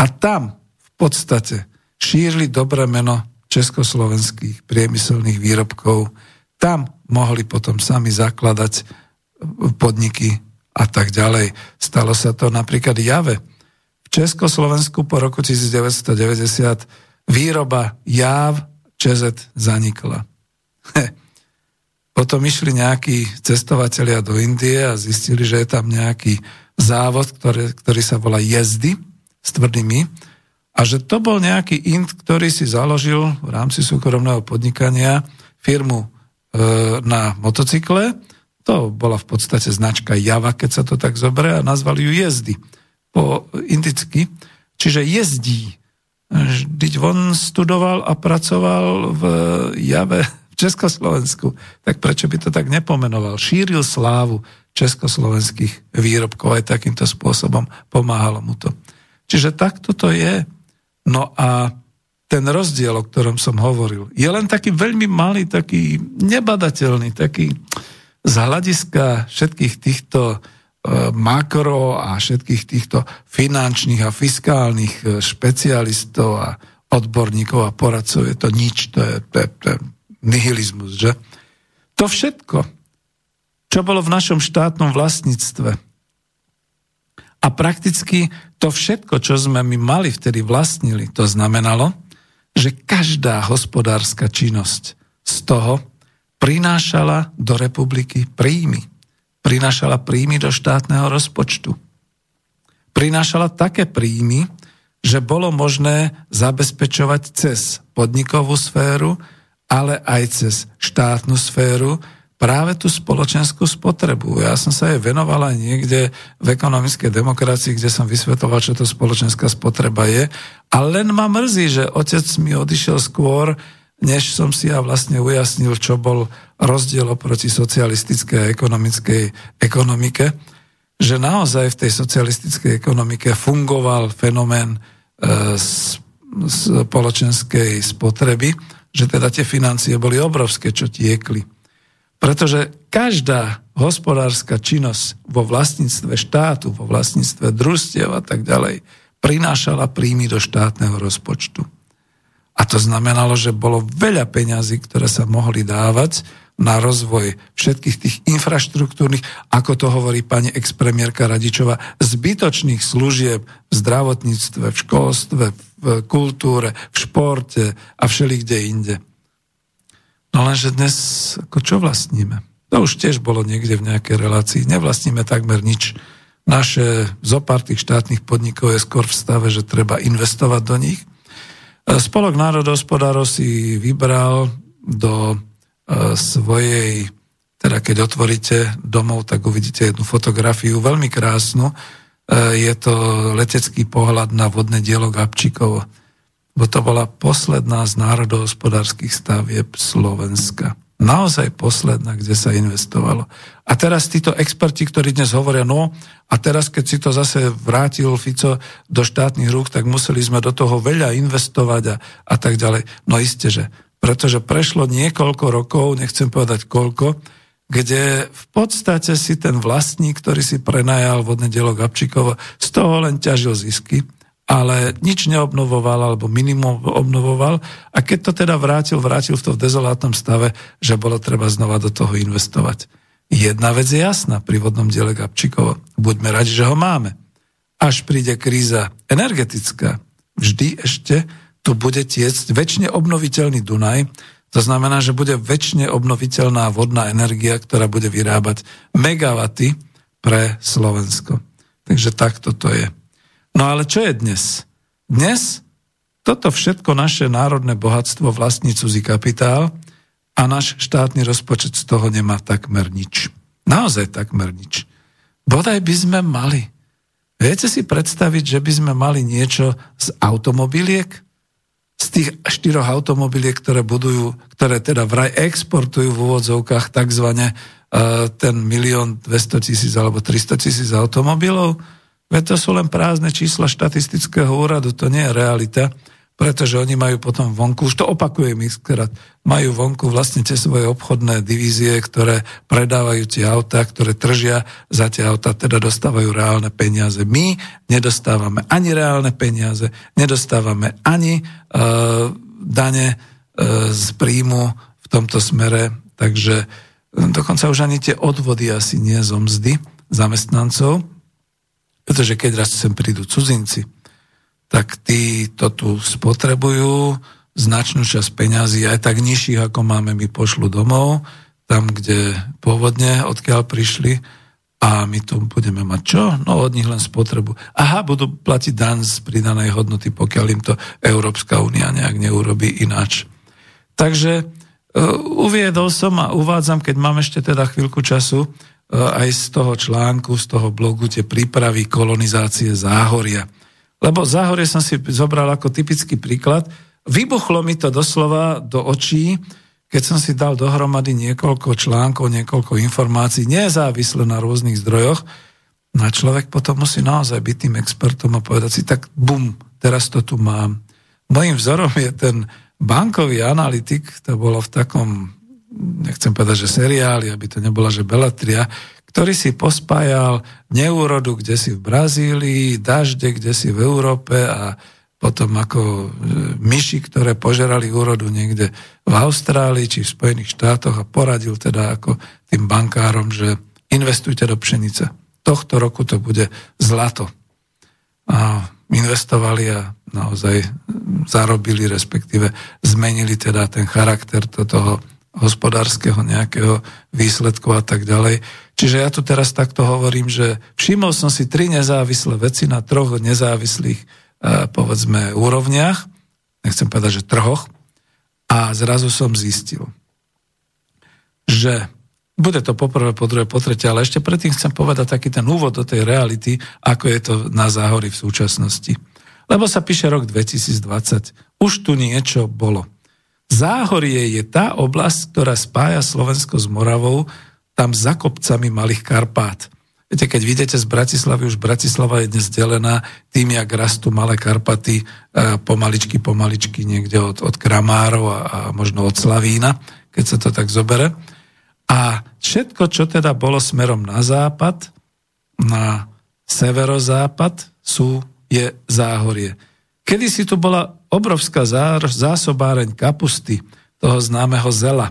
a 0.00 0.04
tam 0.08 0.56
v 0.80 0.90
podstate 0.96 1.68
šírili 2.00 2.48
dobré 2.48 2.88
meno 2.88 3.24
československých 3.52 4.64
priemyselných 4.64 5.38
výrobkov, 5.38 6.12
tam 6.56 6.88
mohli 7.08 7.44
potom 7.44 7.76
sami 7.76 8.08
zakladať 8.08 8.84
podniky 9.76 10.40
a 10.76 10.84
tak 10.88 11.12
ďalej. 11.12 11.52
Stalo 11.76 12.12
sa 12.16 12.32
to 12.32 12.48
napríklad 12.52 12.96
Jave. 12.96 13.40
V 14.04 14.08
Československu 14.12 15.04
po 15.04 15.20
roku 15.20 15.40
1990 15.44 17.28
výroba 17.28 17.96
JAV 18.08 18.60
ČZ 18.96 19.52
zanikla. 19.56 20.24
Potom 22.16 22.40
išli 22.48 22.72
nejakí 22.72 23.44
cestovatelia 23.44 24.24
do 24.24 24.40
Indie 24.40 24.88
a 24.88 24.96
zistili, 24.96 25.44
že 25.44 25.60
je 25.60 25.68
tam 25.68 25.84
nejaký 25.92 26.40
závod, 26.80 27.28
ktorý, 27.36 27.76
ktorý 27.76 28.00
sa 28.00 28.16
volá 28.16 28.40
Jezdy 28.40 28.96
s 29.44 29.52
tvrdými 29.52 30.08
a 30.76 30.80
že 30.84 31.00
to 31.00 31.20
bol 31.20 31.36
nejaký 31.40 31.76
Ind, 31.92 32.12
ktorý 32.24 32.48
si 32.48 32.64
založil 32.64 33.36
v 33.40 33.50
rámci 33.52 33.80
súkromného 33.80 34.44
podnikania 34.44 35.24
firmu 35.60 36.04
e, 36.04 36.06
na 37.04 37.32
motocykle. 37.40 38.16
To 38.64 38.92
bola 38.92 39.16
v 39.16 39.26
podstate 39.36 39.72
značka 39.72 40.16
Java, 40.16 40.52
keď 40.52 40.70
sa 40.72 40.82
to 40.84 41.00
tak 41.00 41.16
zoberie 41.16 41.60
a 41.60 41.64
nazvali 41.64 42.04
ju 42.04 42.12
Jezdy 42.12 42.54
po 43.12 43.48
indicky. 43.64 44.28
Čiže 44.76 45.00
jezdí. 45.00 45.80
Vždyť 46.28 46.92
on 47.00 47.32
studoval 47.32 48.04
a 48.04 48.12
pracoval 48.12 49.16
v 49.16 49.22
Jave 49.80 50.28
Československu, 50.56 51.52
tak 51.84 52.00
prečo 52.00 52.26
by 52.26 52.36
to 52.40 52.48
tak 52.48 52.72
nepomenoval? 52.72 53.36
Šíril 53.36 53.84
slávu 53.84 54.40
československých 54.72 55.92
výrobkov 55.96 56.60
aj 56.60 56.76
takýmto 56.76 57.04
spôsobom, 57.04 57.68
pomáhalo 57.92 58.40
mu 58.40 58.56
to. 58.56 58.72
Čiže 59.28 59.56
takto 59.56 59.92
to 59.92 60.12
je. 60.12 60.44
No 61.08 61.32
a 61.36 61.72
ten 62.26 62.42
rozdiel, 62.42 62.92
o 62.96 63.06
ktorom 63.06 63.38
som 63.38 63.56
hovoril, 63.60 64.10
je 64.16 64.26
len 64.26 64.50
taký 64.50 64.74
veľmi 64.74 65.06
malý, 65.06 65.46
taký 65.46 65.96
nebadateľný, 66.02 67.14
taký 67.14 67.54
z 68.26 68.34
hľadiska 68.34 69.30
všetkých 69.30 69.74
týchto 69.78 70.20
e, 70.34 70.36
makro 71.14 71.94
a 71.94 72.18
všetkých 72.18 72.62
týchto 72.66 73.06
finančných 73.30 74.02
a 74.02 74.10
fiskálnych 74.10 74.94
e, 75.06 75.22
špecialistov 75.22 76.30
a 76.34 76.58
odborníkov 76.90 77.60
a 77.62 77.74
poradcov 77.74 78.26
je 78.26 78.34
to 78.34 78.50
nič, 78.50 78.90
to 78.90 78.98
je, 78.98 79.14
to 79.30 79.36
je, 79.38 79.48
to 79.62 79.66
je 79.70 79.76
nihilizmus, 80.26 80.98
že? 80.98 81.14
To 81.96 82.10
všetko, 82.10 82.66
čo 83.70 83.80
bolo 83.86 84.02
v 84.02 84.12
našom 84.12 84.42
štátnom 84.42 84.90
vlastníctve, 84.92 85.78
a 87.46 87.52
prakticky 87.52 88.32
to 88.58 88.74
všetko, 88.74 89.22
čo 89.22 89.38
sme 89.38 89.62
my 89.62 89.78
mali 89.78 90.10
vtedy 90.10 90.42
vlastnili, 90.42 91.06
to 91.14 91.28
znamenalo, 91.28 91.94
že 92.56 92.74
každá 92.74 93.44
hospodárska 93.46 94.26
činnosť 94.26 94.98
z 95.22 95.36
toho 95.46 95.78
prinášala 96.42 97.30
do 97.36 97.54
republiky 97.54 98.26
príjmy. 98.26 98.82
Prinášala 99.44 100.02
príjmy 100.02 100.42
do 100.42 100.50
štátneho 100.50 101.06
rozpočtu. 101.06 101.76
Prinášala 102.90 103.52
také 103.52 103.86
príjmy, 103.86 104.48
že 105.04 105.22
bolo 105.22 105.54
možné 105.54 106.16
zabezpečovať 106.34 107.22
cez 107.30 107.78
podnikovú 107.94 108.58
sféru, 108.58 109.20
ale 109.66 109.98
aj 110.06 110.22
cez 110.30 110.54
štátnu 110.78 111.34
sféru 111.34 111.98
práve 112.36 112.76
tú 112.76 112.92
spoločenskú 112.92 113.64
spotrebu. 113.64 114.44
Ja 114.44 114.54
som 114.60 114.68
sa 114.68 114.92
jej 114.92 115.00
aj 115.00 115.56
niekde 115.56 116.12
v 116.36 116.46
ekonomickej 116.52 117.08
demokracii, 117.08 117.72
kde 117.74 117.88
som 117.88 118.04
vysvetoval, 118.04 118.60
čo 118.60 118.76
to 118.76 118.84
spoločenská 118.84 119.48
spotreba 119.48 120.04
je. 120.04 120.28
A 120.68 120.76
len 120.84 121.08
ma 121.16 121.32
mrzí, 121.32 121.66
že 121.72 121.84
otec 121.88 122.24
mi 122.44 122.52
odišiel 122.52 123.00
skôr, 123.00 123.56
než 124.04 124.36
som 124.36 124.52
si 124.52 124.68
ja 124.68 124.84
vlastne 124.84 125.16
ujasnil, 125.16 125.72
čo 125.80 125.96
bol 125.96 126.28
rozdiel 126.60 127.08
oproti 127.08 127.48
socialistickej 127.48 128.38
a 128.44 128.50
ekonomickej 128.52 129.32
ekonomike, 129.56 130.36
že 131.00 131.16
naozaj 131.16 131.72
v 131.72 131.80
tej 131.80 131.90
socialistickej 131.92 132.72
ekonomike 132.76 133.32
fungoval 133.32 134.12
fenomén 134.12 134.76
e, 134.76 134.80
spoločenskej 136.44 137.80
spotreby, 137.80 138.52
že 138.96 139.04
teda 139.04 139.28
tie 139.28 139.44
financie 139.44 140.00
boli 140.00 140.16
obrovské, 140.16 140.72
čo 140.72 140.88
tiekli. 140.88 141.44
Pretože 142.16 142.88
každá 142.88 143.60
hospodárska 143.76 144.56
činnosť 144.56 145.20
vo 145.28 145.44
vlastníctve 145.44 146.16
štátu, 146.16 146.72
vo 146.72 146.88
vlastníctve 146.88 147.52
družstiev 147.52 148.08
a 148.08 148.24
tak 148.24 148.40
ďalej 148.40 148.80
prinášala 149.20 149.92
príjmy 149.92 150.32
do 150.32 150.40
štátneho 150.40 150.96
rozpočtu. 150.96 151.60
A 152.56 152.64
to 152.64 152.80
znamenalo, 152.80 153.36
že 153.36 153.52
bolo 153.52 153.84
veľa 153.84 154.32
peňazí, 154.32 154.80
ktoré 154.80 155.12
sa 155.12 155.28
mohli 155.28 155.60
dávať 155.60 156.24
na 156.56 156.80
rozvoj 156.80 157.36
všetkých 157.52 157.96
tých 158.00 158.16
infraštruktúrnych, 158.24 159.20
ako 159.52 159.72
to 159.76 159.86
hovorí 159.92 160.24
pani 160.24 160.48
expremiérka 160.48 161.28
Radičova, 161.28 161.76
zbytočných 162.00 162.80
služieb 162.80 163.44
v 163.44 163.74
zdravotníctve, 163.76 164.72
v 164.72 164.76
školstve, 164.76 165.44
v 165.52 165.86
kultúre, 166.08 166.72
v 166.72 166.96
športe 166.96 167.76
a 167.76 168.04
všelikde 168.08 168.56
inde. 168.64 168.94
No 170.32 170.48
lenže 170.48 170.72
dnes, 170.72 170.96
ako 171.44 171.58
čo 171.60 171.76
vlastníme? 171.76 172.40
To 172.72 172.88
už 172.88 172.98
tiež 172.98 173.20
bolo 173.20 173.44
niekde 173.44 173.76
v 173.76 173.92
nejakej 173.92 174.16
relácii. 174.16 174.68
Nevlastníme 174.68 175.22
takmer 175.28 175.60
nič. 175.60 175.94
Naše 176.48 177.10
zopár 177.20 177.62
tých 177.62 177.84
štátnych 177.84 178.24
podnikov 178.24 178.74
je 178.74 178.80
skôr 178.82 179.04
v 179.04 179.16
stave, 179.16 179.48
že 179.52 179.66
treba 179.66 180.00
investovať 180.00 180.62
do 180.64 180.76
nich. 180.80 181.00
Spolok 181.86 182.34
národohospodárov 182.34 183.22
si 183.28 183.78
vybral 183.78 184.50
do 184.82 185.38
svojej, 186.18 187.06
teda 187.62 187.78
keď 187.78 187.96
otvoríte 188.06 188.74
domov, 188.82 189.30
tak 189.30 189.46
uvidíte 189.46 189.90
jednu 189.90 190.02
fotografiu, 190.02 190.82
veľmi 190.82 191.06
krásnu. 191.06 191.70
E, 191.70 191.74
je 192.58 192.74
to 192.74 192.94
letecký 193.38 193.86
pohľad 193.86 194.34
na 194.34 194.50
vodné 194.50 194.82
dielo 194.82 195.14
Gabčíkovo 195.14 195.86
bo 196.56 196.64
to 196.64 196.80
bola 196.80 197.04
posledná 197.04 197.84
z 197.84 198.00
národohospodárskych 198.00 199.12
stavieb 199.12 199.76
Slovenska. 199.76 200.72
Naozaj 200.96 201.52
posledná, 201.60 202.16
kde 202.16 202.32
sa 202.32 202.56
investovalo. 202.56 203.28
A 203.68 203.72
teraz 203.76 204.08
títo 204.08 204.32
experti, 204.32 204.88
ktorí 204.88 205.12
dnes 205.12 205.36
hovoria, 205.36 205.68
no 205.68 205.92
a 206.32 206.34
teraz, 206.40 206.72
keď 206.72 206.84
si 206.88 206.96
to 206.96 207.12
zase 207.12 207.52
vrátil 207.52 208.16
Fico 208.16 208.56
do 208.88 209.02
štátnych 209.04 209.52
rúk, 209.52 209.68
tak 209.68 209.84
museli 209.84 210.24
sme 210.24 210.40
do 210.40 210.56
toho 210.56 210.80
veľa 210.80 211.12
investovať 211.12 211.82
a, 211.92 211.96
a 212.00 212.36
tak 212.40 212.56
ďalej. 212.56 212.88
No 213.04 213.20
isté, 213.20 213.52
že. 213.52 213.68
Pretože 213.98 214.44
prešlo 214.44 214.86
niekoľko 214.86 215.46
rokov, 215.50 215.86
nechcem 215.98 216.28
povedať 216.30 216.68
koľko, 216.68 217.18
kde 217.66 218.30
v 218.30 218.44
podstate 218.54 219.18
si 219.18 219.34
ten 219.34 219.58
vlastník, 219.58 220.22
ktorý 220.22 220.38
si 220.38 220.62
prenajal 220.62 221.26
vodné 221.26 221.50
dielo 221.50 221.74
Gabčíkovo, 221.74 222.38
z 222.62 222.68
toho 222.70 223.02
len 223.02 223.18
ťažil 223.18 223.58
zisky 223.58 224.06
ale 224.46 224.94
nič 225.02 225.26
neobnovoval 225.26 226.06
alebo 226.14 226.30
minimum 226.30 226.86
obnovoval 226.86 227.58
a 227.90 227.98
keď 227.98 228.30
to 228.30 228.32
teda 228.46 228.54
vrátil, 228.54 229.02
vrátil 229.02 229.34
v 229.34 229.42
to 229.42 229.52
dezolátnom 229.58 230.14
stave, 230.14 230.54
že 230.78 230.94
bolo 230.94 231.18
treba 231.18 231.50
znova 231.50 231.82
do 231.82 231.90
toho 231.90 232.14
investovať. 232.14 232.86
Jedna 233.26 233.74
vec 233.74 233.90
je 233.90 233.98
jasná 233.98 234.38
pri 234.38 234.62
vodnom 234.62 234.86
diele 234.86 235.18
Gabčíkovo. 235.18 235.82
Buďme 235.98 236.30
radi, 236.30 236.54
že 236.54 236.62
ho 236.62 236.78
máme. 236.78 237.18
Až 237.82 238.06
príde 238.06 238.38
kríza 238.38 238.94
energetická, 239.10 239.98
vždy 240.38 240.78
ešte 240.78 241.26
tu 241.66 241.74
bude 241.74 242.06
tiecť 242.06 242.54
väčšine 242.54 242.88
obnoviteľný 242.94 243.58
Dunaj, 243.66 244.06
to 244.54 244.62
znamená, 244.62 245.02
že 245.02 245.10
bude 245.10 245.34
väčšine 245.34 245.90
obnoviteľná 245.90 246.70
vodná 246.70 247.10
energia, 247.10 247.58
ktorá 247.58 247.90
bude 247.90 248.06
vyrábať 248.06 248.62
megawaty 248.94 249.74
pre 250.22 250.54
Slovensko. 250.62 251.42
Takže 251.82 252.14
takto 252.14 252.54
to 252.54 252.70
je. 252.70 252.86
No 253.58 253.66
ale 253.66 253.82
čo 253.82 254.06
je 254.06 254.14
dnes? 254.14 254.62
Dnes 255.10 255.66
toto 256.22 256.54
všetko 256.54 256.94
naše 256.94 257.26
národné 257.26 257.74
bohatstvo 257.74 258.30
vlastní 258.30 258.78
cudzí 258.78 259.02
kapitál 259.02 259.74
a 260.38 260.42
náš 260.46 260.78
štátny 260.78 261.26
rozpočet 261.26 261.74
z 261.74 261.82
toho 261.82 262.14
nemá 262.14 262.38
takmer 262.38 262.94
nič. 262.94 263.34
Naozaj 263.66 264.14
takmer 264.14 264.54
nič. 264.54 264.86
Bodaj 265.42 265.82
by 265.82 265.94
sme 265.94 266.18
mali. 266.22 266.62
Viete 267.42 267.66
si 267.66 267.82
predstaviť, 267.82 268.56
že 268.56 268.60
by 268.62 268.72
sme 268.72 268.92
mali 268.94 269.26
niečo 269.26 269.74
z 269.98 270.14
automobiliek? 270.22 271.25
Z 272.06 272.08
tých 272.14 272.28
štyroch 272.46 272.86
automobiliek, 272.86 273.58
ktoré 273.58 273.82
budujú, 273.82 274.38
ktoré 274.54 274.78
teda 274.78 275.02
vraj 275.02 275.34
exportujú 275.34 276.14
v 276.14 276.22
úvodzovkách 276.22 276.94
takzvané 276.94 277.50
uh, 277.50 278.30
ten 278.30 278.54
milión 278.54 279.18
200 279.26 279.66
tisíc 279.66 279.92
alebo 279.98 280.22
300 280.22 280.54
tisíc 280.54 280.94
automobilov, 280.94 281.82
Veď 282.26 282.42
to 282.54 282.56
sú 282.58 282.74
len 282.74 282.90
prázdne 282.90 283.30
čísla 283.30 283.70
štatistického 283.70 284.50
úradu, 284.50 284.90
to 284.90 285.06
nie 285.06 285.22
je 285.22 285.36
realita, 285.36 285.94
pretože 286.36 286.76
oni 286.76 287.00
majú 287.00 287.16
potom 287.16 287.56
vonku, 287.56 287.88
už 287.88 287.96
to 287.96 288.04
opakujem 288.12 288.60
iskrát, 288.60 289.08
majú 289.48 289.72
vonku 289.72 290.12
vlastne 290.12 290.44
tie 290.44 290.52
svoje 290.52 290.84
obchodné 290.84 291.40
divízie, 291.40 291.96
ktoré 291.96 292.44
predávajú 292.68 293.24
tie 293.24 293.48
autá, 293.48 293.80
ktoré 293.80 294.12
tržia 294.12 294.68
za 294.92 295.08
tie 295.08 295.24
autá, 295.24 295.56
teda 295.56 295.80
dostávajú 295.80 296.28
reálne 296.36 296.68
peniaze. 296.68 297.24
My 297.24 297.56
nedostávame 297.88 298.68
ani 298.68 298.92
reálne 298.92 299.32
peniaze, 299.32 299.88
nedostávame 300.12 301.00
ani 301.08 301.40
uh, 301.40 302.28
dane 302.60 303.16
uh, 303.16 303.88
z 303.88 304.12
príjmu 304.20 304.76
v 304.76 305.06
tomto 305.08 305.40
smere, 305.40 305.88
takže 306.20 306.68
dokonca 307.16 307.72
už 307.72 307.88
ani 307.88 307.96
tie 307.96 308.12
odvody 308.12 308.68
asi 308.68 309.00
nie 309.00 309.24
zo 309.24 309.40
mzdy 309.40 309.80
zamestnancov, 310.12 311.00
pretože 312.04 312.36
keď 312.36 312.60
raz 312.60 312.76
sem 312.76 312.92
prídu 312.92 313.24
cudzinci, 313.24 313.95
tak 314.66 314.98
tí 315.00 315.50
to 315.52 315.70
tu 315.70 315.88
spotrebujú, 315.98 317.16
značnú 317.56 318.04
časť 318.04 318.30
peňazí, 318.36 318.84
aj 318.84 319.06
tak 319.06 319.22
nižších, 319.22 319.70
ako 319.70 319.80
máme, 319.80 320.12
my 320.12 320.28
pošlu 320.28 320.68
domov, 320.68 321.24
tam, 321.66 321.88
kde 321.90 322.36
pôvodne, 322.60 323.24
odkiaľ 323.24 323.64
prišli, 323.64 324.20
a 324.76 325.08
my 325.08 325.24
tu 325.24 325.40
budeme 325.40 325.80
mať 325.88 326.00
čo? 326.04 326.22
No 326.44 326.60
od 326.60 326.76
nich 326.76 326.84
len 326.84 327.00
spotrebu. 327.00 327.56
Aha, 327.80 328.04
budú 328.04 328.28
platiť 328.28 328.76
dan 328.76 329.00
z 329.00 329.24
pridanej 329.24 329.72
hodnoty, 329.72 330.12
pokiaľ 330.12 330.46
im 330.52 330.60
to 330.60 330.76
Európska 331.00 331.64
únia 331.64 331.88
nejak 331.96 332.20
neurobi 332.20 332.84
ináč. 332.84 333.24
Takže 333.96 334.44
uh, 334.44 335.16
uviedol 335.40 335.88
som 335.88 336.20
a 336.20 336.36
uvádzam, 336.36 336.84
keď 336.84 336.96
mám 337.00 337.16
ešte 337.24 337.40
teda 337.40 337.64
chvíľku 337.64 338.04
času, 338.04 338.52
E, 338.86 338.94
aj 338.94 339.28
z 339.34 339.44
toho 339.50 339.74
článku, 339.74 340.38
z 340.38 340.46
toho 340.46 340.70
blogu 340.70 341.10
tie 341.10 341.26
prípravy 341.26 341.90
kolonizácie 341.90 342.70
Záhoria. 342.70 343.42
Lebo 344.02 344.28
Záhorie 344.28 344.68
som 344.68 344.84
si 344.84 345.00
zobral 345.12 345.48
ako 345.48 345.72
typický 345.72 346.20
príklad. 346.20 346.68
Vybuchlo 347.08 347.64
mi 347.64 347.78
to 347.78 347.88
doslova 347.88 348.60
do 348.60 348.82
očí, 348.84 349.40
keď 349.86 350.02
som 350.02 350.18
si 350.18 350.34
dal 350.34 350.58
dohromady 350.58 351.14
niekoľko 351.14 351.78
článkov, 351.78 352.26
niekoľko 352.28 352.76
informácií, 352.82 353.46
nezávisle 353.46 354.26
na 354.26 354.42
rôznych 354.42 354.76
zdrojoch, 354.82 355.22
No 355.96 356.04
a 356.04 356.12
človek 356.12 356.52
potom 356.52 356.84
musí 356.84 357.00
naozaj 357.00 357.40
byť 357.40 357.56
tým 357.56 357.74
expertom 357.80 358.36
a 358.36 358.44
povedať 358.44 358.70
si, 358.70 358.82
tak 358.84 359.08
bum, 359.16 359.56
teraz 359.80 360.12
to 360.12 360.20
tu 360.20 360.36
mám. 360.36 360.84
Mojím 361.32 361.56
vzorom 361.56 361.88
je 361.96 362.12
ten 362.12 362.44
bankový 362.76 363.40
analytik, 363.40 364.04
to 364.20 364.36
bolo 364.36 364.60
v 364.60 364.68
takom, 364.68 365.32
nechcem 366.04 366.36
povedať, 366.36 366.68
že 366.68 366.84
seriáli, 366.84 367.32
aby 367.32 367.48
to 367.48 367.64
nebola, 367.64 367.88
že 367.88 368.04
Belatria, 368.04 368.68
ktorý 369.10 369.32
si 369.32 369.56
pospájal 369.56 370.44
neúrodu 370.70 371.38
kde 371.38 371.56
si 371.56 371.70
v 371.72 371.80
Brazílii, 371.80 372.78
dažde 372.82 373.36
kde 373.36 373.52
si 373.56 373.72
v 373.72 373.82
Európe 373.82 374.36
a 374.44 374.76
potom 375.16 375.56
ako 375.56 375.80
e, 375.80 376.06
myši, 376.60 377.00
ktoré 377.08 377.32
požerali 377.34 377.88
úrodu 377.88 378.28
niekde 378.28 378.68
v 379.08 379.14
Austrálii 379.16 379.88
či 379.88 380.04
v 380.04 380.12
Spojených 380.12 380.52
štátoch 380.52 380.96
a 381.00 381.08
poradil 381.08 381.56
teda 381.56 381.96
ako 381.96 382.20
tým 382.52 382.68
bankárom, 382.68 383.32
že 383.32 383.56
investujte 383.88 384.44
do 384.44 384.60
pšenice. 384.60 385.08
Tohto 385.40 385.80
roku 385.80 386.04
to 386.04 386.20
bude 386.20 386.52
zlato. 386.76 387.32
A 388.28 388.68
investovali 388.92 389.72
a 389.72 389.94
naozaj 390.12 390.62
zarobili, 391.26 391.90
respektíve 391.90 392.52
zmenili 392.84 393.34
teda 393.34 393.66
ten 393.66 393.88
charakter 393.88 394.46
toho 394.46 395.02
hospodárskeho 395.36 396.22
nejakého 396.22 396.80
výsledku 397.12 397.72
a 397.74 397.82
tak 397.84 398.08
ďalej. 398.08 398.40
Čiže 398.76 398.96
ja 399.00 399.08
tu 399.08 399.24
teraz 399.24 399.56
takto 399.56 399.88
hovorím, 399.88 400.28
že 400.28 400.60
všimol 400.76 401.16
som 401.16 401.32
si 401.32 401.48
tri 401.48 401.72
nezávislé 401.72 402.36
veci 402.36 402.68
na 402.68 402.84
troch 402.84 403.16
nezávislých 403.16 404.26
E, 404.36 404.68
povedzme 404.68 405.32
úrovniach, 405.32 406.04
nechcem 406.60 406.92
povedať, 406.92 407.24
že 407.24 407.28
trhoch, 407.28 407.72
a 408.46 408.70
zrazu 408.76 409.10
som 409.10 409.34
zistil, 409.34 409.90
že 411.48 411.90
bude 412.36 412.60
to 412.60 412.76
poprvé, 412.76 413.16
po 413.16 413.26
druhé, 413.26 413.48
po 413.48 413.58
tretie, 413.58 413.88
ale 413.88 414.04
ešte 414.04 414.20
predtým 414.20 414.52
chcem 414.52 414.70
povedať 414.70 415.16
taký 415.16 415.32
ten 415.32 415.42
úvod 415.48 415.74
do 415.74 415.88
tej 415.88 416.04
reality, 416.04 416.60
ako 416.84 417.04
je 417.08 417.20
to 417.24 417.34
na 417.48 417.72
záhory 417.72 418.12
v 418.12 418.20
súčasnosti. 418.22 418.92
Lebo 419.48 419.64
sa 419.64 419.80
píše 419.80 420.12
rok 420.12 420.28
2020. 420.28 421.32
Už 421.58 421.72
tu 421.80 421.96
niečo 421.96 422.44
bolo. 422.44 422.84
Záhorie 423.48 424.36
je 424.36 424.44
tá 424.44 424.76
oblasť, 424.76 425.32
ktorá 425.32 425.56
spája 425.56 426.04
Slovensko 426.04 426.60
s 426.60 426.68
Moravou, 426.68 427.24
tam 427.76 427.92
za 427.92 428.16
kopcami 428.16 428.72
Malých 428.72 429.04
Karpát. 429.04 429.68
Viete, 430.06 430.30
keď 430.30 430.42
vidíte 430.42 430.76
z 430.78 430.86
Bratislavy, 430.86 431.50
už 431.50 431.58
Bratislava 431.60 432.22
je 432.22 432.30
dnes 432.32 432.46
delená 432.48 433.02
tým, 433.34 433.52
jak 433.52 433.68
rastú 433.74 434.14
malé 434.14 434.38
Karpaty, 434.38 435.02
e, 435.02 435.04
pomaličky, 435.60 436.22
pomaličky 436.22 436.86
niekde 436.86 437.20
od, 437.20 437.42
od 437.42 437.54
Kramárov 437.58 438.24
a, 438.30 438.38
a 438.38 438.58
možno 438.70 439.02
od 439.02 439.18
Slavína, 439.18 439.82
keď 440.14 440.24
sa 440.24 440.36
to 440.38 440.54
tak 440.54 440.70
zobere. 440.70 441.10
A 441.90 442.22
všetko, 442.38 442.86
čo 442.86 443.10
teda 443.10 443.34
bolo 443.34 443.58
smerom 443.58 444.06
na 444.06 444.22
západ, 444.22 444.94
na 445.58 446.06
severozápad, 446.46 447.66
sú, 447.82 448.22
je 448.46 448.78
záhorie. 448.86 449.58
Kedy 450.06 450.26
si 450.30 450.46
tu 450.46 450.54
bola 450.54 451.02
obrovská 451.10 451.66
zásobáreň 452.14 452.94
kapusty, 452.94 453.58
toho 453.98 454.22
známeho 454.22 454.70
zela, 454.70 455.10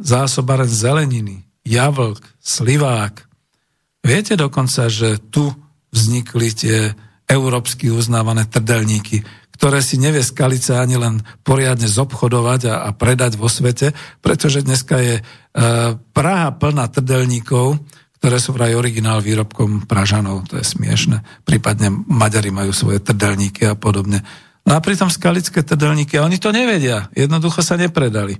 zásobáreň 0.00 0.70
zeleniny, 0.70 1.47
jablk, 1.68 2.24
slivák, 2.40 3.28
Viete 4.08 4.38
dokonca, 4.38 4.86
že 4.86 5.18
tu 5.28 5.50
vznikli 5.92 6.48
tie 6.54 6.78
európsky 7.28 7.92
uznávané 7.92 8.46
trdelníky, 8.48 9.20
ktoré 9.58 9.82
si 9.82 9.98
nevie 9.98 10.22
skalica 10.22 10.78
ani 10.78 10.96
len 10.96 11.20
poriadne 11.42 11.84
zobchodovať 11.90 12.60
a, 12.70 12.74
a 12.86 12.90
predať 12.94 13.34
vo 13.36 13.50
svete, 13.50 13.92
pretože 14.22 14.62
dneska 14.62 14.96
je 15.02 15.14
e, 15.18 15.22
Praha 16.14 16.48
plná 16.54 16.88
trdelníkov, 16.88 17.82
ktoré 18.22 18.38
sú 18.38 18.54
vraj 18.54 18.78
originál 18.78 19.20
výrobkom 19.20 19.84
Pražanov, 19.84 20.46
to 20.46 20.56
je 20.56 20.64
smiešne. 20.64 21.20
Prípadne 21.42 21.90
Maďari 21.92 22.48
majú 22.48 22.72
svoje 22.72 23.02
trdelníky 23.02 23.66
a 23.66 23.76
podobne. 23.76 24.22
No 24.64 24.78
a 24.78 24.80
pritom 24.80 25.10
skalické 25.10 25.60
trdelníky, 25.66 26.16
oni 26.16 26.38
to 26.40 26.48
nevedia, 26.48 27.10
jednoducho 27.12 27.60
sa 27.60 27.76
nepredali. 27.76 28.38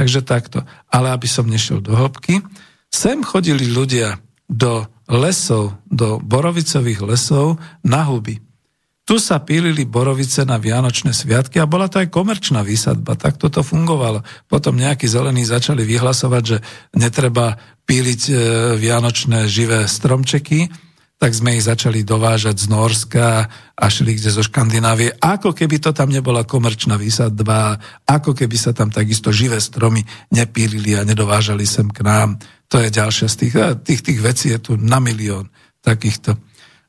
Takže 0.00 0.24
takto. 0.24 0.64
Ale 0.88 1.12
aby 1.12 1.28
som 1.28 1.44
nešiel 1.44 1.84
do 1.84 1.92
hĺbky, 1.92 2.40
sem 2.88 3.20
chodili 3.20 3.68
ľudia 3.68 4.16
do 4.48 4.88
lesov, 5.12 5.76
do 5.92 6.16
borovicových 6.24 7.04
lesov 7.04 7.60
na 7.84 8.08
huby. 8.08 8.40
Tu 9.04 9.20
sa 9.20 9.42
pílili 9.42 9.84
borovice 9.84 10.48
na 10.48 10.56
Vianočné 10.56 11.12
sviatky 11.12 11.60
a 11.60 11.68
bola 11.68 11.92
to 11.92 12.00
aj 12.00 12.08
komerčná 12.08 12.64
výsadba, 12.64 13.12
tak 13.12 13.36
toto 13.36 13.60
fungovalo. 13.60 14.24
Potom 14.48 14.80
nejakí 14.80 15.04
zelení 15.04 15.44
začali 15.44 15.84
vyhlasovať, 15.84 16.42
že 16.46 16.58
netreba 16.96 17.60
píliť 17.84 18.22
e, 18.30 18.32
vianočné 18.80 19.50
živé 19.50 19.84
stromčeky, 19.84 20.70
tak 21.20 21.36
sme 21.36 21.52
ich 21.52 21.68
začali 21.68 22.00
dovážať 22.00 22.64
z 22.64 22.66
Norska 22.72 23.44
a 23.76 23.84
šli 23.92 24.16
kde 24.16 24.32
zo 24.32 24.40
Škandinávie, 24.40 25.20
ako 25.20 25.52
keby 25.52 25.76
to 25.76 25.92
tam 25.92 26.08
nebola 26.08 26.48
komerčná 26.48 26.96
výsadba, 26.96 27.76
ako 28.08 28.32
keby 28.32 28.56
sa 28.56 28.72
tam 28.72 28.88
takisto 28.88 29.28
živé 29.28 29.60
stromy 29.60 30.00
nepílili 30.32 30.96
a 30.96 31.04
nedovážali 31.04 31.68
sem 31.68 31.92
k 31.92 32.00
nám. 32.00 32.40
To 32.72 32.80
je 32.80 32.88
ďalšia 32.88 33.28
z 33.28 33.36
tých, 33.36 33.54
tých, 33.84 34.00
tých 34.00 34.20
vecí 34.24 34.48
je 34.48 34.64
tu 34.64 34.72
na 34.80 34.96
milión 34.96 35.52
takýchto. 35.84 36.40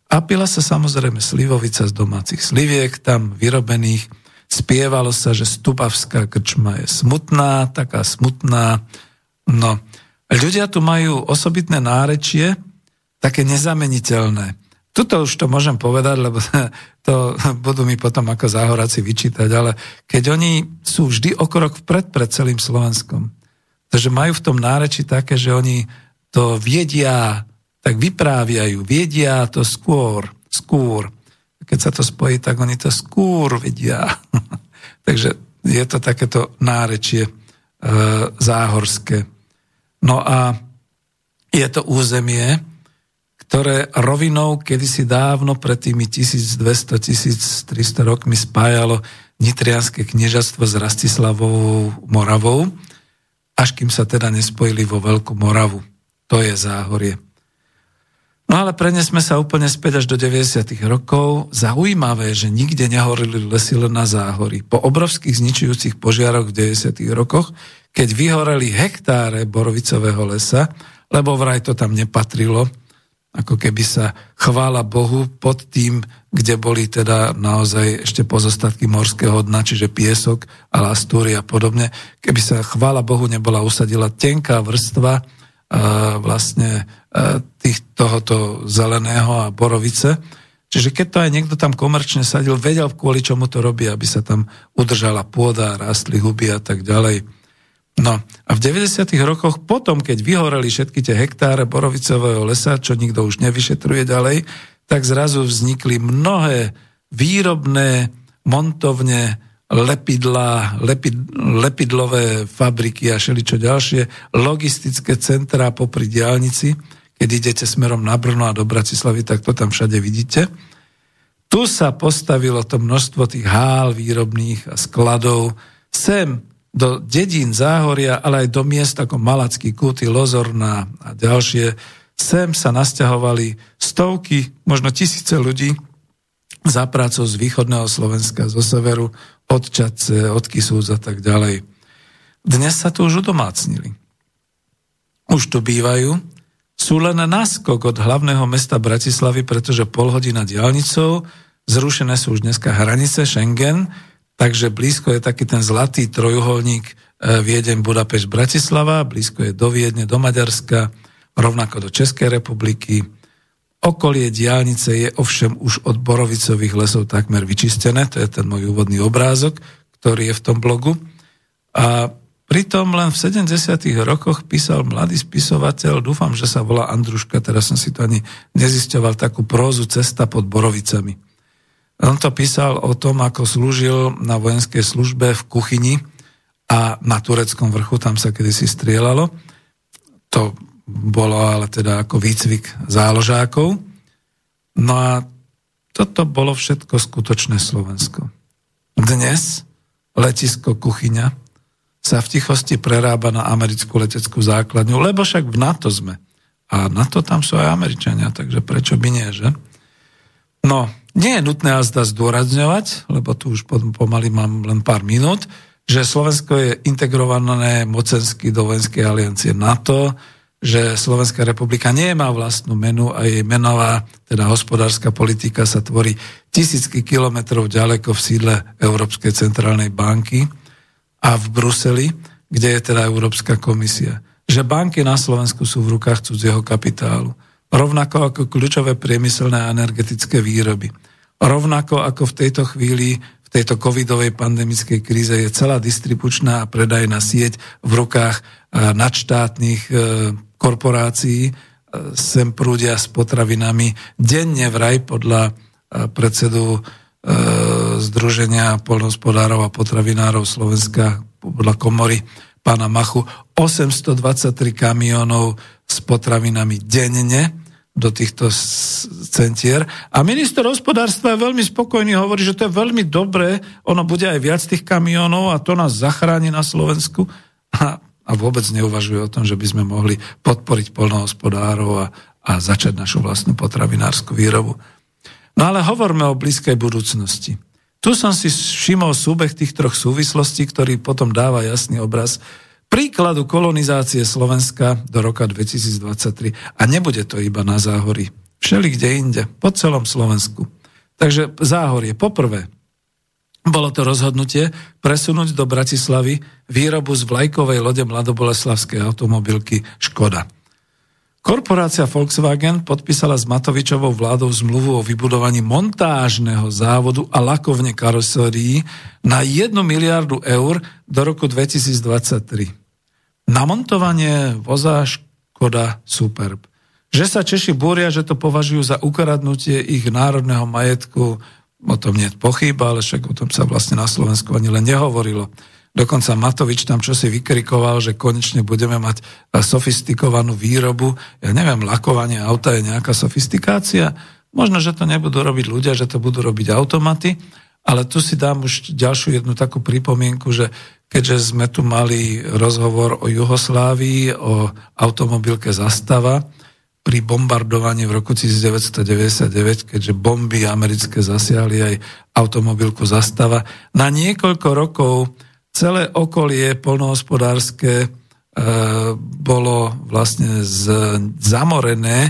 A 0.08 0.24
pila 0.24 0.48
sa 0.48 0.64
samozrejme 0.64 1.20
slivovica 1.20 1.84
z 1.84 1.92
domácich 1.92 2.40
sliviek, 2.40 3.04
tam 3.04 3.36
vyrobených. 3.36 4.08
Spievalo 4.48 5.12
sa, 5.12 5.36
že 5.36 5.44
stupavská 5.44 6.32
krčma 6.32 6.80
je 6.80 6.88
smutná, 6.88 7.68
taká 7.68 8.04
smutná. 8.08 8.80
No, 9.44 9.80
ľudia 10.32 10.72
tu 10.72 10.80
majú 10.80 11.20
osobitné 11.28 11.84
nárečie, 11.84 12.56
také 13.22 13.46
nezameniteľné. 13.46 14.58
Tuto 14.92 15.24
už 15.24 15.40
to 15.40 15.48
môžem 15.48 15.80
povedať, 15.80 16.18
lebo 16.20 16.42
to 17.08 17.38
budú 17.66 17.86
mi 17.86 17.96
potom 17.96 18.28
ako 18.28 18.50
záhoráci 18.50 19.00
vyčítať, 19.06 19.50
ale 19.54 19.78
keď 20.10 20.36
oni 20.36 20.82
sú 20.82 21.08
vždy 21.08 21.38
o 21.38 21.46
krok 21.46 21.80
vpred 21.80 22.12
pred 22.12 22.28
celým 22.34 22.58
Slovenskom, 22.58 23.32
Takže 23.92 24.08
majú 24.08 24.32
v 24.32 24.46
tom 24.48 24.58
nárečí 24.58 25.04
také, 25.04 25.36
že 25.36 25.52
oni 25.52 25.84
to 26.32 26.56
vedia, 26.56 27.44
tak 27.84 28.00
vypráviajú, 28.00 28.88
vedia 28.88 29.44
to 29.52 29.68
skôr, 29.68 30.32
skôr. 30.48 31.12
Keď 31.68 31.80
sa 31.80 31.92
to 31.92 32.00
spojí, 32.00 32.40
tak 32.40 32.56
oni 32.56 32.80
to 32.80 32.88
skôr 32.88 33.60
vedia. 33.60 34.08
Takže 35.08 35.36
je 35.68 35.84
to 35.84 36.00
takéto 36.00 36.56
nárečie 36.64 37.28
e, 37.28 37.32
záhorské. 38.40 39.28
No 40.08 40.24
a 40.24 40.56
je 41.52 41.68
to 41.68 41.84
územie, 41.84 42.64
ktoré 43.52 43.92
rovinou 44.00 44.56
kedysi 44.64 45.04
dávno 45.04 45.60
pred 45.60 45.76
tými 45.76 46.08
1200-1300 46.08 47.76
rokmi 48.08 48.40
spájalo 48.40 49.04
Nitrianské 49.44 50.08
kniežatstvo 50.08 50.64
s 50.64 50.80
Rastislavou 50.80 51.92
Moravou 52.08 52.72
až 53.62 53.78
kým 53.78 53.94
sa 53.94 54.10
teda 54.10 54.34
nespojili 54.34 54.82
vo 54.90 54.98
Veľkú 54.98 55.38
Moravu. 55.38 55.86
To 56.34 56.42
je 56.42 56.58
záhorie. 56.58 57.22
No 58.50 58.60
ale 58.60 58.76
prenesme 58.76 59.24
sa 59.24 59.40
úplne 59.40 59.70
späť 59.70 60.04
až 60.04 60.06
do 60.12 60.18
90. 60.20 60.66
rokov. 60.90 61.54
Zaujímavé, 61.56 62.36
že 62.36 62.52
nikde 62.52 62.90
nehorili 62.92 63.48
lesy 63.48 63.80
len 63.80 63.96
na 63.96 64.04
záhory. 64.04 64.66
Po 64.66 64.82
obrovských 64.82 65.40
zničujúcich 65.40 66.02
požiaroch 66.02 66.52
v 66.52 66.74
90. 66.74 67.00
rokoch, 67.16 67.56
keď 67.96 68.12
vyhoreli 68.12 68.74
hektáre 68.74 69.48
borovicového 69.48 70.36
lesa, 70.36 70.68
lebo 71.14 71.40
vraj 71.40 71.64
to 71.64 71.78
tam 71.78 71.96
nepatrilo, 71.96 72.68
ako 73.32 73.56
keby 73.56 73.84
sa 73.84 74.12
chvála 74.36 74.84
Bohu 74.84 75.24
pod 75.40 75.64
tým, 75.72 76.04
kde 76.32 76.60
boli 76.60 76.92
teda 76.92 77.32
naozaj 77.32 78.04
ešte 78.04 78.28
pozostatky 78.28 78.92
morského 78.92 79.40
dna, 79.48 79.64
čiže 79.64 79.88
piesok 79.88 80.48
a 80.72 80.84
lastúry 80.84 81.36
a 81.40 81.44
podobne. 81.44 81.96
Keby 82.20 82.42
sa 82.44 82.58
chvála 82.60 83.04
Bohu 83.08 83.32
nebola 83.32 83.64
usadila 83.64 84.12
tenká 84.12 84.60
vrstva 84.60 85.24
uh, 85.24 86.20
vlastne 86.20 86.84
uh, 86.84 87.40
tých, 87.60 87.80
tohoto 87.96 88.68
zeleného 88.68 89.48
a 89.48 89.54
borovice, 89.56 90.20
Čiže 90.72 90.96
keď 90.96 91.08
to 91.12 91.18
aj 91.20 91.30
niekto 91.36 91.56
tam 91.60 91.76
komerčne 91.76 92.24
sadil, 92.24 92.56
vedel, 92.56 92.88
kvôli 92.96 93.20
čomu 93.20 93.52
to 93.52 93.60
robí, 93.60 93.92
aby 93.92 94.08
sa 94.08 94.24
tam 94.24 94.48
udržala 94.72 95.28
pôda, 95.28 95.76
rastli 95.76 96.16
huby 96.16 96.48
a 96.48 96.64
tak 96.64 96.88
ďalej. 96.88 97.28
No 98.00 98.24
a 98.24 98.52
v 98.56 98.60
90. 98.60 99.12
rokoch 99.28 99.60
potom, 99.68 100.00
keď 100.00 100.24
vyhoreli 100.24 100.72
všetky 100.72 101.04
tie 101.04 101.16
hektáre 101.18 101.68
borovicového 101.68 102.48
lesa, 102.48 102.80
čo 102.80 102.96
nikto 102.96 103.28
už 103.28 103.44
nevyšetruje 103.44 104.08
ďalej, 104.08 104.48
tak 104.88 105.04
zrazu 105.04 105.44
vznikli 105.44 106.00
mnohé 106.00 106.72
výrobné 107.12 108.12
montovne, 108.48 109.38
lepidla, 109.72 110.84
lepid, 110.84 111.16
lepidlové 111.36 112.44
fabriky 112.44 113.12
a 113.12 113.20
šeličo 113.20 113.56
ďalšie, 113.56 114.36
logistické 114.36 115.16
centrá 115.16 115.72
popri 115.72 116.12
diálnici, 116.12 116.76
keď 117.16 117.30
idete 117.30 117.66
smerom 117.70 118.04
na 118.04 118.18
Brno 118.18 118.50
a 118.50 118.56
do 118.56 118.68
Bratislavy, 118.68 119.24
tak 119.24 119.46
to 119.46 119.56
tam 119.56 119.72
všade 119.72 119.96
vidíte. 120.02 120.50
Tu 121.52 121.62
sa 121.68 121.92
postavilo 121.96 122.64
to 122.64 122.80
množstvo 122.80 123.28
tých 123.28 123.46
hál 123.48 123.92
výrobných 123.96 124.72
a 124.72 124.76
skladov. 124.80 125.56
Sem 125.92 126.51
do 126.72 127.04
dedín 127.04 127.52
Záhoria, 127.52 128.24
ale 128.24 128.48
aj 128.48 128.56
do 128.56 128.64
miest 128.64 128.96
ako 128.96 129.20
Malacký, 129.20 129.76
Kúty, 129.76 130.08
Lozorná 130.08 130.88
a 131.04 131.12
ďalšie 131.12 131.76
sem 132.16 132.56
sa 132.56 132.72
nasťahovali 132.72 133.60
stovky, 133.76 134.56
možno 134.64 134.94
tisíce 134.94 135.36
ľudí 135.36 135.76
za 136.64 136.86
prácou 136.88 137.26
z 137.26 137.36
východného 137.42 137.90
Slovenska, 137.90 138.48
zo 138.48 138.62
severu, 138.62 139.10
od 139.50 139.64
Čace, 139.68 140.30
od 140.30 140.46
Kisúc 140.48 140.88
a 140.94 141.00
tak 141.02 141.20
ďalej. 141.20 141.66
Dnes 142.46 142.74
sa 142.78 142.94
tu 142.94 143.04
už 143.04 143.26
udomácnili. 143.26 143.92
Už 145.28 145.50
tu 145.52 145.60
bývajú, 145.60 146.22
sú 146.78 146.96
len 146.98 147.18
naskok 147.20 147.94
od 147.94 147.98
hlavného 148.02 148.46
mesta 148.50 148.82
Bratislavy, 148.82 149.46
pretože 149.46 149.86
pol 149.86 150.10
hodina 150.10 150.48
diálnicou, 150.48 151.28
zrušené 151.70 152.18
sú 152.18 152.34
už 152.34 152.42
dneska 152.42 152.74
hranice 152.74 153.28
Schengen, 153.28 153.92
takže 154.42 154.74
blízko 154.74 155.14
je 155.14 155.22
taký 155.22 155.46
ten 155.46 155.62
zlatý 155.62 156.10
trojuholník 156.10 156.90
e, 156.90 156.94
Viedeň, 157.46 157.86
Budapešť, 157.86 158.26
Bratislava, 158.26 159.06
blízko 159.06 159.46
je 159.46 159.54
do 159.54 159.70
Viedne, 159.70 160.10
do 160.10 160.18
Maďarska, 160.18 160.90
rovnako 161.38 161.86
do 161.86 161.90
Českej 161.94 162.42
republiky. 162.42 163.06
Okolie 163.86 164.34
diálnice 164.34 164.90
je 164.98 165.10
ovšem 165.14 165.62
už 165.62 165.86
od 165.86 166.02
borovicových 166.02 166.74
lesov 166.74 167.06
takmer 167.06 167.46
vyčistené, 167.46 168.10
to 168.10 168.18
je 168.18 168.26
ten 168.26 168.50
môj 168.50 168.74
úvodný 168.74 168.98
obrázok, 168.98 169.62
ktorý 170.02 170.34
je 170.34 170.38
v 170.42 170.42
tom 170.42 170.58
blogu. 170.58 170.98
A 171.78 172.10
pritom 172.50 172.98
len 172.98 173.14
v 173.14 173.22
70. 173.22 173.46
rokoch 174.02 174.50
písal 174.50 174.82
mladý 174.82 175.22
spisovateľ, 175.22 176.02
dúfam, 176.02 176.34
že 176.34 176.50
sa 176.50 176.66
volá 176.66 176.90
Andruška, 176.90 177.46
teraz 177.46 177.70
som 177.70 177.78
si 177.78 177.94
to 177.94 178.10
ani 178.10 178.26
nezisťoval, 178.58 179.14
takú 179.22 179.46
prózu 179.46 179.86
Cesta 179.86 180.26
pod 180.26 180.50
Borovicami. 180.50 181.31
On 182.02 182.18
to 182.18 182.34
písal 182.34 182.82
o 182.82 182.98
tom, 182.98 183.22
ako 183.22 183.46
slúžil 183.46 184.18
na 184.26 184.42
vojenskej 184.42 184.82
službe 184.82 185.38
v 185.38 185.44
kuchyni 185.46 185.96
a 186.66 186.98
na 187.06 187.22
tureckom 187.22 187.70
vrchu, 187.70 188.02
tam 188.02 188.18
sa 188.18 188.34
kedysi 188.34 188.66
strieľalo. 188.66 189.30
To 190.34 190.56
bolo 190.88 191.38
ale 191.46 191.70
teda 191.70 192.02
ako 192.02 192.18
výcvik 192.18 192.90
záložákov. 192.90 193.78
No 194.82 194.94
a 194.98 195.22
toto 195.92 196.24
bolo 196.24 196.56
všetko 196.56 196.96
skutočné 196.96 197.60
Slovensko. 197.60 198.32
Dnes 198.96 199.68
letisko 200.16 200.76
Kuchyňa 200.80 201.28
sa 202.02 202.18
v 202.18 202.28
tichosti 202.34 202.82
prerába 202.82 203.30
na 203.30 203.46
americkú 203.46 204.02
leteckú 204.02 204.42
základňu, 204.42 204.98
lebo 204.98 205.22
však 205.22 205.46
v 205.46 205.58
NATO 205.60 205.92
sme. 205.94 206.18
A 206.72 206.88
na 206.88 207.06
to 207.06 207.22
tam 207.22 207.44
sú 207.44 207.60
aj 207.60 207.68
Američania, 207.68 208.32
takže 208.32 208.64
prečo 208.64 208.96
by 208.96 209.10
nie, 209.12 209.28
že? 209.30 209.52
No, 210.64 210.88
nie 211.16 211.38
je 211.40 211.46
nutné 211.46 211.76
azda 211.76 212.08
zdôrazňovať, 212.08 213.12
lebo 213.12 213.36
tu 213.36 213.52
už 213.52 213.68
pomaly 213.68 214.32
mám 214.32 214.64
len 214.64 214.80
pár 214.80 215.04
minút, 215.04 215.48
že 215.84 216.08
Slovensko 216.08 216.54
je 216.56 216.72
integrované 216.88 217.84
mocensky 217.84 218.54
do 218.54 218.70
vojenskej 218.70 219.04
aliancie 219.04 219.52
NATO, 219.52 220.16
že 220.62 220.94
Slovenská 220.94 221.42
republika 221.42 221.90
nemá 221.90 222.30
vlastnú 222.30 222.78
menu 222.78 223.10
a 223.10 223.26
jej 223.26 223.42
menová, 223.42 224.06
teda 224.30 224.46
hospodárska 224.46 225.10
politika 225.10 225.66
sa 225.66 225.82
tvorí 225.82 226.14
tisícky 226.54 227.02
kilometrov 227.02 227.66
ďaleko 227.66 228.14
v 228.14 228.22
sídle 228.22 228.56
Európskej 228.78 229.34
centrálnej 229.34 229.90
banky 229.90 230.46
a 231.26 231.34
v 231.34 231.46
Bruseli, 231.50 232.08
kde 232.46 232.78
je 232.78 232.82
teda 232.94 233.10
Európska 233.10 233.58
komisia. 233.58 234.22
Že 234.46 234.62
banky 234.70 235.02
na 235.02 235.18
Slovensku 235.18 235.66
sú 235.66 235.82
v 235.82 235.98
rukách 235.98 236.30
cudzieho 236.30 236.62
kapitálu 236.62 237.34
rovnako 237.72 238.18
ako 238.30 238.42
kľúčové 238.52 239.00
priemyselné 239.00 239.58
a 239.58 239.72
energetické 239.72 240.44
výroby. 240.44 240.92
Rovnako 241.42 242.04
ako 242.04 242.30
v 242.30 242.38
tejto 242.38 242.64
chvíli, 242.68 243.18
v 243.18 243.50
tejto 243.50 243.80
covidovej 243.80 244.36
pandemickej 244.36 245.00
kríze 245.02 245.34
je 245.34 245.50
celá 245.50 245.82
distribučná 245.82 246.62
a 246.62 246.70
predajná 246.70 247.18
sieť 247.18 247.58
v 247.82 247.92
rukách 248.06 248.38
e, 248.38 248.44
nadštátnych 248.94 249.82
e, 249.90 249.94
korporácií, 250.60 251.50
e, 251.50 251.52
sem 252.14 252.54
prúdia 252.54 253.00
s 253.00 253.10
potravinami 253.10 253.96
denne 254.20 254.68
vraj 254.70 255.02
podľa 255.02 255.56
predsedu 255.92 256.80
Združenia 258.00 258.80
polnohospodárov 258.80 259.68
a 259.68 259.74
potravinárov 259.76 260.48
Slovenska 260.48 261.20
podľa 261.44 261.76
komory 261.76 262.24
pána 262.64 262.88
Machu 262.88 263.28
823 263.52 264.56
kamionov 264.72 265.60
s 265.84 266.00
potravinami 266.00 266.80
denne 266.80 267.61
do 267.92 268.08
týchto 268.08 268.48
centier. 269.28 269.84
A 270.16 270.24
minister 270.24 270.64
hospodárstva 270.64 271.36
je 271.36 271.44
veľmi 271.44 271.60
spokojný, 271.60 272.16
hovorí, 272.16 272.48
že 272.48 272.56
to 272.56 272.68
je 272.68 272.78
veľmi 272.78 273.04
dobré, 273.04 273.60
ono 273.84 274.08
bude 274.08 274.24
aj 274.24 274.40
viac 274.40 274.62
tých 274.64 274.88
kamionov 274.88 275.52
a 275.52 275.60
to 275.60 275.76
nás 275.76 276.00
zachráni 276.00 276.48
na 276.50 276.64
Slovensku. 276.64 277.28
A, 277.76 278.00
a 278.00 278.32
vôbec 278.40 278.64
neuvažuje 278.72 279.20
o 279.20 279.32
tom, 279.32 279.44
že 279.44 279.60
by 279.60 279.66
sme 279.68 279.84
mohli 279.84 280.16
podporiť 280.44 280.96
polnohospodárov 280.96 281.92
a, 282.00 282.06
a 282.48 282.52
začať 282.64 282.96
našu 282.96 283.20
vlastnú 283.20 283.60
potravinárskú 283.60 284.40
výrobu. 284.40 284.80
No 285.60 285.62
ale 285.68 285.84
hovorme 285.84 286.24
o 286.32 286.38
blízkej 286.38 286.80
budúcnosti. 286.80 287.60
Tu 288.02 288.18
som 288.18 288.34
si 288.34 288.50
všimol 288.50 289.14
súbeh 289.14 289.52
tých 289.54 289.78
troch 289.78 289.94
súvislostí, 289.94 290.66
ktorý 290.66 290.98
potom 290.98 291.30
dáva 291.30 291.62
jasný 291.68 292.02
obraz 292.02 292.42
príkladu 292.92 293.48
kolonizácie 293.48 294.28
Slovenska 294.28 295.00
do 295.08 295.24
roka 295.24 295.48
2023. 295.48 296.52
A 296.76 296.84
nebude 296.84 297.24
to 297.24 297.40
iba 297.40 297.64
na 297.64 297.80
záhorí. 297.80 298.28
Všeli 298.60 298.88
kde 299.00 299.08
inde, 299.16 299.42
po 299.48 299.72
celom 299.72 300.04
Slovensku. 300.04 300.68
Takže 301.16 301.56
záhorie. 301.64 302.12
Poprvé, 302.12 302.68
bolo 303.64 303.94
to 303.94 304.04
rozhodnutie 304.04 304.76
presunúť 305.00 305.56
do 305.56 305.64
Bratislavy 305.70 306.44
výrobu 306.68 307.16
z 307.16 307.24
vlajkovej 307.30 307.80
lode 307.80 308.04
mladoboleslavskej 308.04 309.00
automobilky 309.02 309.86
Škoda. 310.02 310.50
Korporácia 311.42 312.06
Volkswagen 312.06 312.86
podpísala 312.86 313.34
s 313.34 313.50
Matovičovou 313.50 314.14
vládou 314.14 314.54
zmluvu 314.54 315.02
o 315.02 315.02
vybudovaní 315.02 315.66
montážneho 315.66 316.70
závodu 316.70 317.26
a 317.34 317.42
lakovne 317.42 317.98
karosérií 317.98 318.86
na 319.26 319.42
1 319.42 319.74
miliardu 319.82 320.38
eur 320.46 320.86
do 321.10 321.22
roku 321.26 321.50
2023. 321.50 322.81
Namontovanie 323.50 324.58
voza 324.58 325.06
Škoda 325.08 326.02
Superb. 326.06 326.66
Že 327.12 327.26
sa 327.28 327.42
Češi 327.44 327.76
búria, 327.76 328.08
že 328.08 328.24
to 328.24 328.40
považujú 328.40 328.82
za 328.82 328.98
ukradnutie 329.04 329.84
ich 329.84 330.08
národného 330.08 330.64
majetku, 330.64 331.42
o 331.82 331.96
tom 331.98 332.14
nie 332.16 332.30
je 332.30 332.38
pochyba, 332.40 332.94
ale 332.94 333.02
však 333.04 333.28
o 333.28 333.34
tom 333.36 333.50
sa 333.52 333.68
vlastne 333.68 334.00
na 334.00 334.08
Slovensku 334.08 334.54
ani 334.56 334.72
len 334.72 334.86
nehovorilo. 334.88 335.52
Dokonca 335.92 336.40
Matovič 336.40 336.88
tam 336.88 337.04
čo 337.04 337.12
si 337.12 337.28
vykrikoval, 337.28 338.00
že 338.00 338.16
konečne 338.16 338.64
budeme 338.64 338.96
mať 338.96 339.20
sofistikovanú 339.52 340.56
výrobu. 340.56 341.20
Ja 341.44 341.52
neviem, 341.52 341.84
lakovanie 341.84 342.40
auta 342.40 342.72
je 342.80 342.88
nejaká 342.88 343.12
sofistikácia. 343.12 344.16
Možno, 344.56 344.80
že 344.80 344.96
to 344.96 345.04
nebudú 345.04 345.44
robiť 345.44 345.68
ľudia, 345.68 345.92
že 345.92 346.08
to 346.08 346.24
budú 346.24 346.40
robiť 346.48 346.72
automaty, 346.72 347.36
ale 347.82 348.06
tu 348.06 348.22
si 348.22 348.38
dám 348.38 348.66
už 348.66 348.94
ďalšiu 348.94 349.42
jednu 349.42 349.58
takú 349.58 349.82
pripomienku, 349.82 350.54
že 350.54 350.70
keďže 351.12 351.52
sme 351.54 351.68
tu 351.68 351.84
mali 351.84 352.40
rozhovor 352.40 353.20
o 353.20 353.28
Juhoslávii, 353.28 354.38
o 354.38 354.72
automobilke 354.96 355.74
Zastava, 355.76 356.40
pri 357.02 357.18
bombardovaní 357.26 358.06
v 358.06 358.22
roku 358.22 358.38
1999, 358.38 359.90
keďže 359.90 360.14
bomby 360.14 360.70
americké 360.70 361.26
zasiahli 361.26 361.78
aj 361.82 361.96
automobilku 362.38 363.10
Zastava. 363.10 363.66
Na 363.98 364.14
niekoľko 364.14 364.68
rokov 364.70 365.14
celé 365.74 366.06
okolie 366.14 366.78
polnohospodárske 366.78 368.06
e, 368.06 368.08
bolo 369.18 369.98
vlastne 370.06 370.62
z, 370.62 371.18
zamorené 371.42 372.30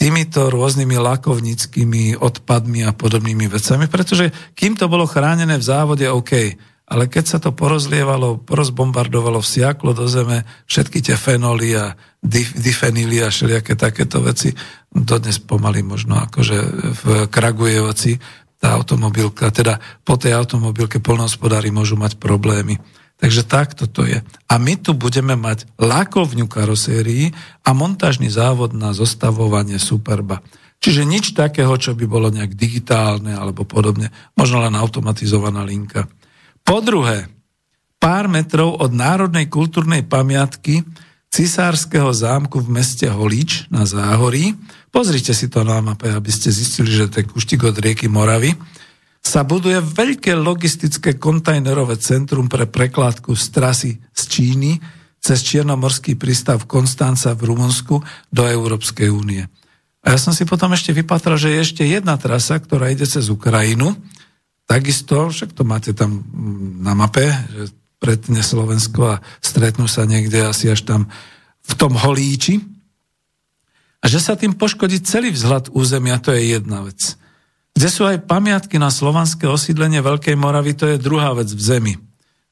týmito 0.00 0.48
rôznymi 0.48 0.96
lakovnickými 0.96 2.16
odpadmi 2.16 2.88
a 2.88 2.96
podobnými 2.96 3.52
vecami, 3.52 3.84
pretože 3.84 4.32
kým 4.56 4.72
to 4.72 4.88
bolo 4.88 5.04
chránené 5.04 5.60
v 5.60 5.68
závode, 5.68 6.08
OK, 6.08 6.56
ale 6.90 7.04
keď 7.06 7.24
sa 7.28 7.38
to 7.38 7.52
porozlievalo, 7.52 8.40
porozbombardovalo, 8.42 9.44
vsiaklo 9.44 9.92
do 9.92 10.08
zeme 10.08 10.48
všetky 10.64 11.04
tie 11.04 11.20
fenoly 11.20 11.76
a 11.76 11.92
dif, 12.18 12.56
difenily 12.56 13.20
a 13.20 13.28
všelijaké 13.28 13.76
takéto 13.76 14.24
veci, 14.24 14.56
dodnes 14.88 15.36
pomaly 15.38 15.84
možno 15.84 16.16
akože 16.16 16.58
v 16.96 17.04
Kragujevoci 17.28 18.16
tá 18.60 18.76
automobilka, 18.76 19.52
teda 19.52 19.80
po 20.04 20.16
tej 20.16 20.36
automobilke 20.36 21.00
polnohospodári 21.00 21.68
môžu 21.72 22.00
mať 22.00 22.16
problémy. 22.16 22.76
Takže 23.20 23.44
takto 23.44 23.84
to 23.84 24.08
je. 24.08 24.24
A 24.48 24.54
my 24.56 24.80
tu 24.80 24.96
budeme 24.96 25.36
mať 25.36 25.68
lakovňu 25.76 26.48
karosérií 26.48 27.36
a 27.60 27.76
montážny 27.76 28.32
závod 28.32 28.72
na 28.72 28.96
zostavovanie 28.96 29.76
Superba. 29.76 30.40
Čiže 30.80 31.04
nič 31.04 31.36
takého, 31.36 31.76
čo 31.76 31.92
by 31.92 32.08
bolo 32.08 32.32
nejak 32.32 32.56
digitálne 32.56 33.36
alebo 33.36 33.68
podobne, 33.68 34.08
možno 34.32 34.64
len 34.64 34.72
automatizovaná 34.72 35.60
linka. 35.60 36.08
Po 36.64 36.80
druhé, 36.80 37.28
pár 38.00 38.32
metrov 38.32 38.80
od 38.80 38.88
Národnej 38.96 39.52
kultúrnej 39.52 40.08
pamiatky 40.08 40.80
cisárskeho 41.28 42.10
zámku 42.10 42.64
v 42.64 42.80
meste 42.80 43.06
Holič 43.06 43.68
na 43.68 43.84
Záhorí, 43.84 44.56
pozrite 44.88 45.36
si 45.36 45.46
to 45.46 45.62
na 45.62 45.78
mape, 45.84 46.08
aby 46.08 46.32
ste 46.32 46.48
zistili, 46.48 46.90
že 46.90 47.12
to 47.12 47.22
je 47.22 47.30
kuštik 47.30 47.60
od 47.62 47.76
rieky 47.76 48.08
Moravy, 48.08 48.56
sa 49.20 49.44
buduje 49.44 49.78
veľké 49.84 50.32
logistické 50.32 51.20
kontajnerové 51.20 52.00
centrum 52.00 52.48
pre 52.48 52.64
prekládku 52.64 53.36
z 53.36 53.46
trasy 53.52 53.92
z 54.16 54.22
Číny 54.26 54.72
cez 55.20 55.44
Čiernomorský 55.44 56.16
prístav 56.16 56.64
Konstanca 56.64 57.36
v 57.36 57.52
Rumunsku 57.52 58.00
do 58.32 58.42
Európskej 58.48 59.12
únie. 59.12 59.44
A 60.00 60.16
ja 60.16 60.18
som 60.18 60.32
si 60.32 60.48
potom 60.48 60.72
ešte 60.72 60.96
vypatral, 60.96 61.36
že 61.36 61.52
je 61.52 61.60
ešte 61.60 61.82
jedna 61.84 62.16
trasa, 62.16 62.56
ktorá 62.56 62.88
ide 62.88 63.04
cez 63.04 63.28
Ukrajinu. 63.28 63.92
Takisto, 64.64 65.28
však 65.28 65.52
to 65.52 65.68
máte 65.68 65.92
tam 65.92 66.24
mm, 66.24 66.80
na 66.80 66.96
mape, 66.96 67.28
že 67.52 67.76
pretne 68.00 68.40
Slovensko 68.40 69.20
a 69.20 69.20
stretnú 69.44 69.84
sa 69.84 70.08
niekde 70.08 70.40
asi 70.40 70.72
až 70.72 70.88
tam 70.88 71.12
v 71.60 71.72
tom 71.76 71.92
holíči. 71.92 72.64
A 74.00 74.08
že 74.08 74.16
sa 74.16 74.40
tým 74.40 74.56
poškodí 74.56 75.04
celý 75.04 75.36
vzhľad 75.36 75.68
územia, 75.76 76.16
to 76.16 76.32
je 76.32 76.56
jedna 76.56 76.80
vec. 76.88 77.20
Kde 77.74 77.88
sú 77.88 78.02
aj 78.04 78.26
pamiatky 78.26 78.76
na 78.76 78.90
slovanské 78.90 79.46
osídlenie 79.46 80.02
Veľkej 80.02 80.36
Moravy, 80.36 80.74
to 80.76 80.90
je 80.90 81.02
druhá 81.02 81.32
vec 81.32 81.48
v 81.50 81.62
zemi. 81.62 81.94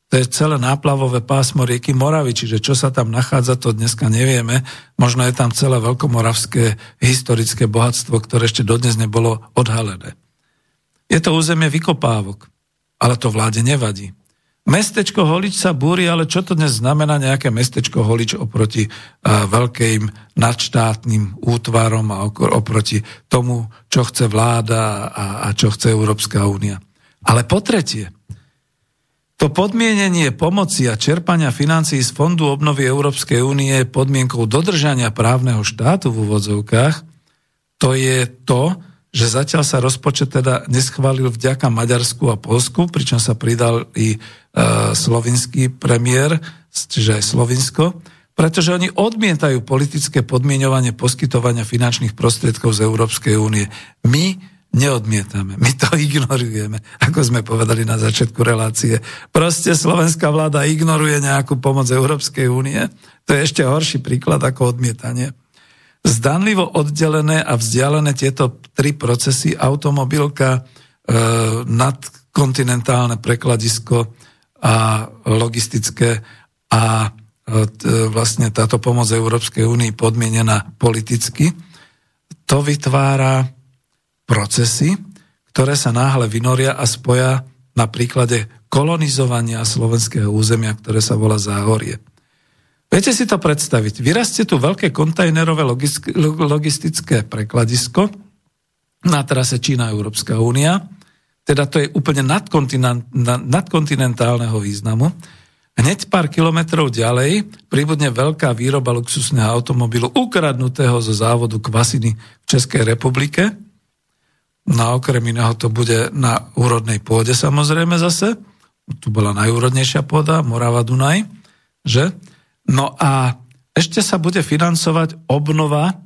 To 0.08 0.16
je 0.16 0.24
celé 0.32 0.56
náplavové 0.56 1.20
pásmo 1.20 1.68
rieky 1.68 1.92
Moravy, 1.92 2.32
čiže 2.32 2.64
čo 2.64 2.72
sa 2.72 2.88
tam 2.88 3.12
nachádza, 3.12 3.60
to 3.60 3.76
dneska 3.76 4.08
nevieme. 4.08 4.64
Možno 4.96 5.20
je 5.28 5.36
tam 5.36 5.52
celé 5.52 5.76
veľkomoravské 5.84 6.80
historické 7.04 7.68
bohatstvo, 7.68 8.16
ktoré 8.16 8.48
ešte 8.48 8.64
dodnes 8.64 8.96
nebolo 8.96 9.44
odhalené. 9.52 10.16
Je 11.12 11.20
to 11.20 11.36
územie 11.36 11.68
vykopávok, 11.68 12.48
ale 12.96 13.20
to 13.20 13.28
vláde 13.28 13.60
nevadí. 13.60 14.16
Mestečko 14.68 15.24
Holič 15.24 15.56
sa 15.56 15.72
búri, 15.72 16.04
ale 16.04 16.28
čo 16.28 16.44
to 16.44 16.52
dnes 16.52 16.84
znamená 16.84 17.16
nejaké 17.16 17.48
mestečko 17.48 18.04
Holič 18.04 18.36
oproti 18.36 18.84
uh, 18.84 19.48
veľkým 19.48 20.36
nadštátnym 20.36 21.40
útvarom 21.40 22.06
a 22.12 22.28
oproti 22.28 23.00
tomu, 23.32 23.72
čo 23.88 24.04
chce 24.04 24.28
vláda 24.28 25.08
a, 25.08 25.24
a 25.48 25.56
čo 25.56 25.72
chce 25.72 25.88
Európska 25.96 26.44
únia. 26.44 26.76
Ale 27.24 27.48
po 27.48 27.64
tretie, 27.64 28.12
to 29.40 29.48
podmienenie 29.48 30.36
pomoci 30.36 30.84
a 30.84 31.00
čerpania 31.00 31.48
financií 31.48 32.04
z 32.04 32.12
Fondu 32.12 32.52
obnovy 32.52 32.84
Európskej 32.84 33.40
únie 33.40 33.88
podmienkou 33.88 34.44
dodržania 34.44 35.08
právneho 35.14 35.64
štátu 35.64 36.12
v 36.12 36.28
úvodzovkách. 36.28 37.08
To 37.80 37.96
je 37.96 38.28
to, 38.44 38.76
že 39.08 39.32
zatiaľ 39.32 39.64
sa 39.64 39.80
rozpočet 39.80 40.36
teda 40.36 40.68
neschválil 40.68 41.32
vďaka 41.32 41.72
Maďarsku 41.72 42.28
a 42.28 42.36
Polsku, 42.36 42.92
pričom 42.92 43.16
sa 43.16 43.32
pridal 43.32 43.88
i 43.96 44.20
slovinský 44.94 45.70
premiér, 45.70 46.40
čiže 46.72 47.20
aj 47.20 47.24
Slovinsko, 47.24 47.84
pretože 48.38 48.70
oni 48.70 48.86
odmietajú 48.94 49.66
politické 49.66 50.22
podmienovanie 50.22 50.94
poskytovania 50.94 51.66
finančných 51.66 52.14
prostriedkov 52.14 52.70
z 52.78 52.86
Európskej 52.86 53.34
únie. 53.34 53.66
My 54.06 54.38
neodmietame, 54.70 55.58
my 55.58 55.70
to 55.74 55.90
ignorujeme, 56.06 56.78
ako 57.02 57.18
sme 57.24 57.40
povedali 57.42 57.82
na 57.82 57.98
začiatku 57.98 58.38
relácie. 58.46 59.02
Proste 59.34 59.74
slovenská 59.74 60.30
vláda 60.30 60.68
ignoruje 60.70 61.18
nejakú 61.18 61.58
pomoc 61.58 61.90
Európskej 61.90 62.46
únie. 62.46 62.78
To 63.26 63.34
je 63.34 63.42
ešte 63.42 63.66
horší 63.66 63.98
príklad 63.98 64.38
ako 64.38 64.76
odmietanie. 64.76 65.34
Zdanlivo 66.06 66.62
oddelené 66.78 67.42
a 67.42 67.58
vzdialené 67.58 68.14
tieto 68.14 68.62
tri 68.70 68.94
procesy, 68.94 69.58
automobilka, 69.58 70.48
e, 70.54 70.60
nadkontinentálne 71.66 73.18
prekladisko 73.18 74.14
a 74.58 75.06
logistické 75.26 76.22
a 76.68 76.82
e, 77.06 77.08
vlastne 78.10 78.50
táto 78.50 78.82
pomoc 78.82 79.08
Európskej 79.08 79.64
únii 79.64 79.94
podmienená 79.94 80.74
politicky, 80.76 81.54
to 82.48 82.64
vytvára 82.64 83.44
procesy, 84.24 84.96
ktoré 85.52 85.76
sa 85.76 85.92
náhle 85.92 86.28
vynoria 86.28 86.76
a 86.76 86.84
spoja 86.84 87.44
na 87.76 87.86
príklade 87.86 88.48
kolonizovania 88.68 89.64
slovenského 89.64 90.28
územia, 90.28 90.76
ktoré 90.76 91.00
sa 91.00 91.16
volá 91.16 91.40
Záhorie. 91.40 92.00
Viete 92.88 93.12
si 93.12 93.28
to 93.28 93.36
predstaviť? 93.36 94.00
Vyrastie 94.00 94.48
tu 94.48 94.56
veľké 94.56 94.92
kontajnerové 94.96 95.60
logistické 96.40 97.20
prekladisko 97.24 98.08
na 99.04 99.20
trase 99.28 99.60
Čína-Európska 99.60 100.40
únia, 100.40 100.80
teda 101.48 101.64
to 101.64 101.80
je 101.80 101.88
úplne 101.96 102.20
nadkontinentálneho 103.48 104.60
významu. 104.60 105.08
Hneď 105.80 106.12
pár 106.12 106.28
kilometrov 106.28 106.92
ďalej 106.92 107.48
pribudne 107.72 108.12
veľká 108.12 108.52
výroba 108.52 108.92
luxusného 108.92 109.48
automobilu 109.48 110.12
ukradnutého 110.12 111.00
zo 111.00 111.16
závodu 111.16 111.56
Kvasiny 111.56 112.12
v 112.20 112.44
Českej 112.44 112.84
republike. 112.92 113.48
No 114.68 115.00
okrem 115.00 115.24
iného 115.24 115.56
to 115.56 115.72
bude 115.72 116.12
na 116.12 116.52
úrodnej 116.60 117.00
pôde 117.00 117.32
samozrejme 117.32 117.96
zase. 117.96 118.36
Tu 119.00 119.08
bola 119.08 119.32
najúrodnejšia 119.32 120.04
pôda, 120.04 120.44
Morava 120.44 120.84
Dunaj, 120.84 121.24
že? 121.80 122.12
No 122.68 122.92
a 123.00 123.40
ešte 123.72 124.04
sa 124.04 124.20
bude 124.20 124.44
financovať 124.44 125.32
obnova 125.32 125.96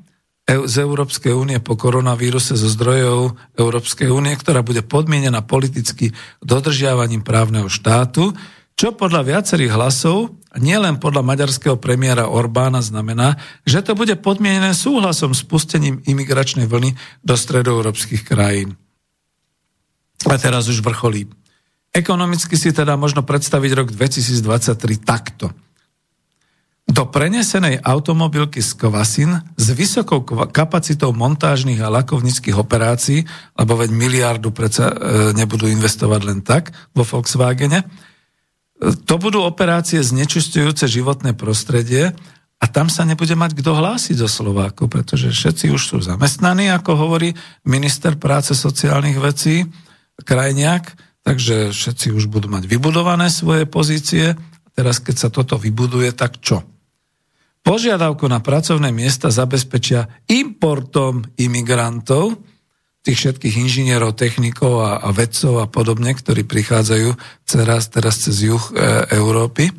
z 0.43 0.75
Európskej 0.83 1.31
únie 1.31 1.63
po 1.63 1.79
koronavíruse 1.79 2.59
zo 2.59 2.67
zdrojov 2.67 3.39
Európskej 3.55 4.11
únie, 4.11 4.35
ktorá 4.35 4.67
bude 4.67 4.83
podmienená 4.83 5.47
politicky 5.47 6.11
dodržiavaním 6.43 7.23
právneho 7.23 7.71
štátu, 7.71 8.35
čo 8.75 8.97
podľa 8.97 9.23
viacerých 9.23 9.71
hlasov, 9.79 10.35
nielen 10.59 10.99
podľa 10.99 11.23
maďarského 11.23 11.79
premiéra 11.79 12.27
Orbána, 12.27 12.83
znamená, 12.83 13.39
že 13.63 13.85
to 13.85 13.95
bude 13.95 14.19
podmienené 14.19 14.75
súhlasom 14.75 15.37
s 15.37 15.47
pustením 15.47 16.03
imigračnej 16.03 16.67
vlny 16.67 16.97
do 17.23 17.35
stredoeurópskych 17.39 18.27
krajín. 18.27 18.75
A 20.27 20.35
teraz 20.41 20.67
už 20.67 20.83
vrcholí. 20.83 21.31
Ekonomicky 21.93 22.57
si 22.57 22.73
teda 22.73 22.97
možno 22.97 23.23
predstaviť 23.23 23.71
rok 23.77 23.89
2023 23.93 24.43
takto 25.05 25.53
do 26.83 27.07
prenesenej 27.07 27.79
automobilky 27.81 28.59
z 28.59 28.75
Kvasin 28.75 29.39
s 29.55 29.67
vysokou 29.71 30.27
kapacitou 30.51 31.15
montážnych 31.15 31.79
a 31.79 31.93
lakovnických 31.93 32.59
operácií, 32.59 33.23
lebo 33.55 33.79
veď 33.79 33.91
miliardu 33.95 34.51
predsa 34.51 34.91
e, 34.91 34.95
nebudú 35.33 35.71
investovať 35.71 36.21
len 36.27 36.43
tak 36.43 36.75
vo 36.91 37.07
Volkswagene, 37.07 37.81
e, 37.83 37.87
to 39.07 39.15
budú 39.15 39.47
operácie 39.47 40.03
znečistujúce 40.03 40.91
životné 40.91 41.39
prostredie 41.39 42.13
a 42.63 42.65
tam 42.71 42.87
sa 42.87 43.03
nebude 43.03 43.35
mať 43.35 43.59
kto 43.59 43.75
hlásiť 43.79 44.19
zo 44.19 44.31
Slovákov, 44.31 44.91
pretože 44.91 45.35
všetci 45.35 45.71
už 45.71 45.83
sú 45.83 45.97
zamestnaní, 45.99 46.71
ako 46.71 46.95
hovorí 46.95 47.35
minister 47.67 48.15
práce 48.19 48.55
sociálnych 48.55 49.19
vecí 49.23 49.67
Krajniak, 50.23 50.95
takže 51.27 51.75
všetci 51.75 52.15
už 52.15 52.31
budú 52.31 52.47
mať 52.51 52.71
vybudované 52.71 53.31
svoje 53.31 53.67
pozície. 53.67 54.39
Teraz, 54.73 55.01
keď 55.01 55.17
sa 55.17 55.29
toto 55.29 55.61
vybuduje, 55.61 56.13
tak 56.17 56.41
čo? 56.41 56.65
Požiadavku 57.63 58.27
na 58.27 58.43
pracovné 58.43 58.91
miesta 58.91 59.31
zabezpečia 59.31 60.11
importom 60.27 61.23
imigrantov, 61.39 62.43
tých 63.03 63.19
všetkých 63.19 63.55
inžinierov, 63.63 64.19
technikov 64.19 64.83
a, 64.83 64.99
a 64.99 65.09
vedcov 65.15 65.63
a 65.63 65.67
podobne, 65.67 66.15
ktorí 66.15 66.47
prichádzajú 66.47 67.15
teraz, 67.47 67.91
teraz 67.91 68.15
cez 68.23 68.47
juh 68.47 68.63
e, 68.75 69.11
Európy, 69.15 69.71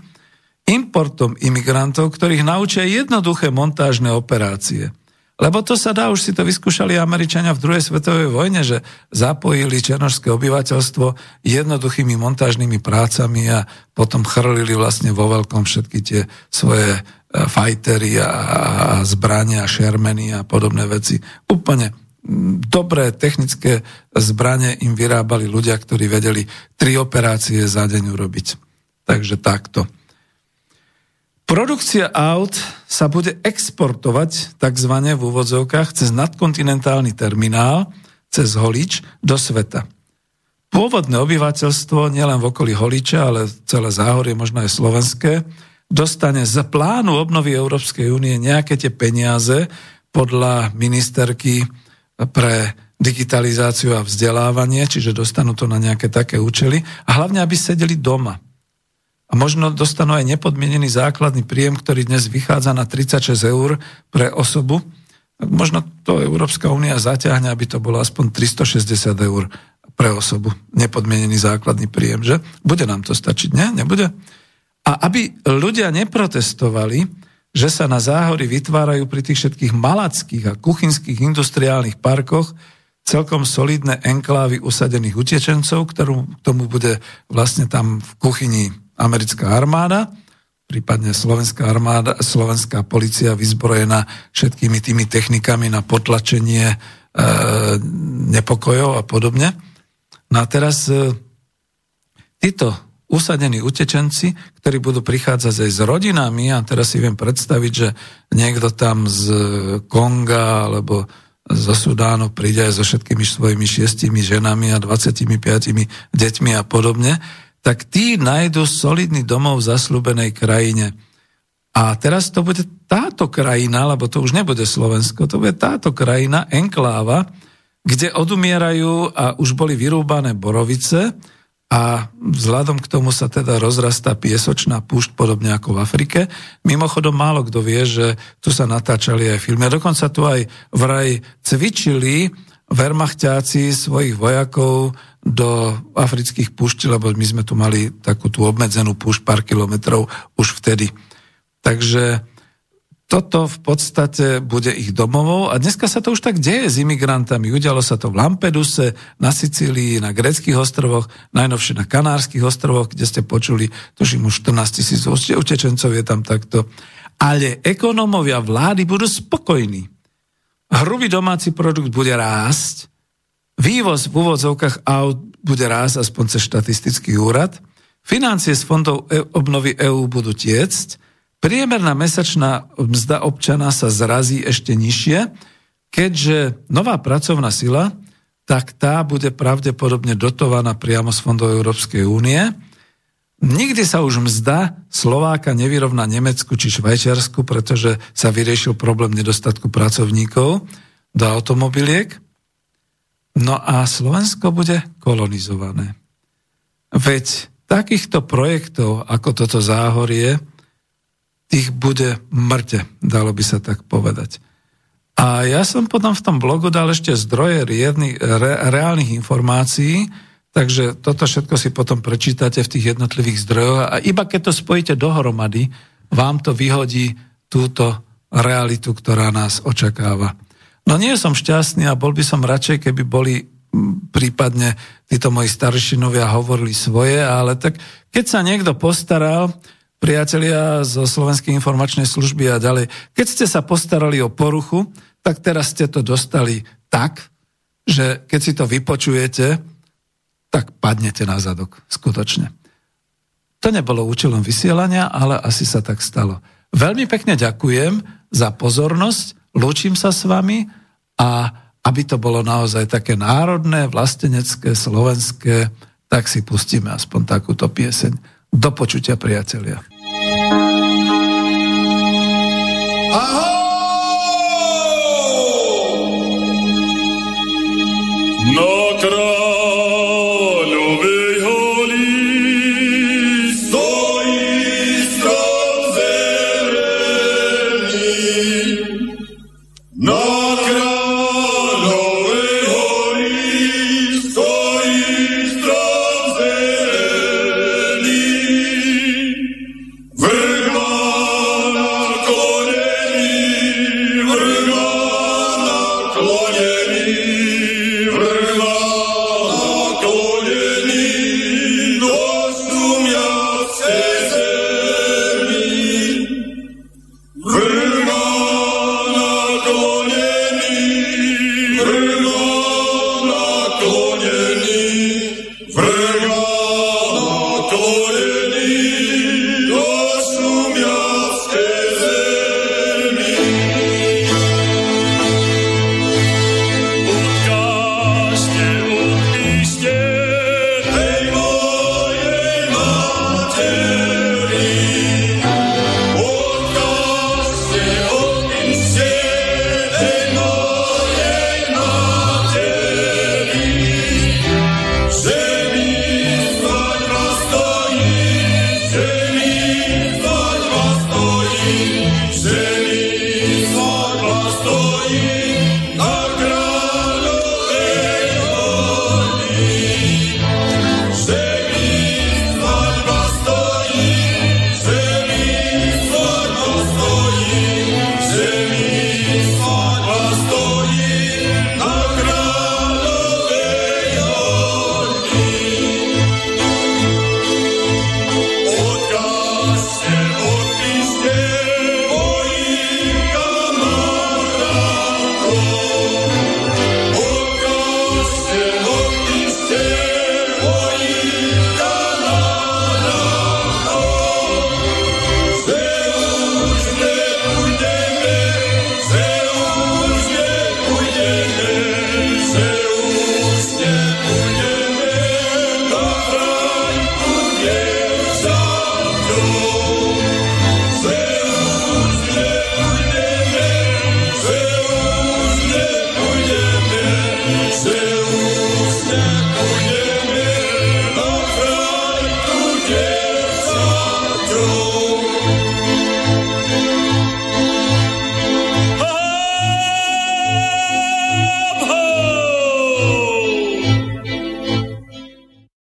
importom 0.67 1.35
imigrantov, 1.39 2.15
ktorých 2.15 2.43
naučia 2.43 2.87
jednoduché 2.87 3.51
montážne 3.51 4.15
operácie. 4.15 4.95
Lebo 5.43 5.59
to 5.59 5.75
sa 5.75 5.91
dá, 5.91 6.07
už 6.07 6.23
si 6.23 6.31
to 6.31 6.47
vyskúšali 6.47 6.95
Američania 6.95 7.51
v 7.51 7.59
druhej 7.59 7.83
svetovej 7.83 8.31
vojne, 8.31 8.63
že 8.63 8.79
zapojili 9.11 9.83
černožské 9.83 10.31
obyvateľstvo 10.31 11.19
jednoduchými 11.43 12.15
montážnymi 12.15 12.79
prácami 12.79 13.51
a 13.51 13.67
potom 13.91 14.23
chrlili 14.23 14.71
vlastne 14.71 15.11
vo 15.11 15.27
veľkom 15.27 15.67
všetky 15.67 15.99
tie 15.99 16.21
svoje 16.47 16.95
fajtery 17.33 18.23
a, 18.23 18.29
a 18.29 18.87
zbrania, 19.03 19.67
šermeny 19.67 20.31
a 20.31 20.47
podobné 20.47 20.87
veci. 20.87 21.19
Úplne 21.51 21.91
dobré 22.63 23.11
technické 23.11 23.83
zbranie 24.15 24.79
im 24.79 24.95
vyrábali 24.95 25.43
ľudia, 25.43 25.75
ktorí 25.75 26.07
vedeli 26.07 26.47
tri 26.79 26.95
operácie 26.95 27.67
za 27.67 27.83
deň 27.83 28.15
urobiť. 28.15 28.47
Takže 29.03 29.35
takto. 29.43 29.91
Produkcia 31.43 32.07
aut 32.09 32.55
sa 32.87 33.11
bude 33.11 33.35
exportovať 33.43 34.55
tzv. 34.55 34.93
v 35.13 35.21
úvodzovkách 35.21 35.91
cez 35.91 36.09
nadkontinentálny 36.15 37.11
terminál, 37.13 37.91
cez 38.31 38.55
Holič 38.55 39.03
do 39.19 39.35
sveta. 39.35 39.85
Pôvodné 40.73 41.21
obyvateľstvo, 41.21 42.09
nielen 42.09 42.41
v 42.41 42.49
okolí 42.49 42.73
Holiča, 42.73 43.29
ale 43.29 43.45
celé 43.69 43.93
záhorie, 43.93 44.33
možno 44.33 44.65
aj 44.65 44.73
slovenské, 44.73 45.33
dostane 45.85 46.47
z 46.49 46.65
plánu 46.65 47.13
obnovy 47.13 47.53
Európskej 47.53 48.09
únie 48.09 48.41
nejaké 48.41 48.73
tie 48.73 48.89
peniaze 48.89 49.69
podľa 50.09 50.73
ministerky 50.73 51.61
pre 52.33 52.73
digitalizáciu 52.97 53.93
a 53.93 54.01
vzdelávanie, 54.01 54.89
čiže 54.89 55.13
dostanú 55.13 55.53
to 55.53 55.69
na 55.69 55.77
nejaké 55.77 56.09
také 56.09 56.41
účely 56.41 56.81
a 57.05 57.21
hlavne, 57.21 57.43
aby 57.43 57.53
sedeli 57.53 57.99
doma. 57.99 58.39
A 59.33 59.37
možno 59.37 59.73
dostanú 59.73 60.13
aj 60.13 60.29
nepodmienený 60.29 60.93
základný 60.93 61.41
príjem, 61.41 61.73
ktorý 61.73 62.05
dnes 62.05 62.29
vychádza 62.29 62.69
na 62.77 62.85
36 62.85 63.33
eur 63.49 63.81
pre 64.13 64.29
osobu. 64.29 64.85
Možno 65.41 65.81
to 66.05 66.21
Európska 66.21 66.69
únia 66.69 67.01
zaťahne, 67.01 67.49
aby 67.49 67.65
to 67.65 67.81
bolo 67.81 67.97
aspoň 67.97 68.29
360 68.29 69.17
eur 69.17 69.49
pre 69.97 70.13
osobu. 70.13 70.53
Nepodmienený 70.77 71.33
základný 71.41 71.89
príjem, 71.89 72.21
že? 72.21 72.45
Bude 72.61 72.85
nám 72.85 73.01
to 73.01 73.17
stačiť, 73.17 73.57
nie? 73.57 73.73
Nebude? 73.73 74.13
A 74.85 74.91
aby 75.09 75.33
ľudia 75.49 75.89
neprotestovali, 75.89 77.09
že 77.57 77.73
sa 77.73 77.89
na 77.89 77.97
záhory 77.97 78.45
vytvárajú 78.45 79.09
pri 79.09 79.25
tých 79.25 79.41
všetkých 79.41 79.73
malackých 79.73 80.45
a 80.53 80.57
kuchynských 80.61 81.25
industriálnych 81.25 81.97
parkoch 81.97 82.53
celkom 83.01 83.49
solidné 83.49 83.97
enklávy 84.05 84.61
usadených 84.61 85.17
utečencov, 85.17 85.89
ktorú 85.89 86.37
tomu 86.45 86.69
bude 86.69 87.01
vlastne 87.33 87.65
tam 87.65 87.97
v 87.97 88.11
kuchyni 88.21 88.82
americká 88.97 89.53
armáda, 89.53 90.11
prípadne 90.67 91.13
slovenská 91.13 91.69
armáda, 91.69 92.17
slovenská 92.17 92.81
policia 92.87 93.37
vyzbrojená 93.37 94.07
všetkými 94.33 94.79
tými 94.81 95.05
technikami 95.05 95.69
na 95.69 95.85
potlačenie 95.85 96.73
e, 96.73 96.77
nepokojov 98.33 98.97
a 98.97 99.03
podobne. 99.05 99.53
No 100.33 100.41
a 100.41 100.45
teraz 100.49 100.89
e, 100.89 101.13
títo 102.41 102.73
usadení 103.13 103.61
utečenci, 103.61 104.33
ktorí 104.57 104.81
budú 104.81 105.05
prichádzať 105.05 105.53
aj 105.53 105.71
s 105.71 105.79
rodinami, 105.85 106.49
a 106.49 106.65
teraz 106.65 106.95
si 106.95 106.97
viem 106.97 107.13
predstaviť, 107.13 107.71
že 107.71 107.93
niekto 108.33 108.73
tam 108.73 109.05
z 109.05 109.29
Konga 109.85 110.65
alebo 110.65 111.05
zo 111.43 111.75
Sudánu 111.77 112.33
príde 112.33 112.65
aj 112.65 112.81
so 112.81 112.83
všetkými 112.87 113.21
svojimi 113.21 113.67
šiestimi 113.67 114.25
ženami 114.25 114.73
a 114.73 114.81
25 114.81 115.29
deťmi 116.15 116.51
a 116.57 116.63
podobne, 116.65 117.21
tak 117.63 117.87
tí 117.87 118.19
nájdu 118.19 118.67
solidný 118.67 119.23
domov 119.23 119.63
v 119.63 119.71
zaslúbenej 119.71 120.35
krajine. 120.35 120.91
A 121.73 121.95
teraz 121.95 122.29
to 122.29 122.43
bude 122.43 122.67
táto 122.85 123.31
krajina, 123.31 123.87
lebo 123.89 124.05
to 124.11 124.21
už 124.21 124.35
nebude 124.35 124.67
Slovensko, 124.67 125.25
to 125.25 125.41
bude 125.41 125.57
táto 125.57 125.95
krajina, 125.95 126.45
enkláva, 126.51 127.25
kde 127.81 128.13
odumierajú 128.13 129.15
a 129.15 129.39
už 129.39 129.57
boli 129.57 129.73
vyrúbané 129.73 130.35
borovice, 130.37 131.15
a 131.73 132.05
vzhľadom 132.13 132.77
k 132.77 132.85
tomu 132.85 133.09
sa 133.09 133.25
teda 133.25 133.57
rozrastá 133.57 134.13
piesočná 134.13 134.85
púšť, 134.85 135.17
podobne 135.17 135.57
ako 135.57 135.73
v 135.73 135.81
Afrike. 135.81 136.19
Mimochodom, 136.61 137.17
málo 137.17 137.41
kto 137.41 137.65
vie, 137.65 137.81
že 137.81 138.13
tu 138.37 138.53
sa 138.53 138.69
natáčali 138.69 139.25
aj 139.33 139.41
filmy. 139.41 139.65
A 139.65 139.73
dokonca 139.73 140.05
tu 140.13 140.21
aj 140.21 140.45
vraj 140.69 141.25
cvičili 141.41 142.29
vermachťáci 142.69 143.73
svojich 143.73 144.13
vojakov 144.13 144.93
do 145.23 145.71
afrických 145.95 146.51
púšť, 146.51 146.91
lebo 146.91 147.09
my 147.15 147.25
sme 147.25 147.43
tu 147.47 147.55
mali 147.55 147.89
takú 148.03 148.27
tú 148.27 148.43
obmedzenú 148.43 148.93
púšť 148.99 149.23
pár 149.23 149.41
kilometrov 149.47 150.11
už 150.35 150.59
vtedy. 150.59 150.91
Takže 151.63 152.27
toto 153.07 153.45
v 153.45 153.57
podstate 153.61 154.41
bude 154.41 154.73
ich 154.73 154.89
domovou 154.89 155.53
a 155.53 155.61
dneska 155.61 155.85
sa 155.85 156.01
to 156.01 156.17
už 156.17 156.23
tak 156.23 156.41
deje 156.41 156.65
s 156.65 156.81
imigrantami. 156.81 157.53
Udialo 157.53 157.79
sa 157.79 157.93
to 157.93 158.09
v 158.09 158.19
Lampeduse, 158.19 158.97
na 159.21 159.29
Sicílii, 159.29 160.01
na 160.01 160.11
greckých 160.11 160.57
ostrovoch, 160.57 161.05
najnovšie 161.31 161.77
na 161.77 161.85
Kanárskych 161.85 162.41
ostrovoch, 162.41 162.89
kde 162.89 163.05
ste 163.05 163.21
počuli, 163.21 163.69
tuším 163.95 164.27
už 164.27 164.43
14 164.43 164.75
tisíc 164.81 165.01
utečencov 165.07 165.91
je 165.93 166.03
tam 166.03 166.25
takto. 166.25 166.67
Ale 167.21 167.61
ekonómovia 167.61 168.41
vlády 168.41 168.83
budú 168.83 169.05
spokojní. 169.05 169.87
Hrubý 170.73 171.05
domáci 171.05 171.53
produkt 171.53 171.93
bude 171.93 172.17
rásť, 172.17 172.89
vývoz 173.59 174.09
v 174.09 174.15
úvodzovkách 174.17 174.85
aut 174.87 175.17
bude 175.43 175.65
rásť 175.67 176.07
aspoň 176.07 176.25
cez 176.37 176.41
štatistický 176.47 177.19
úrad, 177.19 177.59
financie 178.03 178.55
z 178.55 178.63
fondov 178.63 179.07
e- 179.11 179.23
obnovy 179.35 179.75
EÚ 179.75 180.07
budú 180.07 180.31
tiecť, 180.31 181.03
Priemerná 181.43 181.91
mesačná 181.91 182.71
mzda 182.79 183.27
občana 183.27 183.67
sa 183.75 183.91
zrazí 183.91 184.39
ešte 184.39 184.79
nižšie, 184.79 185.27
keďže 185.91 186.55
nová 186.71 186.95
pracovná 187.03 187.51
sila, 187.51 187.91
tak 188.47 188.71
tá 188.79 189.03
bude 189.03 189.27
pravdepodobne 189.35 190.15
dotovaná 190.15 190.71
priamo 190.71 191.11
z 191.11 191.19
fondov 191.19 191.51
Európskej 191.51 192.07
únie. 192.07 192.47
Nikdy 193.43 193.83
sa 193.83 194.07
už 194.07 194.23
mzda 194.23 194.87
Slováka 194.87 195.51
nevyrovná 195.51 196.07
Nemecku 196.07 196.55
či 196.55 196.71
Švajčiarsku, 196.71 197.43
pretože 197.43 197.99
sa 198.15 198.31
vyriešil 198.31 198.79
problém 198.79 199.11
nedostatku 199.11 199.67
pracovníkov 199.67 200.63
do 201.11 201.25
automobiliek. 201.27 202.22
No 203.33 203.57
a 203.57 203.85
Slovensko 203.89 204.53
bude 204.53 204.85
kolonizované. 205.01 205.97
Veď 206.93 207.49
takýchto 207.65 208.21
projektov 208.21 209.09
ako 209.09 209.29
toto 209.33 209.57
záhorie 209.57 210.37
ich 211.49 211.73
bude 211.73 212.21
mŕte, 212.29 212.85
dalo 213.01 213.33
by 213.33 213.43
sa 213.45 213.57
tak 213.57 213.85
povedať. 213.85 214.41
A 215.13 215.45
ja 215.45 215.61
som 215.61 215.85
potom 215.85 216.17
v 216.17 216.25
tom 216.25 216.37
blogu 216.41 216.73
dal 216.73 216.89
ešte 216.89 217.13
zdroje 217.13 217.65
riedny, 217.69 218.17
re, 218.17 218.69
reálnych 218.73 219.13
informácií, 219.13 220.09
takže 220.53 220.97
toto 220.97 221.29
všetko 221.29 221.53
si 221.57 221.69
potom 221.69 222.01
prečítate 222.01 222.65
v 222.65 222.71
tých 222.77 222.97
jednotlivých 222.97 223.45
zdrojoch 223.45 223.81
a 223.89 224.01
iba 224.01 224.25
keď 224.25 224.49
to 224.49 224.53
spojíte 224.53 224.93
dohromady, 224.97 225.69
vám 226.09 226.41
to 226.41 226.57
vyhodí 226.57 227.13
túto 227.45 228.01
realitu, 228.33 228.97
ktorá 228.97 229.29
nás 229.29 229.61
očakáva. 229.61 230.33
No 230.83 230.99
nie 230.99 231.15
som 231.15 231.31
šťastný 231.31 231.87
a 231.87 231.95
bol 231.95 232.11
by 232.11 232.23
som 232.23 232.43
radšej, 232.43 232.89
keby 232.89 233.03
boli 233.07 233.47
prípadne 234.13 234.77
títo 235.09 235.33
moji 235.33 235.49
staršinovia 235.49 236.29
hovorili 236.29 236.75
svoje, 236.75 237.17
ale 237.17 237.57
tak 237.57 237.81
keď 238.13 238.25
sa 238.29 238.39
niekto 238.45 238.77
postaral, 238.77 239.49
priatelia 239.97 240.83
zo 240.83 241.07
Slovenskej 241.07 241.55
informačnej 241.55 242.05
služby 242.05 242.51
a 242.51 242.61
ďalej. 242.61 242.91
Keď 243.15 243.25
ste 243.25 243.45
sa 243.47 243.63
postarali 243.63 244.19
o 244.19 244.29
poruchu, 244.29 244.91
tak 245.23 245.39
teraz 245.39 245.71
ste 245.71 245.87
to 245.87 246.03
dostali 246.03 246.61
tak, 246.91 247.23
že 247.87 248.21
keď 248.27 248.39
si 248.43 248.51
to 248.53 248.67
vypočujete, 248.67 249.57
tak 250.53 250.75
padnete 250.77 251.23
na 251.25 251.39
zadok. 251.39 251.81
Skutočne. 251.87 252.51
To 253.63 253.71
nebolo 253.71 254.03
účelom 254.03 254.43
vysielania, 254.43 255.07
ale 255.07 255.39
asi 255.39 255.63
sa 255.63 255.79
tak 255.79 256.03
stalo. 256.03 256.43
Veľmi 256.75 257.07
pekne 257.07 257.39
ďakujem 257.39 258.03
za 258.27 258.51
pozornosť, 258.51 259.39
lúčim 259.53 259.93
sa 259.93 260.09
s 260.09 260.25
vami 260.25 260.65
a 261.17 261.49
aby 261.83 262.01
to 262.07 262.15
bolo 262.17 262.41
naozaj 262.41 262.87
také 262.87 263.13
národné, 263.19 263.91
vlastenecké, 263.91 264.71
slovenské, 264.71 265.67
tak 266.07 266.29
si 266.31 266.41
pustíme 266.41 266.93
aspoň 266.93 267.21
takúto 267.27 267.67
pieseň. 267.67 268.15
Do 268.53 268.69
počutia, 268.71 269.17
priatelia. 269.17 269.81
Na 278.53 279.03
kráľovej 279.03 279.32